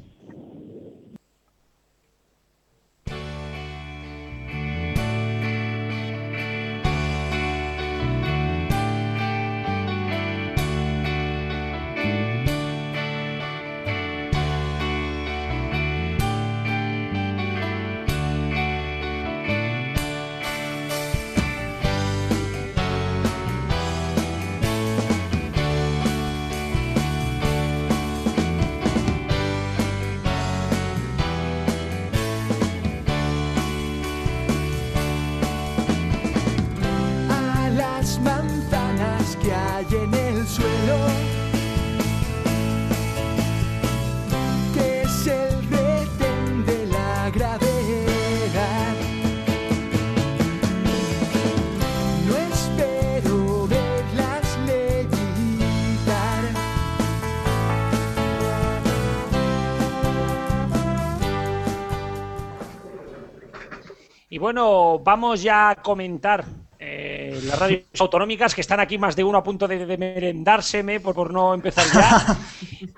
[64.38, 66.46] Y bueno, vamos ya a comentar
[66.78, 71.00] eh, las radios autonómicas que están aquí más de uno a punto de, de merendárseme
[71.00, 72.38] por, por no empezar ya.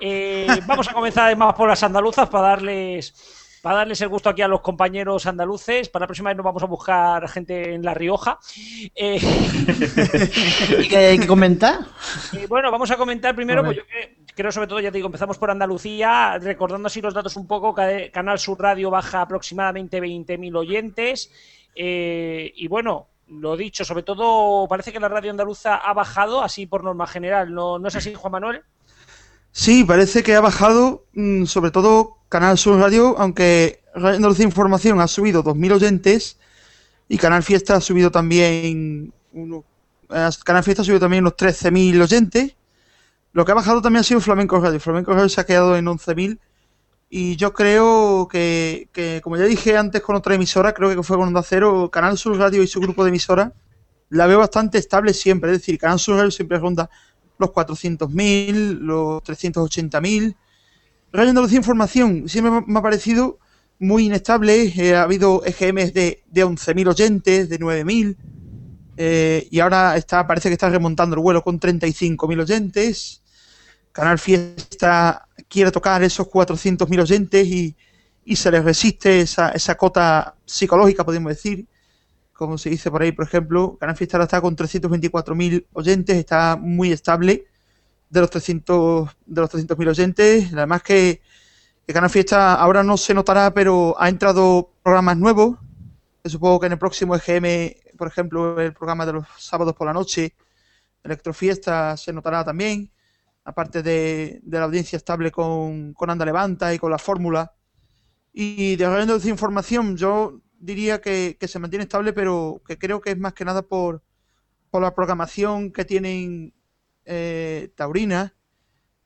[0.02, 3.14] Eh, vamos a comenzar además por las andaluzas para darles
[3.62, 5.88] para darles el gusto aquí a los compañeros andaluces.
[5.88, 8.38] Para la próxima vez nos vamos a buscar gente en La Rioja.
[8.96, 9.20] Eh,
[10.80, 11.80] ¿Y qué hay que comentar?
[12.34, 14.98] Eh, bueno, vamos a comentar primero, A pues yo que- creo sobre todo, ya te
[14.98, 17.76] digo, empezamos por Andalucía, recordando así los datos un poco,
[18.14, 21.30] Canal Sur Radio baja aproximadamente 20.000 oyentes,
[21.76, 26.66] eh, y bueno, lo dicho, sobre todo parece que la radio andaluza ha bajado, así
[26.66, 28.62] por norma general, ¿no, no es así, Juan Manuel?
[29.52, 35.02] Sí, parece que ha bajado, mm, sobre todo Canal Sur Radio, aunque Radio Andalucía Información
[35.02, 36.40] ha subido 2.000 oyentes
[37.10, 39.66] y Canal Fiesta ha subido también uno-
[40.12, 42.56] eh, Canal Fiesta ha subido también unos 13.000 oyentes.
[43.32, 44.80] Lo que ha bajado también ha sido Flamenco Radio.
[44.80, 46.40] Flamenco Radio se ha quedado en 11.000
[47.10, 48.88] y yo creo que,
[49.24, 52.38] como ya dije antes con otra emisora, creo que fue con Onda Cero, Canal Sur
[52.38, 53.52] Radio y su grupo de emisoras,
[54.10, 55.52] la veo bastante estable siempre.
[55.52, 56.90] Es decir, Canal Sur Radio siempre ronda
[57.38, 60.36] los 400.000, los 380.000.
[61.12, 63.40] Radio Andalucía Información siempre me- me ha parecido
[63.80, 64.74] muy inestable.
[64.76, 68.18] eh, ha habido EGMs de, de 11.000 oyentes, de 9.000.
[68.98, 73.19] eh, y ahora está, parece que está remontando el vuelo con 35.000 oyentes.
[73.92, 77.76] Canal Fiesta quiere tocar esos 400.000 oyentes y,
[78.26, 81.68] y se les resiste esa, esa cota psicológica, podemos decir
[82.40, 86.56] como se dice por ahí, por ejemplo, Canal Fiesta ahora está con 324.000 oyentes, está
[86.56, 87.48] muy estable
[88.10, 90.54] de los 300 de los 300.000 oyentes.
[90.54, 91.22] Además que,
[91.86, 95.58] Canal Fiesta ahora no se notará, pero ha entrado programas nuevos.
[96.24, 99.94] supongo que en el próximo EGM, por ejemplo, el programa de los sábados por la
[99.94, 100.34] noche,
[101.04, 102.90] Electrofiesta, se notará también.
[103.44, 107.54] Aparte de, de la audiencia estable con, con Anda Levanta y con la fórmula.
[108.32, 113.12] Y de Andalucía Información, yo diría que, que se mantiene estable, pero que creo que
[113.12, 114.04] es más que nada por,
[114.70, 116.54] por la programación que tienen
[117.06, 118.36] eh, Taurina,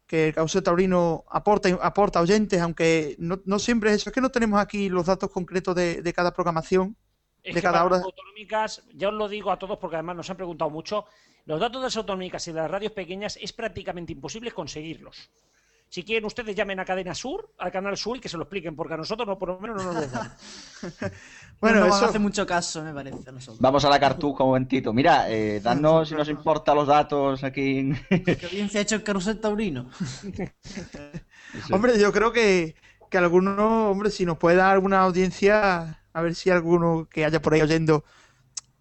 [0.08, 4.10] que el Cauce Taurino aporta, aporta oyentes, aunque no, no siempre es eso.
[4.10, 6.98] Es que no tenemos aquí los datos concretos de, de cada programación,
[7.44, 7.98] Es de que cada para hora.
[7.98, 11.06] las autonómicas, ya os lo digo a todos porque además nos han preguntado mucho,
[11.46, 15.30] los datos de las autonómicas y de las radios pequeñas es prácticamente imposible conseguirlos.
[15.90, 18.76] Si quieren ustedes llamen a Cadena Sur, al Canal Sur y que se lo expliquen,
[18.76, 20.34] porque a nosotros no, por lo menos no nos lo dan.
[21.62, 23.62] Bueno, no eso- hace mucho caso, me parece, a nosotros.
[23.62, 24.92] Vamos a la cartuja un momentito.
[24.92, 27.78] Mira, eh, danos si nos importa los datos aquí.
[27.80, 29.90] en- Qué bien se ha hecho el carrusel taurino.
[31.72, 32.76] Hombre, yo creo que,
[33.10, 37.42] que alguno, hombre, si nos puede dar alguna audiencia, a ver si alguno que haya
[37.42, 38.04] por ahí oyendo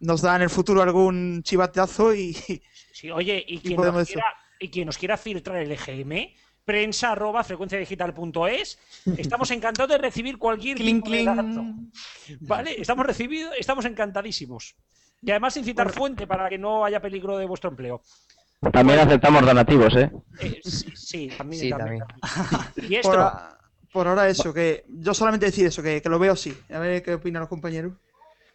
[0.03, 2.35] nos da en el futuro algún chivatazo y,
[2.93, 4.25] Sí, oye, y quien, nos quiera,
[4.61, 6.29] y quien nos quiera filtrar el EGM,
[6.65, 8.79] prensa arroba frecuenciadigital.es.
[9.17, 11.37] Estamos encantados de recibir cualquier Clink, tipo de clink.
[11.37, 11.65] dato.
[12.43, 14.75] Vale, estamos recibidos, estamos encantadísimos.
[15.23, 18.03] Y además sin citar fuente para que no haya peligro de vuestro empleo.
[18.73, 20.11] También aceptamos donativos, ¿eh?
[20.41, 21.63] Eh, sí, sí, también.
[21.63, 22.05] Sí, también.
[22.77, 23.59] Y por, esto, a-
[23.93, 26.57] por ahora eso, que yo solamente decir eso, que, que lo veo así.
[26.71, 27.93] A ver qué opinan los compañeros.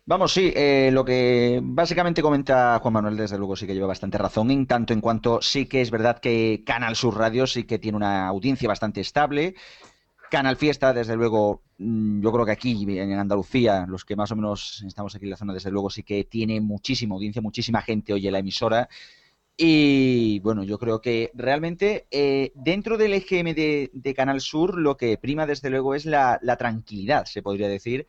[0.09, 4.17] Vamos, sí, eh, lo que básicamente comenta Juan Manuel, desde luego sí que lleva bastante
[4.17, 7.77] razón, en tanto en cuanto sí que es verdad que Canal Sur Radio sí que
[7.77, 9.55] tiene una audiencia bastante estable.
[10.31, 14.37] Canal Fiesta, desde luego, mm, yo creo que aquí en Andalucía, los que más o
[14.37, 18.13] menos estamos aquí en la zona, desde luego sí que tiene muchísima audiencia, muchísima gente
[18.13, 18.87] oye la emisora.
[19.57, 25.17] Y bueno, yo creo que realmente eh, dentro del EGM de, Canal Sur lo que
[25.17, 28.07] prima desde luego es la tranquilidad, se podría decir,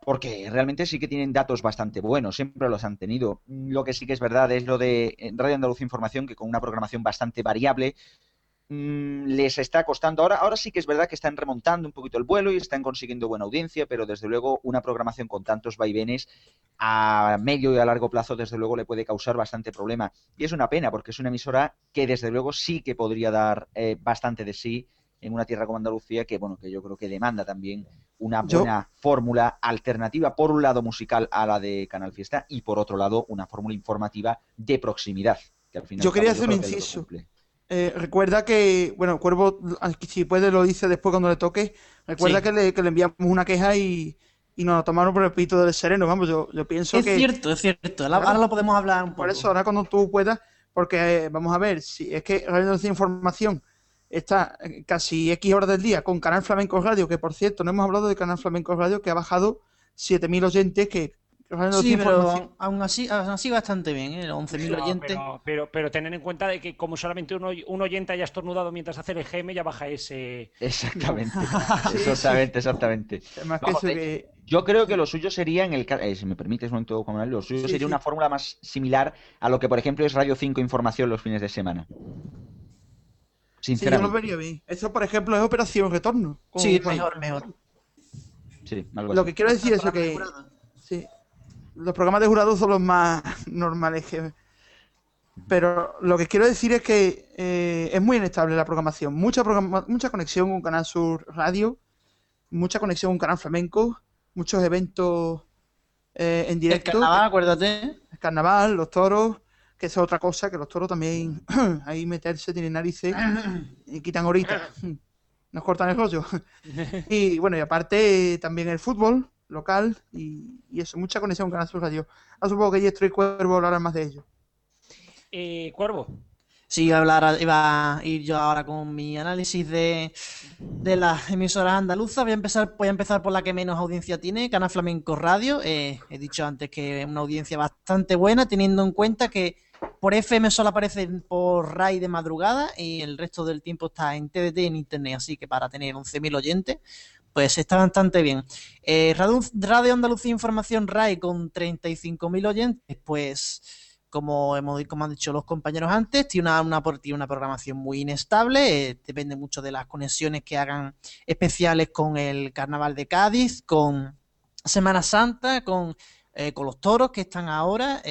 [0.00, 3.42] porque realmente sí que tienen datos bastante buenos, siempre los han tenido.
[3.46, 6.48] Lo que sí que es verdad es lo de eh, Radio Andalucía Información, que con
[6.48, 7.94] una programación bastante variable,
[8.68, 10.22] mm, les está costando.
[10.22, 12.82] Ahora, ahora sí que es verdad que están remontando un poquito el vuelo y están
[12.82, 16.28] consiguiendo buena audiencia, pero desde luego una programación con tantos vaivenes
[16.78, 20.12] a medio y a largo plazo, desde luego, le puede causar bastante problema.
[20.36, 23.68] Y es una pena, porque es una emisora que desde luego sí que podría dar
[23.74, 24.88] eh, bastante de sí
[25.20, 27.86] en una tierra como Andalucía, que bueno, que yo creo que demanda también
[28.20, 32.62] una Yo- buena fórmula alternativa, por un lado musical a la de Canal Fiesta, y
[32.62, 35.38] por otro lado una fórmula informativa de proximidad.
[35.72, 37.06] Que al final Yo quería hacer un inciso.
[37.68, 41.74] Eh, recuerda que, bueno, Cuervo, aquí si puede lo dice después cuando le toque.
[42.06, 42.42] Recuerda Sí.
[42.44, 44.16] que, le, que le enviamos una queja y,
[44.56, 46.06] y nos la tomaron por el pito del sereno.
[46.08, 47.16] Vamos, yo, yo pienso Es que.
[47.16, 48.04] cierto, es cierto.
[48.04, 49.18] Ahora- ahora lo podemos hablar un poco.
[49.22, 50.40] Por eso, ahora cuando tú puedas,
[50.72, 53.62] porque eh, vamos a ver, si es que Radio Andalucía Información
[54.10, 57.84] está casi X horas del día con Canal Flamenco Radio, que por cierto, no hemos
[57.84, 59.60] hablado de Canal Flamenco Radio, que ha bajado
[59.96, 61.12] 7.000 oyentes, que
[61.82, 64.30] Sí, pero aún así, aún así bastante bien, ¿eh?
[64.30, 65.08] 11.000 No, oyentes.
[65.08, 68.70] Pero, pero, pero tener en cuenta de que como solamente un, un oyente haya estornudado
[68.70, 70.52] mientras hace el EGM, ya baja ese...
[70.60, 71.36] Exactamente,
[71.94, 73.22] exactamente, exactamente.
[73.36, 76.36] Además Vamos, eh, que- Yo creo que lo suyo sería, en el eh, si me
[76.36, 77.84] permites un momento, Manuel, lo suyo Sí, sería sí.
[77.84, 81.40] una fórmula más similar a lo que, por ejemplo, es Radio 5 Información los fines
[81.40, 81.88] de semana.
[83.60, 84.14] Sí, yo lo Sinceramente.
[84.14, 84.62] vería bien.
[84.66, 86.38] Eso, por ejemplo, es Operación Retorno.
[86.50, 87.54] con- Sí, mejor, mejor.
[88.64, 89.30] Sí, algo Lo así.
[89.30, 90.16] que quiero decir es que
[90.80, 91.06] sí,
[91.74, 94.32] los programas de jurado son los más normales que
[95.48, 99.14] pero lo que quiero decir es que eh, es muy inestable la programación.
[99.14, 101.78] Mucha programa- mucha conexión con Canal Sur Radio,
[102.50, 103.98] mucha conexión con Canal Flamenco,
[104.34, 105.42] muchos eventos
[106.14, 106.92] eh, en directo.
[106.92, 107.82] carnaval, acuérdate.
[108.12, 109.40] El carnaval, los toros,
[109.80, 111.42] que es otra cosa, que los toros también
[111.86, 113.16] ahí meterse, tienen narices
[113.86, 114.68] y quitan ahorita.
[115.52, 116.24] Nos cortan el rollo.
[117.08, 121.66] Y bueno, y aparte también el fútbol local y, y eso, mucha conexión con Canal
[121.66, 122.06] Sur Radio.
[122.38, 124.26] Ahora supongo que Yestro y Cuervo hablarán más de ello.
[125.32, 126.06] Eh, Cuervo.
[126.68, 130.12] Sí, iba a hablar, iba a ir yo ahora con mi análisis de,
[130.60, 132.22] de las emisoras andaluzas.
[132.22, 135.60] Voy a empezar, voy a empezar por la que menos audiencia tiene, Canal Flamenco Radio.
[135.64, 139.56] Eh, he dicho antes que es una audiencia bastante buena, teniendo en cuenta que
[140.00, 144.30] por FM solo aparecen por RAI de madrugada y el resto del tiempo está en
[144.30, 145.16] TDT en Internet.
[145.16, 146.78] Así que para tener 11.000 oyentes,
[147.32, 148.44] pues está bastante bien.
[148.82, 153.62] Eh, Radio, Andalucía Información RAI con 35.000 oyentes, pues
[154.08, 154.78] como hemos
[155.10, 160.42] dicho los compañeros antes, tiene una, programación muy inestable, eh, depende mucho de las conexiones
[160.42, 160.96] que hagan
[161.26, 164.18] especiales con el Carnaval de Cádiz, con
[164.64, 165.96] Semana Santa, con,
[166.34, 168.02] eh, los toros que están ahora,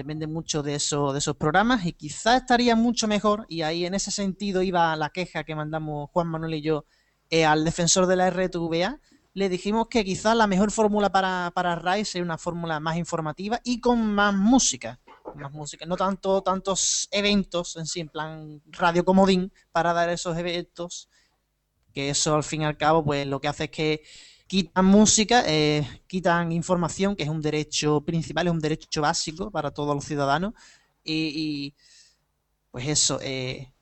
[0.00, 3.92] depende mucho de, eso, de esos programas y quizás estaría mucho mejor, y ahí en
[3.92, 6.86] ese sentido iba la queja que mandamos Juan Manuel y yo
[7.28, 8.98] eh, al defensor de la RTVA,
[9.34, 13.60] le dijimos que quizás la mejor fórmula para, para RAI sería una fórmula más informativa
[13.62, 15.00] y con más música.
[15.34, 20.36] Más música, no tanto tantos eventos en sí, en plan radio comodín para dar esos
[20.38, 21.10] eventos,
[21.92, 24.02] que eso al fin y al cabo, pues lo que hace es que
[24.50, 29.70] quitan música, eh, quitan información, que es un derecho principal, es un derecho básico para
[29.70, 30.54] todos los ciudadanos,
[31.04, 31.74] y, y,
[32.72, 33.72] pues eso, eh,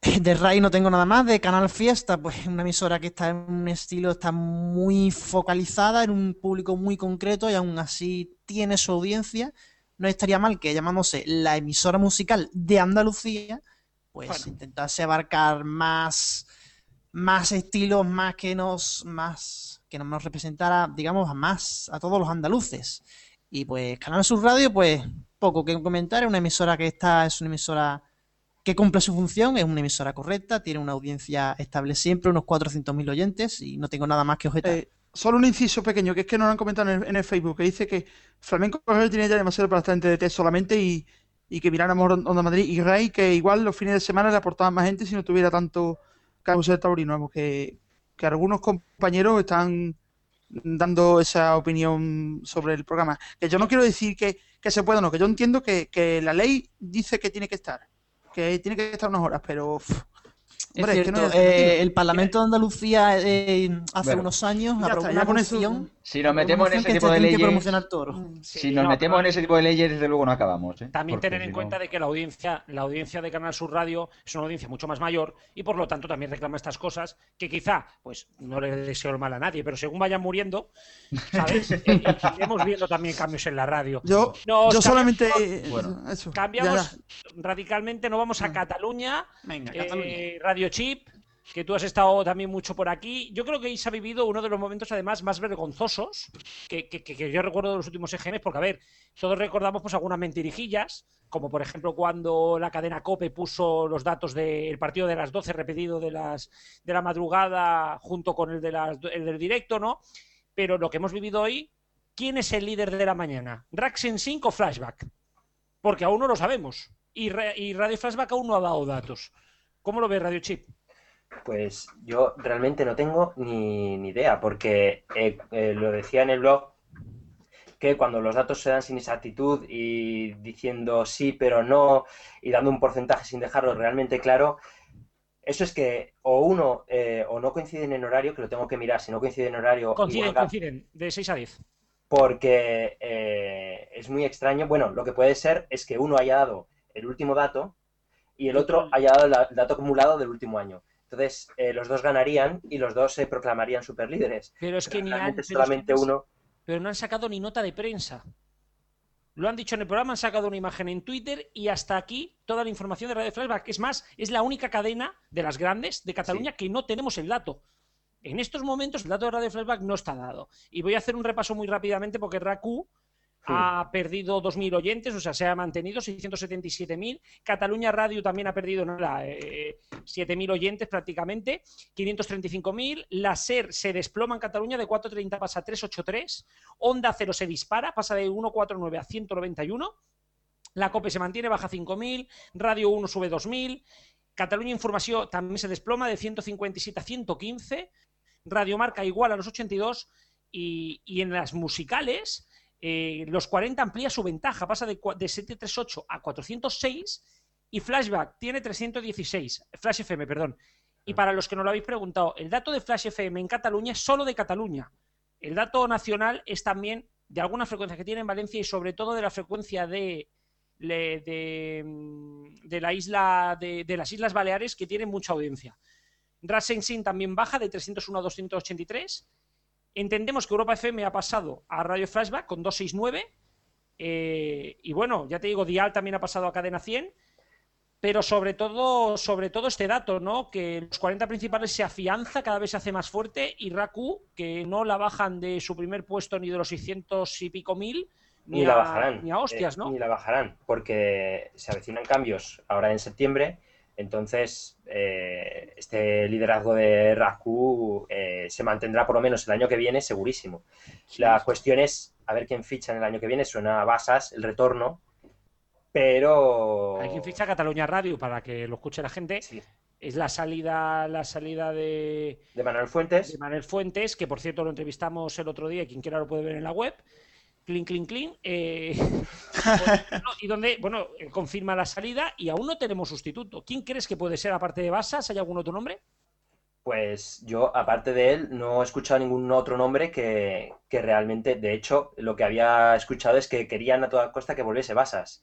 [0.00, 1.26] de RAI no tengo nada más.
[1.26, 6.08] De Canal Fiesta, pues una emisora que está en un estilo, está muy focalizada en
[6.08, 9.52] un público muy concreto y aún así tiene su audiencia.
[9.98, 13.60] No estaría mal que llamándose la emisora musical de Andalucía,
[14.12, 16.46] pues intentase abarcar más,
[17.14, 22.28] más estilos, más que nos, más que nos representara, digamos, a más a todos los
[22.28, 23.04] andaluces.
[23.50, 25.00] Y pues Canal Sur Radio, pues
[25.38, 28.02] poco que comentar, es una emisora que está, es una emisora
[28.64, 33.08] que cumple su función, es una emisora correcta, tiene una audiencia estable siempre, unos 400.000
[33.08, 34.72] oyentes y no tengo nada más que objetar.
[34.72, 37.58] Eh, solo un inciso pequeño, que es que nos lo han comentado en el, Facebook,
[37.58, 38.06] que dice que
[38.40, 41.06] Flamenco tiene ya demasiado para estar en TDT solamente y,
[41.48, 44.74] y que miráramos Onda Madrid y Ray, que igual los fines de semana le aportaban
[44.74, 46.00] más gente si no tuviera tanto
[46.44, 47.14] carrusel taurino.
[47.14, 47.76] Vamos, que,
[48.16, 49.96] que algunos compañeros están
[50.48, 53.18] dando esa opinión sobre el programa.
[53.40, 55.88] Que yo no quiero decir que, que se pueda o no, que yo entiendo que,
[55.88, 57.80] que la ley dice que tiene que estar,
[58.32, 59.74] que tiene que estar unas horas, pero...
[59.74, 60.04] uf, Es
[60.76, 65.08] hombre, cierto, que no eh, el Parlamento de Andalucía eh, hace Bueno, unos años aprobó
[65.08, 67.40] está, una moción, Si nos metemos en ese tipo de leyes,
[67.88, 68.18] toros.
[68.42, 70.82] si nos no, metemos en ese tipo de leyes, desde luego no acabamos.
[70.82, 70.90] ¿eh?
[70.92, 73.54] También Porque tener si en no- cuenta de que la audiencia, la audiencia de Canal
[73.54, 76.76] Sur Radio es una audiencia mucho más mayor y por lo tanto también reclama estas
[76.76, 80.70] cosas que quizá, pues no le deseo el mal a nadie, pero según vayan muriendo,
[81.32, 81.70] ¿sabes?
[81.86, 82.02] Eh,
[82.36, 84.02] iremos viendo también cambios en la radio.
[84.04, 85.30] Yo, Nos yo solamente...
[85.70, 86.02] Bueno.
[86.10, 90.16] eso, Cambiamos ya, radicalmente, nos vamos a Cataluña, Venga, eh, Cataluña.
[90.42, 91.08] Radio Chip,
[91.52, 93.30] que tú has estado también mucho por aquí.
[93.32, 96.30] Yo creo que se ha vivido uno de los momentos, además, más vergonzosos
[96.68, 96.88] que,
[97.32, 98.80] yo recuerdo de los últimos EGMs, porque, a ver,
[99.18, 104.32] todos recordamos pues algunas mentirijillas, como por ejemplo cuando la cadena COPE puso los datos
[104.32, 106.50] del partido de las 12 repetido de, las,
[106.82, 110.00] de la madrugada junto con el, de las, el del directo, ¿no?
[110.54, 111.70] Pero lo que hemos vivido hoy,
[112.14, 113.66] ¿quién es el líder de la mañana?
[113.70, 115.06] ¿Raxen 5 o Flashback?
[115.80, 116.90] Porque aún no lo sabemos.
[117.12, 119.32] Y, y Radio Flashback aún no ha dado datos.
[119.82, 120.64] ¿Cómo lo ves, Radio Chip?
[121.44, 126.40] Pues yo realmente no tengo ni, ni idea, porque eh, eh, lo decía en el
[126.40, 126.72] blog
[127.78, 132.04] que cuando los datos se dan sin exactitud y diciendo sí pero no
[132.40, 134.56] y dando un porcentaje sin dejarlo realmente claro,
[135.42, 138.78] eso es que o uno eh, o no coinciden en horario, que lo tengo que
[138.78, 141.60] mirar, si no coinciden en horario, Coinciden, igual- coinciden, de 6 a 10.
[142.08, 144.66] porque eh, es muy extraño.
[144.66, 147.74] Bueno, lo que puede ser es que uno haya dado el último dato
[148.36, 150.82] y el otro haya dado el da- el dato acumulado del último año.
[151.14, 154.52] Entonces, eh, los dos ganarían y los dos se proclamarían superlíderes.
[154.58, 156.26] Pero es que ni han, realmente pero es que solamente uno.
[156.64, 158.24] pero no han sacado ni nota de prensa.
[159.36, 162.36] Lo han dicho en el programa, han sacado una imagen en Twitter y hasta aquí
[162.44, 163.68] toda la información de Radio Flashback.
[163.68, 167.28] Es más, es la única cadena de las grandes de Cataluña que no tenemos el
[167.28, 167.62] dato.
[168.20, 170.48] En estos momentos el dato de Radio Flashback no está dado.
[170.70, 172.88] Y voy a hacer un repaso muy rápidamente porque RACU
[173.46, 177.20] ha perdido 2.000 oyentes, o sea, se ha mantenido 677.000.
[177.42, 181.62] Cataluña Radio también ha perdido nada, eh, 7.000 oyentes prácticamente,
[181.94, 183.06] 535.000.
[183.10, 186.46] La SER se desploma en Cataluña de 4.30 pasa a 3.83.
[186.78, 189.94] Onda Cero se dispara, pasa de 1.49 a 191.
[190.74, 192.28] La COPE se mantiene, baja 5.000.
[192.54, 193.84] Radio 1 sube 2.000.
[194.34, 197.90] Cataluña Información también se desploma de 157 a 115.
[198.46, 200.08] Radio Marca igual a los 82.
[200.50, 202.48] Y, y en las musicales,
[202.86, 207.24] eh, los 40 amplía su ventaja, pasa de, cua- de 738 a 406.
[207.70, 209.64] Y Flashback tiene 316.
[209.80, 210.56] Flash FM, perdón.
[211.06, 213.92] Y para los que no lo habéis preguntado, el dato de Flash FM en Cataluña
[213.92, 214.92] es solo de Cataluña.
[215.40, 219.14] El dato nacional es también de algunas frecuencias que tiene en Valencia y sobre todo
[219.14, 220.28] de la frecuencia de,
[221.84, 225.76] mm, de la isla de, de las Islas Baleares que tienen mucha audiencia.
[226.42, 229.26] Rasensin también baja de 301 a 283.
[229.94, 233.32] Entendemos que Europa FM ha pasado a Radio Flashback con 269.
[233.98, 237.12] eh, y bueno, ya te digo, Dial también ha pasado a Cadena 100.
[238.00, 240.50] Pero sobre todo, sobre todo este dato, ¿no?
[240.50, 243.54] Que los 40 principales se afianza, cada vez se hace más fuerte.
[243.58, 247.48] Y Raku, que no la bajan de su primer puesto ni de los 600 y
[247.48, 248.10] pico mil,
[248.44, 249.24] Ni, a, la bajarán.
[249.24, 249.90] Ni a hostias, eh, ¿no?
[249.90, 253.58] Ni la bajarán, porque se avecinan cambios ahora en septiembre.
[253.96, 259.76] Entonces, eh, este liderazgo de Raku eh, se mantendrá por lo menos el año que
[259.76, 260.64] viene, segurísimo.
[261.18, 263.44] La cuestión es a ver quién ficha en el año que viene.
[263.44, 265.00] Suena a Basas, el retorno,
[265.92, 267.00] pero.
[267.00, 269.40] Hay quien ficha Cataluña Radio para que lo escuche la gente.
[270.00, 273.32] Es la salida, la salida de, de Manuel Fuentes.
[273.32, 276.26] De Manuel Fuentes, que por cierto lo entrevistamos el otro día, y quien quiera lo
[276.26, 276.94] puede ver en la web.
[277.64, 278.36] Clean, clean, clean.
[278.42, 278.94] eh,
[280.08, 283.64] bueno, y donde, bueno, eh, confirma la salida y aún no tenemos sustituto.
[283.64, 285.30] ¿Quién crees que puede ser aparte de Basas?
[285.30, 286.02] ¿Hay algún otro nombre?
[286.82, 291.72] Pues yo, aparte de él, no he escuchado ningún otro nombre que, que realmente, de
[291.72, 295.42] hecho, lo que había escuchado es que querían a toda costa que volviese Basas.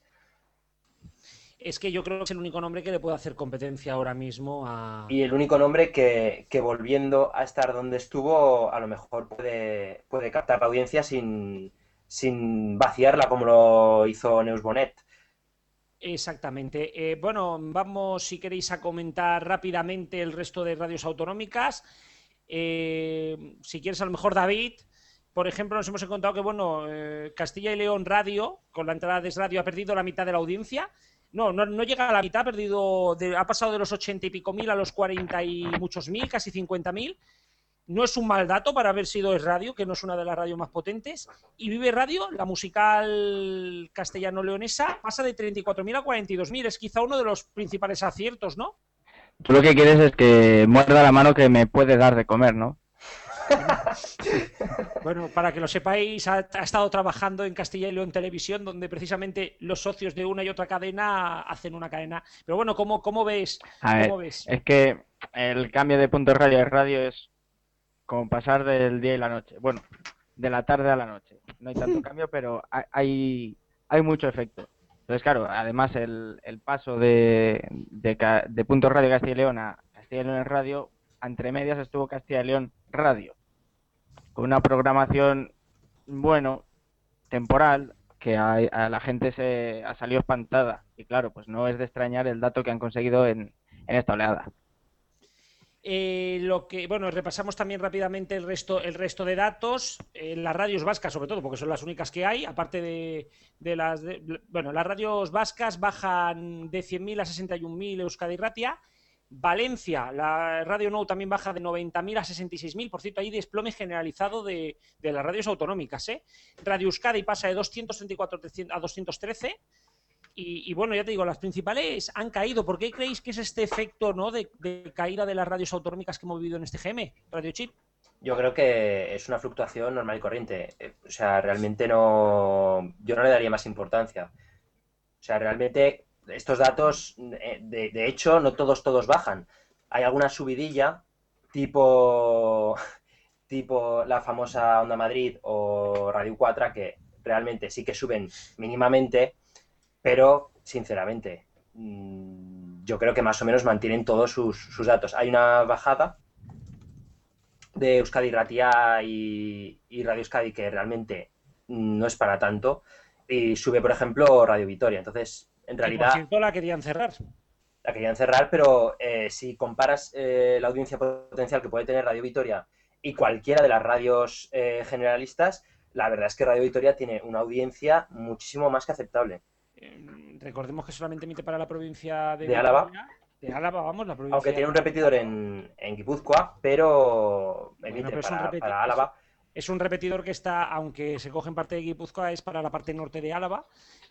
[1.58, 4.14] Es que yo creo que es el único nombre que le puede hacer competencia ahora
[4.14, 5.06] mismo a.
[5.08, 10.04] Y el único nombre que, que volviendo a estar donde estuvo, a lo mejor puede,
[10.08, 11.72] puede captar la audiencia sin,
[12.12, 14.94] sin vaciarla como lo hizo Neus Bonet.
[15.98, 16.92] Exactamente.
[16.94, 21.82] Eh, bueno, vamos, si queréis, a comentar rápidamente el resto de radios autonómicas.
[22.46, 24.74] Eh, si quieres, a lo mejor, David,
[25.32, 29.22] por ejemplo, nos hemos encontrado que, bueno, eh, Castilla y León Radio, con la entrada
[29.22, 30.90] de Radio, ha perdido la mitad de la audiencia.
[31.30, 34.26] No, no, no llega a la mitad, ha perdido, de- ha pasado de los ochenta
[34.26, 37.16] y pico mil a los cuarenta y muchos mil, casi cincuenta mil.
[37.92, 40.24] No es un mal dato para haber sido Es Radio, que no es una de
[40.24, 41.28] las radios más potentes.
[41.56, 46.66] Y Vive Radio, la musical castellano-leonesa, pasa de 34.000 a 42.000.
[46.66, 48.78] Es quizá uno de los principales aciertos, ¿no?
[49.42, 52.54] Tú lo que quieres es que muerda la mano que me puede dar de comer,
[52.54, 52.78] ¿no?
[55.02, 58.88] Bueno, para que lo sepáis, ha, ha estado trabajando en Castilla y León Televisión, donde
[58.88, 62.22] precisamente los socios de una y otra cadena hacen una cadena.
[62.46, 63.58] Pero bueno, ¿cómo, cómo ves?
[63.82, 64.44] Ver, ¿Cómo ves?
[64.46, 67.31] es que el cambio de punto de radio a radio es
[68.12, 69.56] como pasar del día y la noche.
[69.58, 69.80] Bueno,
[70.36, 71.40] de la tarde a la noche.
[71.60, 73.56] No hay tanto cambio, pero hay-
[73.88, 74.68] hay, mucho efecto.
[75.00, 79.78] Entonces, claro, además el, el paso de, de, de punto radio Castilla y León a
[79.94, 80.90] Castilla y León Radio,
[81.22, 83.34] entre medias estuvo Castilla y León Radio,
[84.34, 85.52] con una programación,
[86.06, 86.66] bueno,
[87.30, 90.84] temporal, que a, a la gente se ha salido espantada.
[90.98, 93.54] Y claro, pues no es de extrañar el dato que han conseguido en,
[93.86, 94.50] en esta oleada.
[95.84, 99.98] Eh, lo que, bueno, repasamos también rápidamente el resto, el resto de datos.
[100.14, 104.00] Eh, las radios vascas, sobre todo, porque son las únicas que hay, aparte de, las.
[104.48, 108.78] bueno, las radios vascas bajan de 100.000 a 61.000 Euskadi Ratia.
[109.34, 112.90] Valencia, la Radio No también baja de 90.000 a 66.000.
[112.90, 116.06] Por cierto, hay desplome generalizado de, de las radios autonómicas.
[116.10, 116.22] ¿eh?
[116.62, 119.58] Radio Euskadi pasa de 234 a 213.
[120.34, 122.64] Y, bueno, ya te digo, las principales han caído.
[122.64, 124.30] ¿Por qué creéis que es este efecto ¿no?
[124.30, 124.50] de,
[124.94, 127.12] caída de las radios autonómicas que hemos vivido en este GM?
[127.30, 127.72] Radio Chip.
[128.20, 130.74] Yo creo que es una fluctuación normal y corriente.
[130.78, 132.94] Eh, O sea, realmente no.
[133.04, 134.32] Yo no le daría más importancia.
[134.34, 139.46] O sea, realmente estos datos, eh, de, de hecho, no todos, todos bajan.
[139.90, 141.04] Hay alguna subidilla,
[141.52, 142.74] tipo,
[143.46, 149.34] tipo la famosa Onda Madrid o Radio 4, que realmente sí que suben mínimamente,
[150.02, 155.14] pero sinceramente, mm, yo creo que más o menos mantienen todos sus, sus datos.
[155.14, 156.18] Hay una bajada
[157.74, 161.30] de Euskadi Ratia y, y Radio Euskadi que realmente
[161.68, 162.82] no es para tanto.
[163.28, 164.98] Y sube, por ejemplo, Radio Vitoria.
[164.98, 167.12] Entonces, en realidad, por cierto, la querían cerrar.
[167.82, 172.22] la querían cerrar, pero eh, si comparas eh, la audiencia potencial que puede tener Radio
[172.22, 172.66] Vitoria
[173.00, 177.40] y cualquiera de las radios eh, generalistas, la verdad es que Radio Vitoria tiene una
[177.40, 179.42] audiencia muchísimo más que aceptable.
[180.38, 182.90] Recordemos que solamente emite para la provincia de, De Álava.
[183.40, 184.36] De Álava, vamos, la provincia.
[184.36, 189.14] Aunque tiene un repetidor en, en Guipúzcoa, pero Bueno, emite pero es un para, Álava.
[189.54, 192.70] Es un repetidor que está, aunque se coge en parte de Guipúzcoa, es para la
[192.70, 193.66] parte norte de Álava.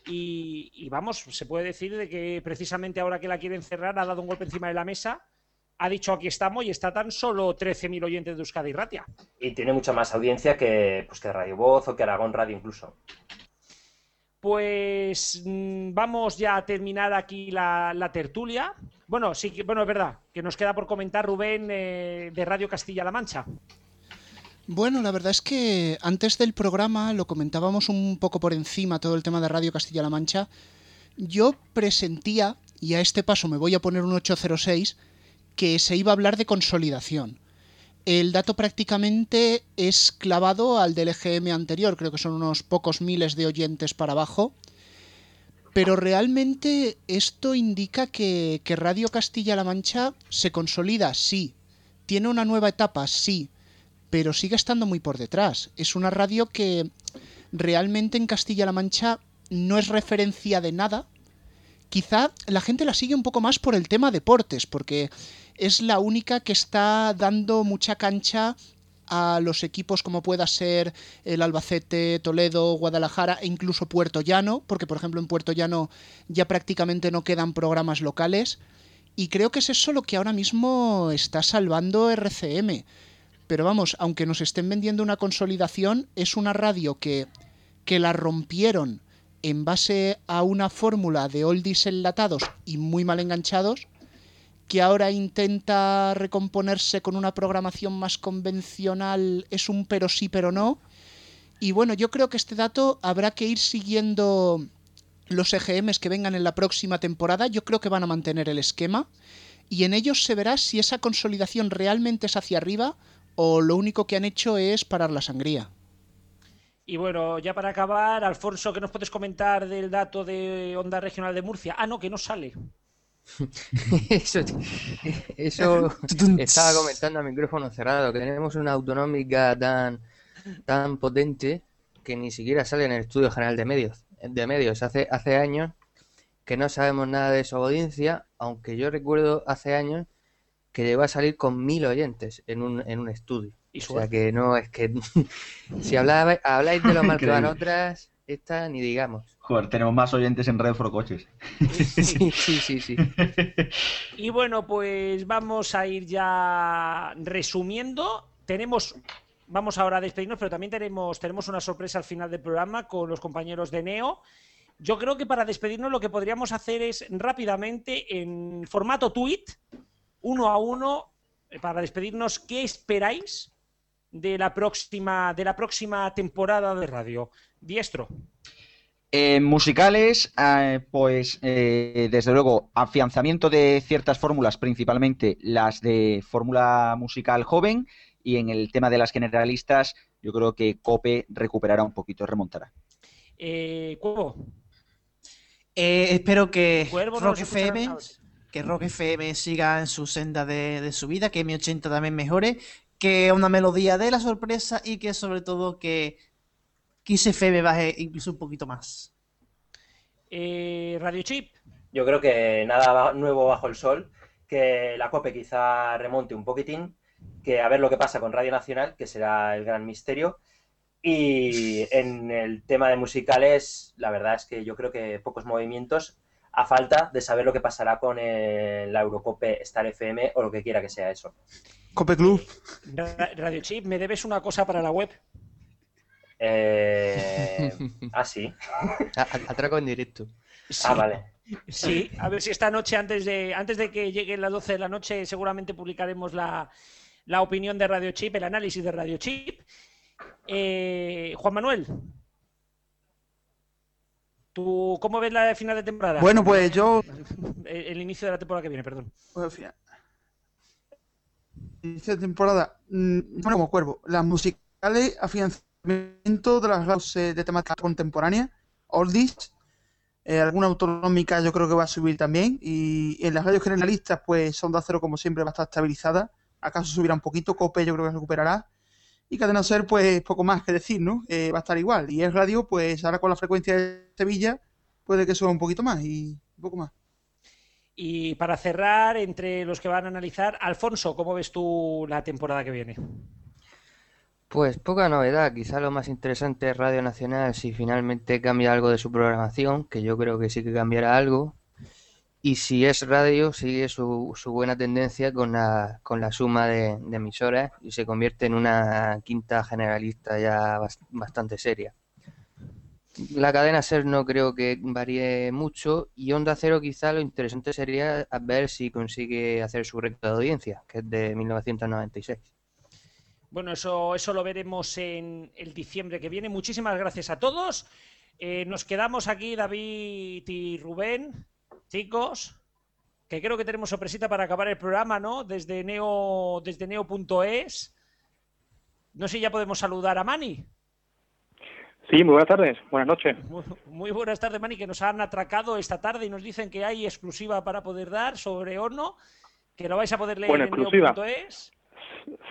[0.06, 4.06] Y, y vamos, se puede decir de que precisamente ahora que la quieren cerrar ha
[4.06, 5.25] dado un golpe encima de la mesa,
[5.82, 9.03] ha dicho aquí estamos y está tan solo 13.000 oyentes de Euskadi Ratia.
[9.40, 12.98] Y tiene mucha más audiencia que, pues, que Radio Voz o que Aragón Radio incluso.
[14.42, 18.74] Pues mm, vamos ya a terminar aquí la, la tertulia.
[19.06, 23.11] Bueno, sí, bueno, es verdad, que nos queda por comentar Rubén eh, de Radio Castilla-La
[23.11, 23.45] Mancha.
[24.66, 29.16] Bueno, la verdad es que antes del programa lo comentábamos un poco por encima todo
[29.16, 30.48] el tema de Radio Castilla-La Mancha.
[31.18, 34.98] Yo presentía, y a este paso me voy a poner un 806,
[35.56, 37.38] que se iba a hablar de consolidación.
[38.06, 43.36] El dato prácticamente es clavado al del EGM anterior, creo que son unos pocos miles
[43.36, 44.54] de oyentes para abajo.
[45.74, 51.54] Pero realmente esto indica que, que Radio Castilla-La Mancha se consolida, sí.
[52.06, 53.50] Tiene una nueva etapa, sí
[54.12, 55.72] pero sigue estando muy por detrás.
[55.78, 56.92] Es una radio que
[57.52, 61.08] realmente en Castilla-La Mancha no es referencia de nada.
[61.90, 65.10] Quizá la gente la sigue un poco más por el tema deportes, porque
[65.62, 68.56] es la única que está dando mucha cancha
[69.06, 70.92] a los equipos como pueda ser
[71.24, 75.92] el Albacete, Toledo, Guadalajara e incluso Puerto Llano, porque por ejemplo en Puerto Llano
[76.28, 78.58] ya prácticamente no quedan programas locales.
[79.16, 82.84] Y creo que es eso lo que ahora mismo está salvando RCM.
[83.46, 87.28] Pero vamos, aunque nos estén vendiendo una consolidación, es una radio que,
[87.86, 89.00] que la rompieron
[89.44, 93.88] en base a una fórmula de oldies enlatados y muy mal enganchados,
[94.72, 100.80] que ahora intenta recomponerse con una programación más convencional, es un pero sí, pero no.
[101.59, 104.66] Y bueno, yo creo que este dato habrá que ir siguiendo
[105.27, 107.48] los EGMs que vengan en la próxima temporada.
[107.48, 109.09] Yo creo que van a mantener el esquema.
[109.67, 112.95] Y en ellos se verá si esa consolidación realmente es hacia arriba
[113.35, 115.69] o lo único que han hecho es parar la sangría.
[116.85, 121.35] Y bueno, ya para acabar, Alfonso, ¿qué nos puedes comentar del dato de Onda Regional
[121.35, 121.75] de Murcia?
[121.77, 122.53] Ah, no, que no sale.
[124.09, 124.40] Eso,
[125.38, 125.90] eso
[126.35, 130.01] estaba comentando a micrófono cerrado, que tenemos una autonómica tan,
[130.66, 131.64] tan potente
[132.03, 134.06] que ni siquiera sale en el estudio general de medios.
[134.22, 135.72] De medios hace, hace años
[136.45, 140.08] que no sabemos nada de su audiencia, aunque yo recuerdo hace años
[140.74, 143.53] que llegó a salir con mil oyentes en un, en un estudio.
[143.74, 144.93] Y o sea que no, es que
[145.80, 149.38] si hablaba- habláis de lo mal que van otras, esta ni digamos.
[149.40, 151.27] Joder, tenemos más oyentes en Red for Coches.
[151.72, 152.95] Sí, sí, sí, sí.
[154.18, 158.27] Y bueno, pues vamos a ir ya resumiendo.
[158.45, 158.95] Tenemos,
[159.48, 163.10] vamos ahora a despedirnos, pero también tenemos, tenemos una sorpresa al final del programa con
[163.10, 164.22] los compañeros de Neo.
[164.80, 169.43] Yo creo que para despedirnos lo que podríamos hacer es rápidamente en formato tweet,
[170.22, 171.11] uno a uno,
[171.51, 173.51] eh, para despedirnos, ¿qué esperáis
[174.11, 177.30] de la próxima, de la próxima temporada de radio?
[177.62, 178.10] Diestro.
[179.14, 186.96] Eh, musicales, eh, pues eh, desde luego, afianzamiento de ciertas fórmulas, principalmente las de fórmula
[186.98, 187.88] musical joven,
[188.24, 192.72] y en el tema de las generalistas, yo creo que Cope recuperará un poquito, remontará.
[193.38, 194.36] Eh, Cuervo.
[195.76, 197.90] Eh, espero que Cuervo no Rock FM,
[198.52, 202.16] que Rock FM siga en su senda de, de su vida, que mi 80 también
[202.16, 202.60] mejore,
[202.98, 206.18] que una melodía de la sorpresa y que sobre todo que
[207.04, 209.14] Kiss FM baje incluso un poquito más.
[210.30, 211.52] Eh, Radio Chip.
[211.92, 214.12] Yo creo que nada nuevo bajo el sol,
[214.48, 216.96] que la COPE quizá remonte un poquitín,
[217.44, 220.40] que a ver lo que pasa con Radio Nacional, que será el gran misterio.
[221.02, 226.18] Y en el tema de musicales, la verdad es que yo creo que pocos movimientos,
[226.54, 230.52] a falta de saber lo que pasará con eh, la Eurocope Star FM o lo
[230.52, 231.34] que quiera que sea eso.
[231.94, 232.42] Cope Club.
[232.94, 235.10] Ra- Radio Chip, me debes una cosa para la web.
[236.44, 237.72] Eh...
[238.14, 238.52] ah, sí.
[239.16, 240.28] Atraco en directo.
[240.86, 241.26] Ah, vale.
[241.68, 244.80] Sí, a ver si esta noche, antes de, antes de que lleguen las 12 de
[244.80, 246.70] la noche, seguramente publicaremos la,
[247.26, 249.61] la opinión de Radio Chip, el análisis de Radio Chip.
[250.48, 251.86] Eh, Juan Manuel,
[254.53, 256.22] ¿tú cómo ves la final de temporada?
[256.22, 257.03] Bueno, pues yo-
[257.66, 259.11] El, el inicio de la temporada que viene, perdón.
[259.34, 259.74] Bueno, al final.
[261.84, 262.78] Inicio de temporada.
[262.90, 264.02] mm, Bueno, como cuervo.
[264.06, 268.50] Las musicales a financiamiento de las radios de temática contemporánea.
[268.88, 269.53] Oldies.
[270.24, 272.60] eh, alguna autonómica yo creo que va a subir también.
[272.61, 276.32] Y en las radios generalistas, pues Sonda Cero, como siempre, va a estar estabilizada.
[276.60, 277.56] Acaso subirá un poquito.
[277.56, 278.69] Cope yo creo que recuperará.
[279.30, 281.24] Y Cadena Ser, pues poco más que decir, ¿no?
[281.27, 282.11] Eh, va a estar igual.
[282.11, 284.61] Y el radio, pues ahora con la frecuencia de Sevilla,
[285.03, 286.92] puede que suba un poquito más y un poco más.
[287.95, 292.64] Y para cerrar, entre los que van a analizar, Alfonso, ¿cómo ves tú la temporada
[292.64, 292.95] que viene?
[294.52, 299.00] Pues poca novedad, quizá lo más interesante es Radio Nacional si finalmente cambia algo de
[299.00, 301.56] su programación, que yo creo que sí que cambiará algo.
[302.42, 308.06] Y si es radio, sigue su, buena tendencia con la, suma de, emisoras y se
[308.06, 311.96] convierte en una quinta generalista ya bas- bastante seria.
[313.36, 318.28] La cadena SER no creo que varíe mucho y Onda Cero quizá lo interesante sería
[318.42, 322.40] ver si consigue hacer su recta de audiencia, que es de 1996.
[323.52, 326.48] Bueno, eso, eso lo veremos en el diciembre que viene.
[326.48, 327.86] Muchísimas gracias a todos.
[328.40, 331.46] Eh, nos quedamos aquí, David y Rubén.
[331.90, 332.58] Chicos,
[333.28, 335.44] que creo que tenemos sorpresita para acabar el programa, ¿no?
[335.44, 337.94] Desde neo desde neo.es.
[339.16, 340.66] No sé si ya podemos saludar a Mani.
[342.10, 343.38] Sí, muy buenas tardes, buenas noches.
[343.50, 346.86] Muy, muy buenas tardes, Mani, que nos han atracado esta tarde y nos dicen que
[346.86, 349.18] hay exclusiva para poder dar sobre Horno,
[349.76, 351.74] que lo vais a poder leer Bueno, en neo.es.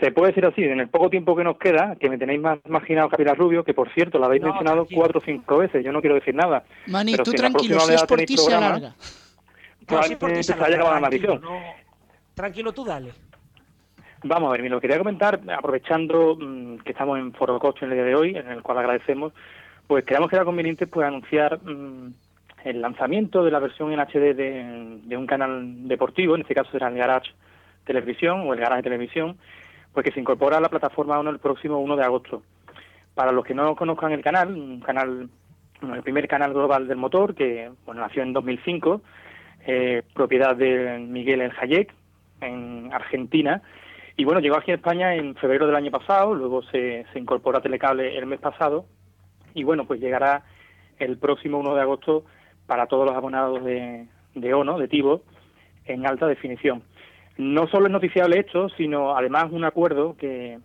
[0.00, 2.58] Se puede decir así, en el poco tiempo que nos queda, que me tenéis más
[2.66, 5.00] imaginado Pilar Rubio, que por cierto la habéis No, mencionado tranquilo.
[5.00, 6.65] cuatro o cinco veces, yo no quiero decir nada.
[6.86, 8.89] Mani, Pero tú si tranquilo, próxima si es por tenéis ti se programa, alarga.
[8.89, 11.42] No, sí, por ti probablemente se se haya acabado la tranquilo, maldición.
[11.42, 11.74] no-
[12.34, 13.12] Tranquilo, tú dale.
[14.23, 17.92] Vamos a ver, mira, lo quería comentar, aprovechando mm, que estamos en Foro Coche en
[17.92, 19.32] el día de hoy, en el cual agradecemos,
[19.86, 22.12] pues creemos que era conveniente pues anunciar mm,
[22.65, 26.70] el lanzamiento de la versión en HD de, de un canal deportivo, en este caso
[26.70, 27.31] será el Garage
[27.84, 29.39] Televisión o el Garage Televisión,
[29.93, 32.43] pues que se incorpora a la plataforma 1 el próximo 1 de agosto.
[33.15, 35.28] Para los que no conozcan el canal, un canal,
[35.81, 39.02] bueno, el primer canal global del motor, que bueno, nació en 2005,
[39.67, 41.93] eh, propiedad de Miguel El Hayek,
[42.41, 43.62] en Argentina,
[44.17, 47.59] y bueno, llegó aquí a España en febrero del año pasado, luego se, se incorporó
[47.59, 48.86] a Telecable el mes pasado,
[49.55, 50.44] y bueno, pues llegará
[50.99, 52.25] el próximo 1 de agosto
[52.67, 55.23] para todos los abonados de, de ONO, de Tivo,
[55.85, 56.83] en alta definición.
[57.41, 60.59] No solo es noticiable esto, sino además un acuerdo que,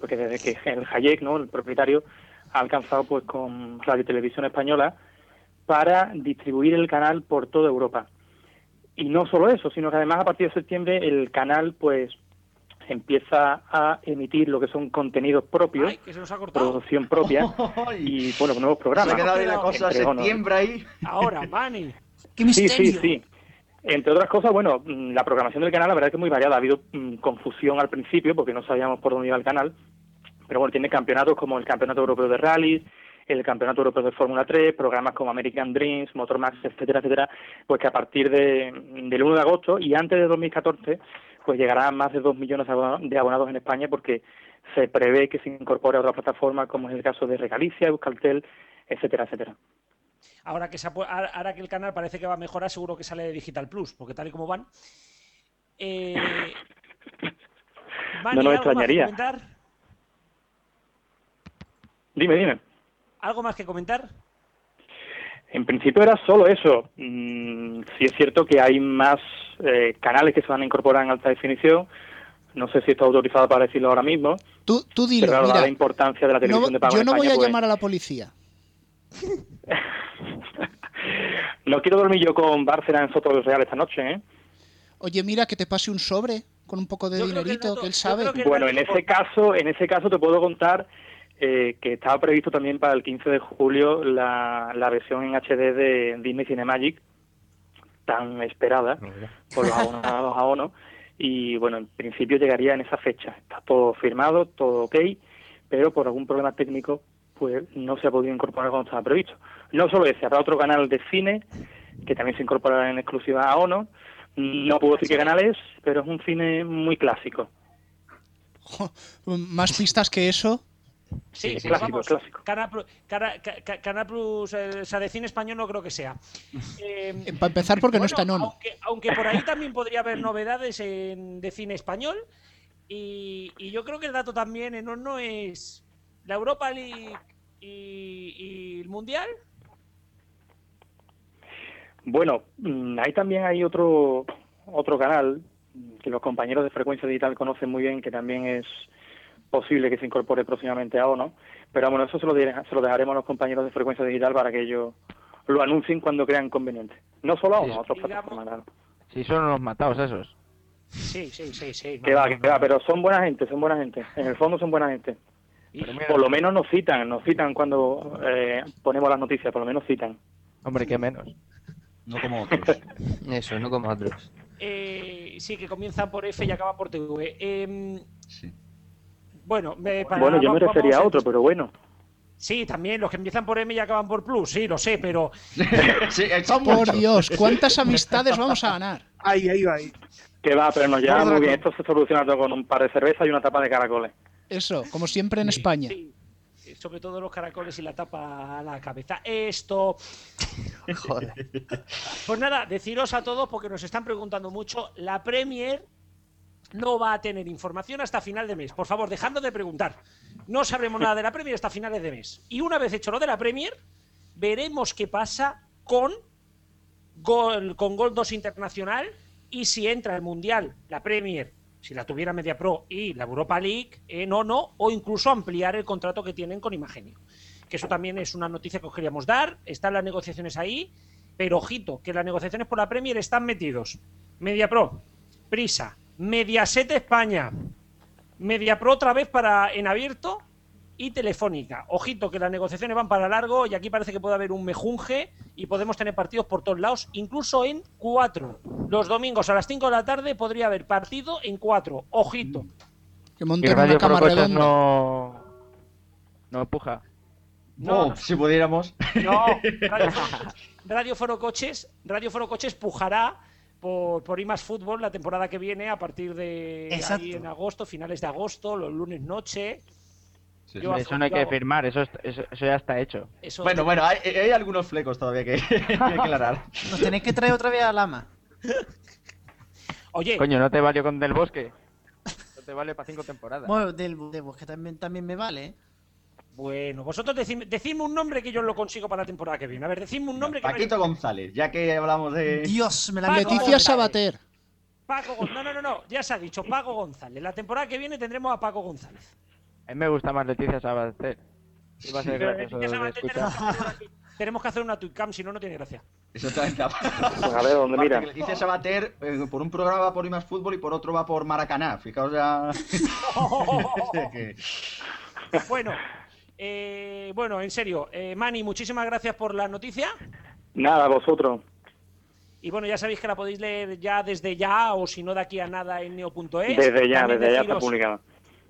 [0.00, 1.36] porque desde que el Hayek, ¿no?
[1.36, 2.02] el propietario,
[2.50, 4.96] ha alcanzado pues con Radio Televisión Española
[5.66, 8.06] para distribuir el canal por toda Europa.
[8.96, 12.10] Y no solo eso, sino que además a partir de septiembre el canal pues
[12.88, 16.70] empieza a emitir lo que son contenidos propios, que se nos ha cortado.
[16.70, 17.44] producción propia
[17.98, 19.14] y bueno, nuevos programas.
[19.14, 20.86] Se ha quedado ahí la cosa Entre septiembre ahí.
[21.04, 21.92] Ahora, Mani.
[22.34, 23.22] Sí, sí, sí.
[23.82, 26.30] Entre otras cosas, bueno, mm, la programación del canal la verdad es que es muy
[26.30, 26.54] variada.
[26.54, 29.72] Ha habido mm, confusión al principio porque no sabíamos por dónde iba el canal.
[30.46, 32.84] Pero bueno, tiene campeonatos como el Campeonato Europeo de Rally,
[33.26, 37.28] el Campeonato Europeo de Fórmula 3, programas como American Dreams, Motor Max, etcétera, etcétera.
[37.66, 40.98] Pues que a partir de, del 1 de agosto y antes de 2014,
[41.44, 44.22] pues llegarán más de 2 millones de abonados en España porque
[44.74, 48.44] se prevé que se incorpore a otras plataformas como es el caso de Regalicia, Euskaltel,
[48.86, 49.54] etcétera, etcétera.
[50.48, 50.90] Ahora que, se ha
[51.34, 53.92] ahora que el canal parece que va a mejorar, seguro que sale de Digital Plus,
[53.92, 54.64] porque tal y como van.
[55.78, 56.14] Eh,
[58.24, 59.04] Mani, No nos ¿algo más que extrañaría.
[59.04, 59.40] comentar?
[62.14, 62.58] Dime, dime.
[63.20, 64.08] ¿Algo más que comentar?
[65.52, 66.88] En principio era solo eso.
[66.96, 69.20] Mm, sí es cierto que hay más
[69.58, 71.86] eh, canales que se van a incorporar en alta definición.
[72.54, 74.36] No sé si está autorizado para decirlo ahora mismo.
[74.64, 77.06] Tú, tú dilo, pero mira, la importancia de la no- televisión de pago yo en
[77.06, 78.32] no voy a pues, llamar a la policía.
[81.66, 84.20] No quiero dormir yo con Bárcena en Soto del Real esta noche, ¿eh?
[84.98, 87.80] Oye, mira, que te pase un sobre con un poco de Yo que dinerito, dato-
[87.80, 88.32] que él sabe.
[88.32, 90.86] que Bueno, en ese caso, en ese caso te puedo contar
[91.40, 95.72] eh, que estaba previsto también para el 15 de julio la, la versión en HD
[95.72, 97.00] de Disney Cinemagic,
[98.04, 98.98] tan esperada
[99.54, 100.72] por los abonados a ONO.
[101.16, 103.34] Y bueno, en principio llegaría en esa fecha.
[103.38, 104.96] Está todo firmado, todo ok,
[105.68, 107.02] pero por algún problema técnico
[107.38, 109.32] pues no se ha podido incorporar cuando estaba previsto.
[109.72, 111.42] No solo ese, habrá otro canal de cine
[112.06, 113.86] que también se incorporará en exclusiva a ONO.
[114.36, 117.50] No puedo decir qué canal es, pero es un cine muy clásico.
[119.26, 120.62] Más pistas que eso.
[121.32, 122.42] Sí, Sí, sí, clásico, vamos, clásico.
[122.44, 122.84] Canal, Plus-
[123.82, 126.16] Canal Plus, eh, o sea, de cine español no creo que sea.
[126.80, 128.44] Eh, Para empezar, porque no está en ONO.
[128.52, 132.16] Aunque, aunque por ahí también podría haber novedades en- de cine español.
[132.88, 135.82] Y, y yo creo que el dato también en ONO es
[136.28, 137.16] la Europa League
[137.60, 139.28] y, y el Mundial.
[142.04, 144.26] Bueno, mm, ahí también hay otro
[144.66, 145.40] otro canal
[146.02, 148.66] que los compañeros de Frecuencia Digital conocen muy bien, que también es
[149.50, 151.32] posible que se incorpore próximamente a ONO.
[151.72, 154.52] Pero bueno, eso se lo, se lo dejaremos a los compañeros de Frecuencia Digital para
[154.52, 154.94] que ellos
[155.46, 156.94] lo anuncien cuando crean conveniente.
[157.22, 158.60] No solo a ONO, a otras plataformas.
[159.14, 160.36] Si son unos matados esos.
[160.88, 162.00] Sí, sí, sí, sí.
[162.00, 164.04] Que va, que va, pero son buena gente, son buena gente.
[164.16, 165.16] En el fondo son buena gente.
[166.08, 169.84] Por lo menos nos citan, nos citan cuando eh, ponemos las noticias, por lo menos
[169.86, 170.18] citan.
[170.64, 171.26] Hombre, qué menos.
[172.06, 172.78] No como otros.
[173.30, 174.32] Eso, no como otros.
[174.58, 177.36] Eh, sí, que comienzan por F y acaban por TV.
[177.38, 178.00] Em,
[179.44, 181.70] Bueno, me- para- bueno, yo me vamos- refería a otro, pero bueno.
[182.36, 185.32] Sí, también los que empiezan por M y acaban por Plus, sí, lo sé, pero.
[186.64, 189.02] Por Dios, ¿cuántas amistades vamos a ganar?
[189.18, 189.92] Ahí, ahí, ahí.
[190.40, 191.54] Que va, pero nos lleva muy bien.
[191.54, 194.12] Esto se soluciona todo con un par de cervezas y una tapa de caracoles.
[194.48, 195.90] Eso, como siempre en España.
[196.78, 199.20] Sobre todo los caracoles y la tapa a la cabeza.
[199.24, 199.96] Esto.
[200.96, 201.50] Joder.
[202.26, 205.86] Pues nada, deciros a todos, porque nos están preguntando mucho, la Premier
[206.72, 208.72] no va a tener información hasta final de mes.
[208.72, 209.96] Por favor, dejando de preguntar.
[210.46, 212.42] No sabremos nada de la Premier hasta finales de mes.
[212.48, 213.78] Y una vez hecho lo de la Premier,
[214.34, 216.12] veremos qué pasa con
[217.16, 219.10] Gol, con Gol 2 Internacional
[219.50, 221.54] y si entra el Mundial, la Premier,
[221.88, 225.86] si la tuviera Media Pro y la Europa League en ONO, o incluso ampliar el
[225.86, 227.18] contrato que tienen con Imagenio.
[227.66, 229.56] Que eso también es una noticia que os queríamos dar.
[229.64, 230.92] Están las negociaciones ahí,
[231.38, 233.98] pero ojito, que las negociaciones por la Premier están metidos.
[234.38, 235.00] Media Pro,
[235.48, 237.52] Prisa, Mediaset España,
[238.36, 240.42] Media Pro otra vez para en abierto
[240.98, 241.86] y Telefónica.
[241.88, 245.32] Ojito que las negociaciones van para largo y aquí parece que puede haber un mejunje
[245.56, 248.60] y podemos tener partidos por todos lados, incluso en cuatro.
[248.88, 252.04] Los domingos a las 5 de la tarde podría haber partido en cuatro.
[252.10, 252.66] Ojito.
[253.38, 254.48] Que Radio una cama redonda.
[254.48, 255.40] no.
[256.50, 257.00] No empuja.
[257.76, 258.92] No, Oh, si pudiéramos.
[259.14, 259.46] No,
[259.82, 260.10] Radio,
[260.84, 263.38] Radio Foro Coches, Radio Foro Coches pujará
[263.78, 268.20] por, por IMAS Fútbol la temporada que viene a partir de ahí en agosto, finales
[268.20, 269.82] de agosto, los lunes noche.
[270.74, 273.28] Yo eso no hay que firmar, eso, es- eso, eso ya está hecho.
[273.40, 276.66] Eso- Bueno, bueno, hay, hay algunos flecos todavía que, que hay que aclarar.
[276.90, 278.26] Nos tenéis que traer otra vez a Lama.
[280.12, 281.72] Oye, Coño, ¿no te valió con Del Bosque?
[282.56, 283.66] No te vale para cinco temporadas.
[283.68, 285.74] Bueno, del, de bosque también, también me vale, ¿eh?
[286.54, 289.84] Bueno, vosotros decidme, decidme un nombre que yo lo consigo para la temporada que viene.
[289.84, 292.62] A ver, decidme un nombre que Paquito González, ya que hablamos de.
[292.62, 293.82] Dios, me la Paco Leticia González.
[293.84, 294.38] Sabater.
[295.06, 297.40] Paco Gon- No, no, no, no, ya se ha dicho, Paco González.
[297.42, 299.32] La temporada que viene tendremos a Paco González.
[299.88, 301.38] A mí me gusta más Leticia Sabater.
[302.04, 303.48] Iba a ser Pero gracioso Leticia de Sabater escuchar.
[303.48, 303.96] tenemos que hacer una-
[304.38, 306.02] Tenemos que hacer una tweetcam, si no, no tiene gracia.
[306.32, 306.84] Exactamente.
[307.40, 308.20] Pues a ver, ¿dónde Aparte mira?
[308.20, 311.26] que Leticia Sabater, eh, por un programa va por Imas Fútbol y por otro va
[311.26, 311.98] por Maracaná.
[311.98, 312.70] Fijaos ya.
[314.32, 314.54] que-
[315.68, 315.92] Bueno,
[316.56, 320.08] eh, bueno, en serio, eh, Mani, muchísimas gracias por la noticia.
[320.74, 321.62] Nada, vosotros.
[322.60, 325.40] Y bueno, ya sabéis que la podéis leer ya desde ya, o si no de
[325.40, 326.76] aquí a nada en neo.es.
[326.76, 328.20] Desde ya, También desde ya está deciros- publicado.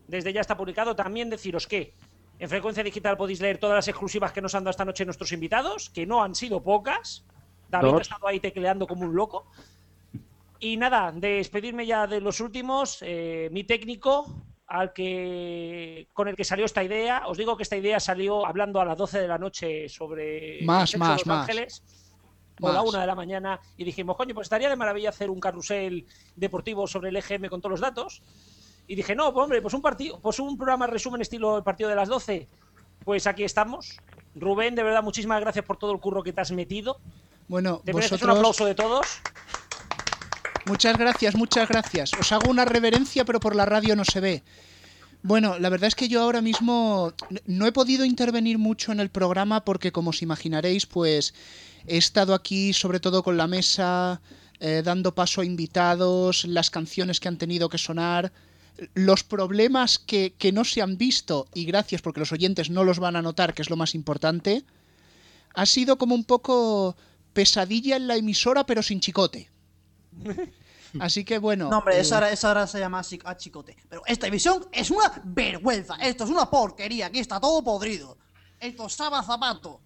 [0.09, 0.97] Desde ya está publicado.
[0.97, 1.95] También deciros que
[2.41, 5.31] en Frecuencia Digital podéis leer todas las exclusivas que nos han dado esta noche nuestros
[5.33, 7.25] invitados, que no han sido pocas.
[7.69, 8.01] David ha Dos.
[8.03, 9.47] estado ahí tecleando como un loco.
[10.59, 12.99] Y nada, despedirme ya de los últimos.
[13.03, 14.27] eh, mi técnico,
[14.67, 17.23] al que con el que salió esta idea.
[17.27, 20.83] Os digo que esta idea salió hablando a las 12 de la noche sobre Más,
[20.83, 21.41] el sexo más, de Los más.
[21.49, 21.83] Ángeles.
[22.61, 22.89] O la Más.
[22.91, 26.89] una de la mañana y dijimos, coño, pues estaría de maravilla hacer un carrusel deportivo
[26.89, 28.21] sobre el EGM con todos los datos.
[28.89, 31.91] Y dije, no, pues hombre, pues un partido, pues un programa resumen estilo el partido
[31.91, 32.49] de las 12.
[33.05, 33.99] Pues aquí estamos.
[34.35, 36.99] Rubén, de verdad, muchísimas gracias por todo el curro que te has metido.
[37.49, 38.39] Bueno, Te mereces un vosotros.
[38.39, 39.07] aplauso de todos.
[40.67, 42.13] Muchas gracias, muchas gracias.
[42.19, 44.43] Os hago una reverencia, pero por la radio no se ve.
[45.23, 47.13] Bueno, la verdad es que yo ahora mismo
[47.47, 51.35] no he podido intervenir mucho en el programa porque, como os imaginaréis, pues
[51.87, 54.21] he estado aquí sobre todo con la mesa
[54.61, 58.33] eh, dando paso a invitados, las canciones que han tenido que sonar,
[58.95, 62.99] los problemas que, que no se han visto, y gracias porque los oyentes no los
[62.99, 64.65] van a notar, que es lo más importante,
[65.55, 66.97] ha sido como un poco
[67.33, 69.51] pesadilla en la emisora, pero sin chicote.
[71.01, 71.69] Así que bueno.
[71.69, 73.77] No, hombre, eh, esa, ahora, esa ahora se llama a chicote.
[73.89, 75.97] Pero esta emisión es una vergüenza.
[75.97, 77.07] Esto es una porquería.
[77.07, 78.17] Aquí está todo podrido.
[78.59, 79.81] Esto sabe a zapato.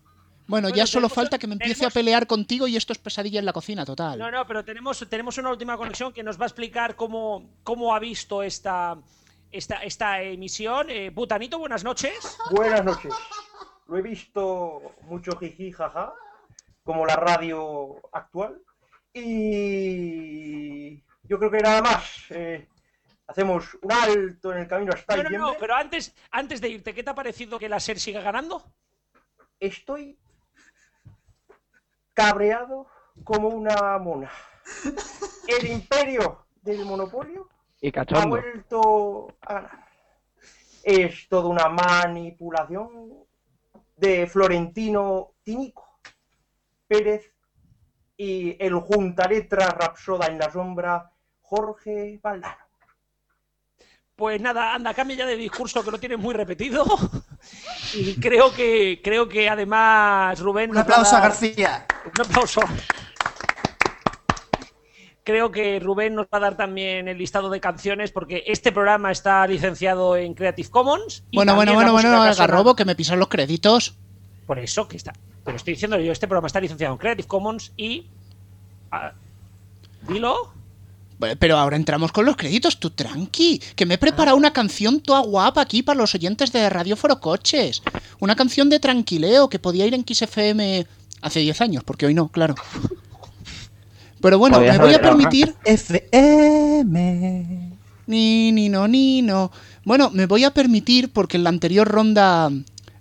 [0.52, 3.47] Bueno, ya solo falta que me empiece a pelear contigo y esto es pesadilla en
[3.47, 4.18] la cocina, total.
[4.18, 7.94] No, no, pero tenemos, tenemos una última conexión que nos va a explicar cómo, cómo
[7.94, 8.98] ha visto esta,
[9.50, 10.90] esta, esta emisión.
[10.90, 12.36] Eh, Butanito, buenas noches.
[12.50, 13.14] Buenas noches.
[13.86, 16.12] Lo he visto mucho jiji, jaja,
[16.84, 18.60] como la radio actual.
[19.14, 22.26] Y yo creo que nada más.
[22.28, 22.68] eh,
[23.26, 26.92] hacemos un alto en el camino hasta No, no, no, pero antes, antes de irte,
[26.92, 28.62] ¿qué te ha parecido que la SER siga ganando?
[29.58, 30.18] Estoy
[32.15, 32.86] cabreado
[33.24, 34.31] como una mona.
[35.47, 37.49] El imperio del monopolio
[37.81, 39.86] Y ha vuelto a ganar.
[40.82, 43.24] Es toda una manipulación
[43.97, 46.00] de Florentino Tinico
[46.89, 47.32] Pérez
[48.16, 51.10] y el juntaletras rapsoda en la sombra
[51.41, 52.57] Jorge Valdano.
[54.16, 56.84] Pues nada, anda, cambia ya de discurso que lo tienes muy repetido.
[57.94, 60.70] Y creo que, creo que además Rubén.
[60.70, 61.84] Un aplauso a García.
[62.05, 62.60] Un aplauso.
[65.24, 69.12] Creo que Rubén nos va a dar también el listado de canciones porque este programa
[69.12, 71.22] está licenciado en Creative Commons.
[71.31, 73.94] y Bueno, bueno, bueno, bueno, Garrobo, que me pisan los créditos.
[74.47, 75.12] Por eso que está.
[75.44, 78.06] Pero estoy diciendo yo, este programa está licenciado en Creative Commons y.
[78.90, 79.12] ah,
[80.08, 80.52] dilo.
[81.39, 85.20] Pero ahora entramos con los créditos, tú tranqui, que me he preparado una canción toda
[85.20, 87.81] guapa aquí para los oyentes de Radio Foro Coches.
[88.18, 90.84] Una canción de tranquileo que podía ir en XFM
[91.23, 92.55] hace 10 años, porque hoy no, claro.
[94.20, 95.55] Pero bueno, me voy a permitir...
[95.65, 96.99] FM.
[98.07, 99.51] Ni, ni, no, ni, no.
[99.84, 102.51] Bueno, me voy a permitir, porque en la anterior ronda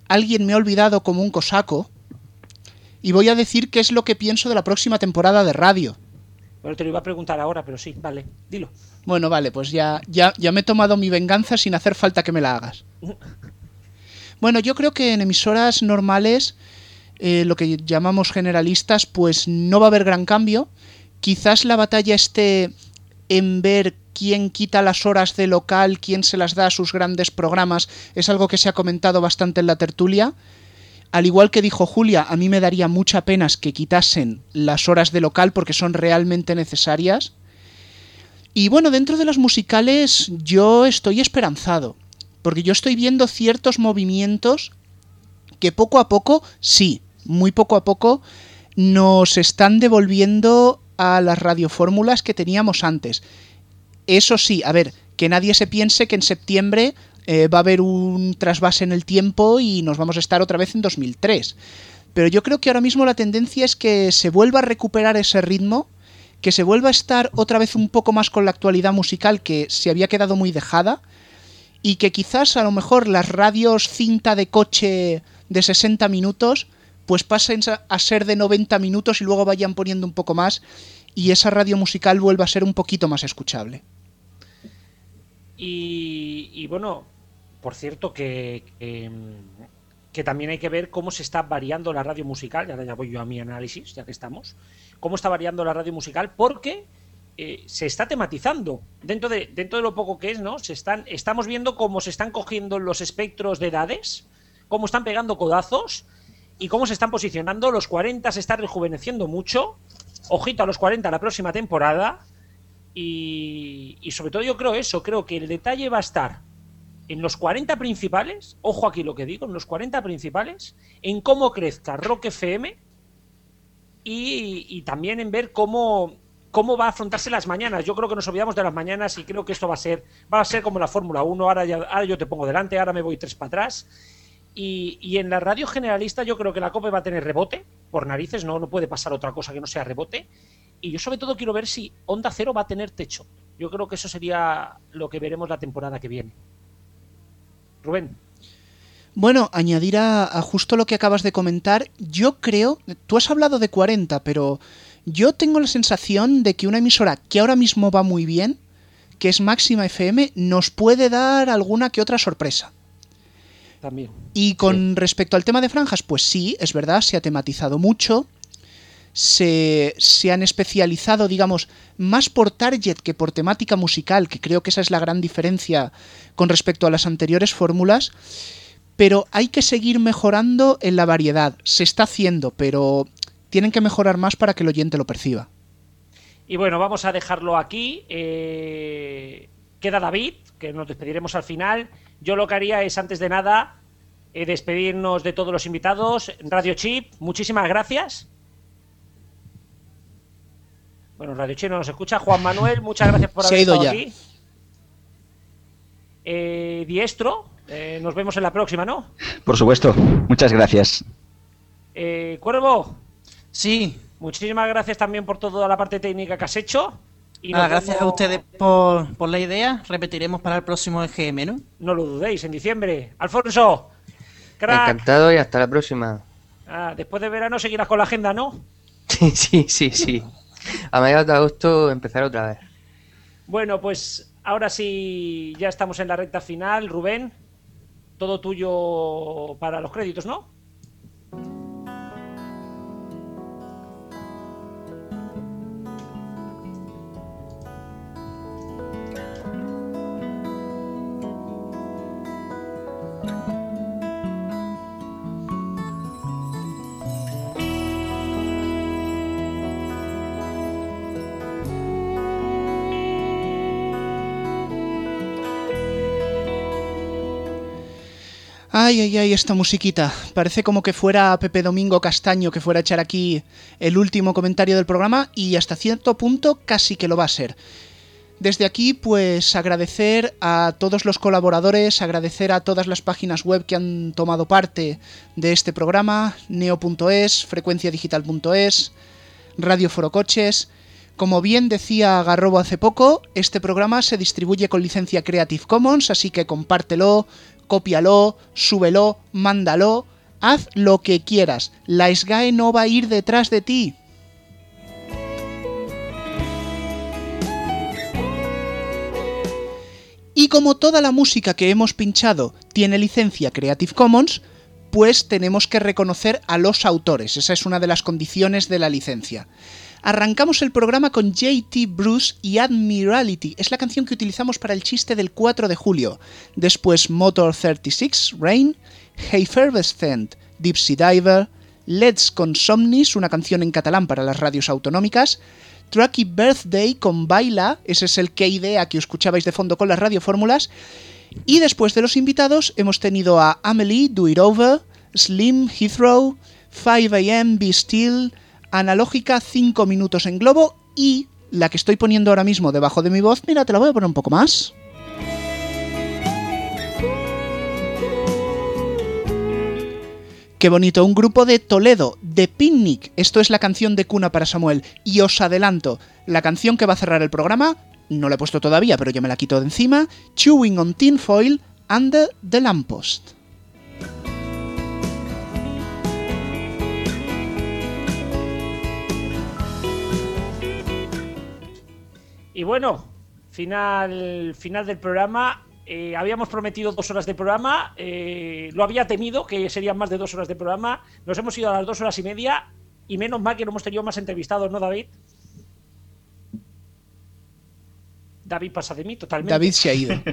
[0.08, 1.90] alguien me ha olvidado como un cosaco,
[3.02, 5.96] y voy a decir qué es lo que pienso de la próxima temporada de radio.
[6.62, 8.70] Bueno, te lo iba a preguntar ahora, pero sí, vale, dilo.
[9.04, 12.32] Bueno, vale, pues ya, ya, ya me he tomado mi venganza sin hacer falta que
[12.32, 12.84] me la hagas.
[14.40, 16.56] Bueno, yo creo que en emisoras normales,
[17.24, 20.68] eh, lo que llamamos generalistas, pues no va a haber gran cambio.
[21.20, 22.72] Quizás la batalla esté
[23.28, 27.30] en ver quién quita las horas de local, quién se las da a sus grandes
[27.30, 27.88] programas.
[28.16, 30.34] Es algo que se ha comentado bastante en la tertulia.
[31.12, 35.12] Al igual que dijo Julia, a mí me daría mucha pena que quitasen las horas
[35.12, 37.34] de local porque son realmente necesarias.
[38.52, 41.94] Y bueno, dentro de las musicales yo estoy esperanzado,
[42.42, 44.72] porque yo estoy viendo ciertos movimientos
[45.60, 48.22] que poco a poco, sí, muy poco a poco,
[48.76, 53.22] nos están devolviendo a las radiofórmulas que teníamos antes.
[54.06, 56.94] Eso sí, a ver, que nadie se piense que en septiembre
[57.26, 60.58] eh, va a haber un trasvase en el tiempo y nos vamos a estar otra
[60.58, 61.56] vez en 2003.
[62.14, 65.40] Pero yo creo que ahora mismo la tendencia es que se vuelva a recuperar ese
[65.40, 65.86] ritmo,
[66.40, 69.66] que se vuelva a estar otra vez un poco más con la actualidad musical que
[69.70, 71.00] se había quedado muy dejada
[71.82, 76.66] y que quizás a lo mejor las radios cinta de coche de 60 minutos
[77.06, 80.62] pues pasen a- ser de 90 minutos y luego vayan poniendo un poco más
[81.14, 83.82] y esa radio musical vuelva a ser un poquito más escuchable.
[85.56, 87.04] Y, y bueno,
[87.60, 88.64] por cierto que,
[90.12, 92.94] que, también hay que ver cómo se está variando la radio musical, y ahora ya
[92.94, 94.56] voy yo a mi análisis, ya que estamos,
[94.98, 96.86] cómo está variando la radio musical, porque
[97.36, 100.58] eh, se está tematizando dentro de, dentro de lo poco que es, ¿no?
[100.58, 104.26] Se están, estamos viendo cómo se están cogiendo los espectros de edades,
[104.68, 106.06] cómo están pegando codazos
[106.58, 107.70] y cómo se están posicionando.
[107.70, 109.76] Los 40 se están rejuveneciendo mucho.
[110.28, 112.20] Ojito a los 40 la próxima temporada.
[112.94, 116.40] Y, sobre todo yo creo eso, creo que el detalle va a estar
[117.08, 121.52] en los 40 principales, ojo aquí lo que digo, en los 40 principales, en cómo
[121.52, 122.76] crezca Rock FM
[124.04, 126.16] y, y también en ver cómo,
[126.52, 127.84] cómo va a afrontarse las mañanas.
[127.84, 130.04] Yo creo que nos olvidamos de las mañanas y creo que esto va a ser,
[130.32, 132.92] va a ser como la Fórmula 1, ahora, ya, ahora yo te pongo delante, ahora
[132.92, 133.88] me voy tres para atrás.
[134.54, 138.06] Y, en la radio generalista yo creo que la COPE va a tener rebote, por
[138.06, 140.26] narices, no, no puede pasar otra cosa que no sea rebote.
[140.80, 143.24] Y yo sobre todo quiero ver si Onda Cero va a tener techo.
[143.58, 146.32] Yo creo que eso sería lo que veremos la temporada que viene.
[147.82, 148.16] Rubén.
[149.14, 153.58] Bueno, añadir a, a justo lo que acabas de comentar, yo creo, tú has hablado
[153.58, 154.58] de 40, pero
[155.04, 158.58] yo tengo la sensación de que una emisora que ahora mismo va muy bien,
[159.18, 162.72] que es Máxima FM, nos puede dar alguna que otra sorpresa.
[163.82, 164.10] También.
[164.32, 168.26] Y con respecto al tema de franjas, pues sí, es verdad, se ha tematizado mucho.
[169.12, 174.70] se, se han especializado, digamos, más por target que por temática musical, que creo que
[174.70, 175.92] esa es la gran diferencia
[176.34, 178.12] con respecto a las anteriores fórmulas.
[178.96, 181.56] Pero hay que seguir mejorando en la variedad.
[181.64, 183.06] Se está haciendo, pero
[183.50, 185.48] tienen que mejorar más para que el oyente lo perciba.
[186.46, 188.04] Y bueno, vamos a dejarlo aquí.
[188.08, 189.48] Eh,
[189.80, 191.88] queda David, que nos despediremos al final.
[192.22, 193.76] Yo lo que haría es, antes de nada,
[194.32, 196.32] eh, despedirnos de todos los invitados.
[196.40, 198.28] Radio Chip, muchísimas gracias.
[201.18, 202.18] Bueno, Radio Chip no nos escucha.
[202.18, 203.90] Juan Manuel, muchas gracias por Se haber ha ido estado ya.
[204.02, 204.12] aquí.
[206.24, 209.06] Eh, Diestro, eh, nos vemos en la próxima, ¿no?
[209.44, 209.92] Por supuesto.
[210.28, 211.04] Muchas gracias.
[211.94, 212.96] Eh, Cuervo.
[213.50, 213.98] Sí.
[214.20, 216.98] Muchísimas gracias también por toda la parte técnica que has hecho.
[217.42, 219.82] Y Nada, nos gracias a ustedes por, por la idea.
[219.88, 221.56] Repetiremos para el próximo EGM, ¿no?
[221.80, 223.14] No lo dudéis, en diciembre.
[223.18, 223.90] Alfonso,
[224.58, 224.90] crack.
[224.90, 226.22] Encantado y hasta la próxima.
[226.68, 228.64] Ah, después de verano seguirás con la agenda, ¿no?
[229.08, 230.22] Sí, sí, sí, sí.
[230.90, 232.58] A mediados de agosto empezar otra vez.
[233.46, 236.88] Bueno, pues ahora sí ya estamos en la recta final.
[236.88, 237.32] Rubén,
[238.18, 240.48] todo tuyo para los créditos, ¿no?
[268.74, 270.10] Ay, ay, ay, esta musiquita.
[270.32, 273.42] Parece como que fuera Pepe Domingo Castaño que fuera a echar aquí
[273.78, 277.54] el último comentario del programa y hasta cierto punto casi que lo va a ser.
[278.40, 283.76] Desde aquí, pues agradecer a todos los colaboradores, agradecer a todas las páginas web que
[283.76, 284.98] han tomado parte
[285.36, 288.92] de este programa, neo.es, frecuenciadigital.es,
[289.58, 290.70] Radio Forocoches.
[291.16, 296.30] Como bien decía Garrobo hace poco, este programa se distribuye con licencia Creative Commons, así
[296.30, 297.26] que compártelo,
[297.66, 300.06] cópialo, súbelo, mándalo,
[300.40, 301.72] haz lo que quieras.
[301.86, 303.94] La SGAE no va a ir detrás de ti.
[310.34, 314.42] Y como toda la música que hemos pinchado tiene licencia Creative Commons,
[314.90, 317.36] pues tenemos que reconocer a los autores.
[317.36, 319.46] Esa es una de las condiciones de la licencia.
[320.04, 323.54] Arrancamos el programa con JT Bruce y Admiralty.
[323.56, 326.18] Es la canción que utilizamos para el chiste del 4 de julio.
[326.56, 328.76] Después Motor 36, Rain,
[329.30, 331.48] Effervescent, Deep Sea Diver,
[331.86, 335.38] Let's con Somnis, una canción en catalán para las radios autonómicas,
[335.90, 340.00] Trucky Birthday con Baila, ese es el que idea que escuchabais de fondo con las
[340.00, 340.68] radiofórmulas,
[341.46, 344.80] y después de los invitados hemos tenido a Amelie, Do It Over,
[345.14, 346.36] Slim, Heathrow,
[346.84, 348.32] 5am, Be Still,
[348.72, 353.20] Analógica, 5 minutos en globo y la que estoy poniendo ahora mismo debajo de mi
[353.20, 354.74] voz, mira, te la voy a poner un poco más.
[360.58, 363.12] Qué bonito, un grupo de Toledo, de Picnic.
[363.16, 364.84] Esto es la canción de cuna para Samuel.
[365.04, 367.76] Y os adelanto, la canción que va a cerrar el programa,
[368.08, 371.18] no la he puesto todavía, pero yo me la quito de encima, Chewing on Tin
[371.18, 371.60] Foil,
[371.90, 373.41] Under the Lamppost.
[382.54, 383.04] Y bueno,
[383.50, 385.66] final, final del programa.
[385.84, 387.92] Eh, habíamos prometido dos horas de programa.
[387.96, 391.02] eh, lo había temido que serían más de dos horas de programa.
[391.26, 392.72] Nos hemos ido a las dos horas y media.
[393.08, 395.06] Y menos mal que no hemos tenido más entrevistados, ¿no, David?
[398.44, 399.52] David pasa de mí totalmente.
[399.52, 400.14] David se ha ido.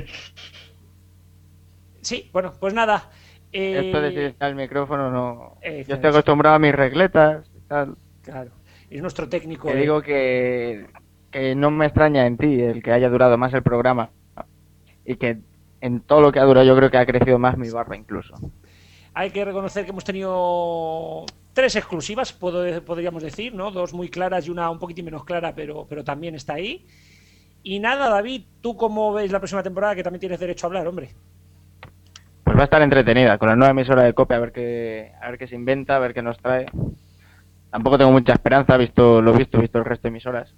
[2.02, 3.12] Sí, bueno, pues nada.
[3.52, 5.58] eh, Esto de silenciar el micrófono no.
[5.62, 7.98] Yo estoy acostumbrado a mis regletas y tal.
[8.22, 8.52] Claro.
[8.90, 9.68] Es nuestro técnico.
[9.68, 10.88] Te digo que,
[11.32, 14.10] que no me extraña en ti el que haya durado más el programa.
[15.06, 15.40] Y que
[15.82, 18.36] en todo lo que ha durado yo creo que ha crecido más mi barba incluso.
[19.14, 23.72] Hay que reconocer que hemos tenido tres exclusivas, puedo- podríamos decir, ¿no?
[23.72, 26.86] Dos muy claras y una un poquitín menos clara, pero, pero también está ahí.
[27.64, 29.96] Y nada, David, ¿tú cómo ves la próxima temporada?
[29.96, 31.10] Que también tienes derecho a hablar, hombre.
[32.44, 35.30] Pues va a estar entretenida con la nueva emisora de copia a ver qué, a
[35.30, 36.68] ver qué se inventa, a ver qué nos trae.
[37.70, 40.56] Tampoco tengo mucha esperanza, visto lo visto, visto el resto de emisoras.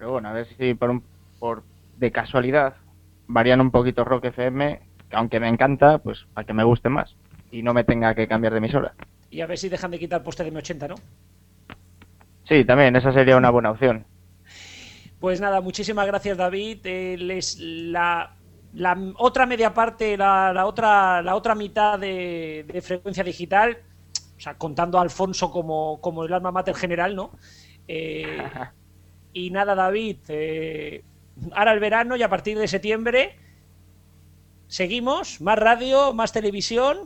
[0.00, 1.04] Pero bueno, a ver si por, un,
[1.38, 2.82] por de casualidad
[3.28, 4.80] varían un poquito Rock FM,
[5.10, 7.18] que aunque me encanta, pues para que me guste más
[7.50, 8.96] y no me tenga que cambiar de emisora.
[9.30, 10.94] Y a ver si dejan de quitar poste de M80, ¿no?
[12.44, 14.06] Sí, también, esa sería una buena opción.
[15.18, 16.80] Pues nada, muchísimas gracias, David.
[16.84, 18.36] Eh, les- la,
[18.72, 23.78] la otra media parte, la, la otra, la otra mitad de, de frecuencia digital,
[24.38, 27.32] O sea, contando a Alfonso como, como el alma mater general, ¿no?
[27.88, 28.54] Eh,
[29.32, 31.04] y nada, David, eh,
[31.52, 33.36] ahora el verano y a partir de septiembre
[34.66, 36.98] seguimos, más radio, más televisión,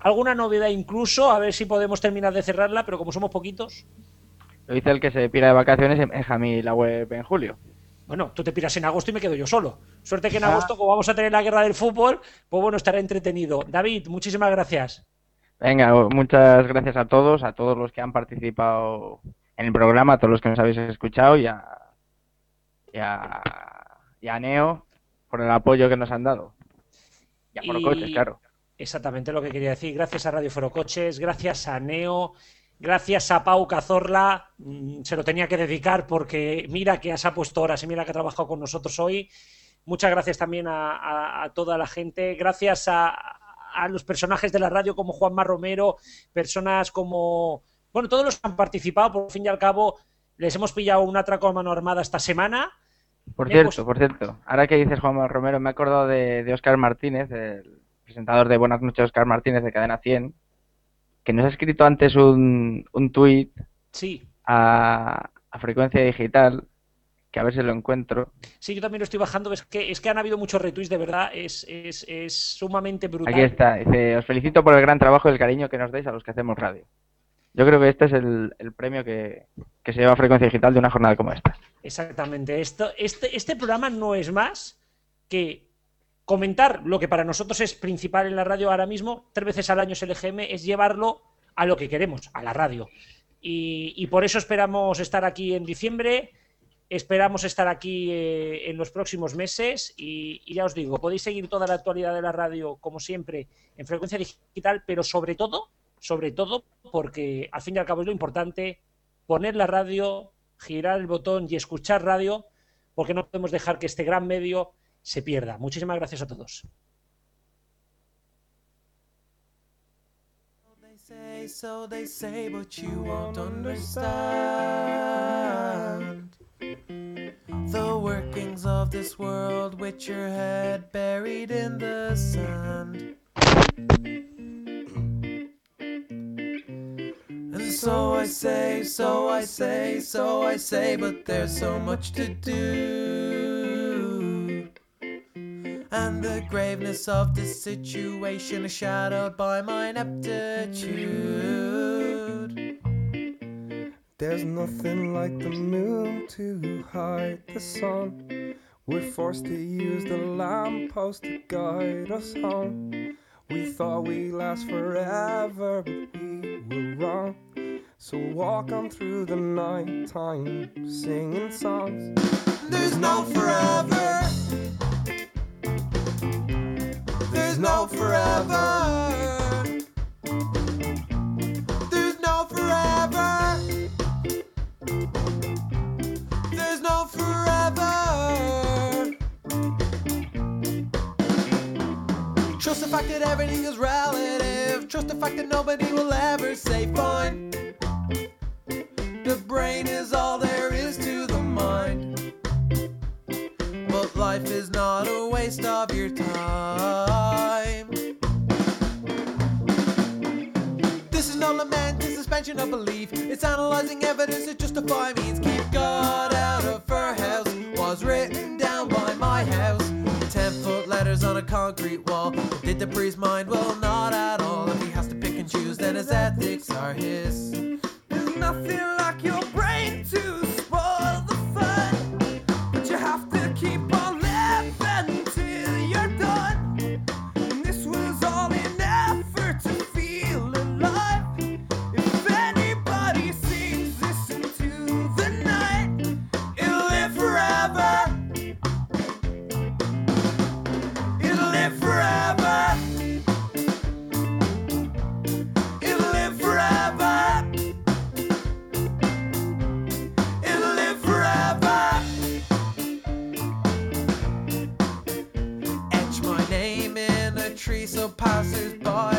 [0.00, 3.86] alguna novedad incluso, a ver si podemos terminar de cerrarla, pero como somos poquitos.
[4.66, 7.56] Lo dice el que se pira de vacaciones en Jamí la web en julio.
[8.06, 9.78] Bueno, tú te piras en agosto y me quedo yo solo.
[10.02, 10.52] Suerte que en Ah.
[10.52, 13.64] agosto, como vamos a tener la guerra del fútbol, pues bueno, estará entretenido.
[13.66, 15.04] David, muchísimas gracias.
[15.58, 19.20] Venga, muchas gracias a todos, a todos los que han participado
[19.56, 21.64] en el programa, a todos los que nos habéis escuchado y a,
[22.92, 23.42] y a,
[24.20, 24.86] y a Neo
[25.28, 26.54] por el apoyo que nos han dado.
[27.52, 28.40] Y a Forocoches, claro.
[28.76, 29.94] Exactamente lo que quería decir.
[29.94, 32.32] Gracias a Radio Forocoches, gracias a Neo,
[32.80, 34.50] gracias a Pau Cazorla.
[34.58, 38.04] mm, Se lo tenía que dedicar porque mira que se ha puesto horas y mira
[38.04, 39.30] que ha trabajado con nosotros hoy.
[39.86, 42.34] Muchas gracias también a, a- a toda la gente.
[42.34, 43.10] Gracias a,
[43.74, 45.96] a los personajes de la radio como Juanma Romero,
[46.32, 47.62] personas como.
[47.94, 49.98] Bueno, todos los que han participado, por fin y al cabo,
[50.36, 52.70] les hemos pillado un atraco a mano armada esta semana.
[53.36, 56.44] Por Me he cierto, por cierto, ahora que dices Juan Romero, me he acordado de,
[56.44, 60.34] de Oscar Martínez, el presentador de Buenas noches, Oscar Martínez de Cadena 100,
[61.22, 63.52] que nos ha escrito antes un, un tuit
[63.92, 66.64] Sí, a, a Frecuencia Digital,
[67.30, 68.32] que a ver si lo encuentro.
[68.58, 69.52] sí, yo también lo estoy bajando.
[69.52, 71.30] Es que, es que han habido muchos retweets, de verdad.
[71.32, 73.32] Es, es, es sumamente brutal.
[73.32, 76.06] Aquí está, dice, os felicito por el gran trabajo y el cariño que nos dais
[76.06, 76.84] a los que hacemos radio.
[77.56, 79.46] Yo creo que este es el, premio que,
[79.84, 81.56] se lleva Frecuencia Digital de una jornada como esta.
[81.84, 82.60] Exactamente.
[82.60, 84.80] Este, este programa no es más
[85.28, 85.68] que
[86.24, 89.78] comentar lo que para nosotros es principal en la radio ahora mismo, tres veces al
[89.78, 91.22] año es el EGM, es llevarlo
[91.54, 92.88] a lo que queremos, a la radio.
[93.40, 96.32] Y, por eso esperamos estar aquí en diciembre,
[96.88, 101.66] esperamos estar aquí eh, en los próximos meses y ya os digo, podéis seguir toda
[101.66, 105.68] la actualidad de la radio como siempre en frecuencia digital, pero sobre todo,
[106.04, 108.78] sobre todo porque al fin y al cabo es lo importante,
[109.26, 112.44] poner la radio, girar el botón y escuchar radio,
[112.94, 115.56] porque no podemos dejar que este gran medio se pierda.
[115.56, 116.68] Muchísimas gracias a todos.
[137.70, 143.74] So I say, so I say, so I say, but there's so much to do.
[145.90, 151.44] And the graveness of the situation is shadowed by my ineptitude.
[154.18, 158.54] There's nothing like the moon to hide the sun.
[158.86, 163.16] We're forced to use the lamppost to guide us home.
[163.50, 167.36] We thought we'd last forever, but we were wrong.
[168.06, 172.14] So walk on through the night time, singing songs.
[172.68, 174.28] There's no forever.
[177.32, 179.80] There's no forever.
[181.90, 183.58] There's no forever.
[186.50, 187.90] There's no forever.
[192.60, 194.90] Trust the fact that everything is relative.
[194.90, 197.53] Trust the fact that nobody will ever say fine
[199.54, 202.32] brain is all there is to the mind.
[203.88, 207.86] But life is not a waste of your time.
[211.12, 213.12] This is no lament, it's suspension of belief.
[213.12, 215.38] It's analyzing evidence to justify means.
[215.38, 219.88] Keep God out of her house was written down by my house.
[220.32, 222.32] Ten foot letters on a concrete wall.
[222.62, 223.48] Did the priest mind?
[223.48, 224.68] Well, not at all.
[224.68, 227.54] If he has to pick and choose, then his ethics are his.
[228.62, 229.53] Feel like you're
[268.24, 269.13] passes by.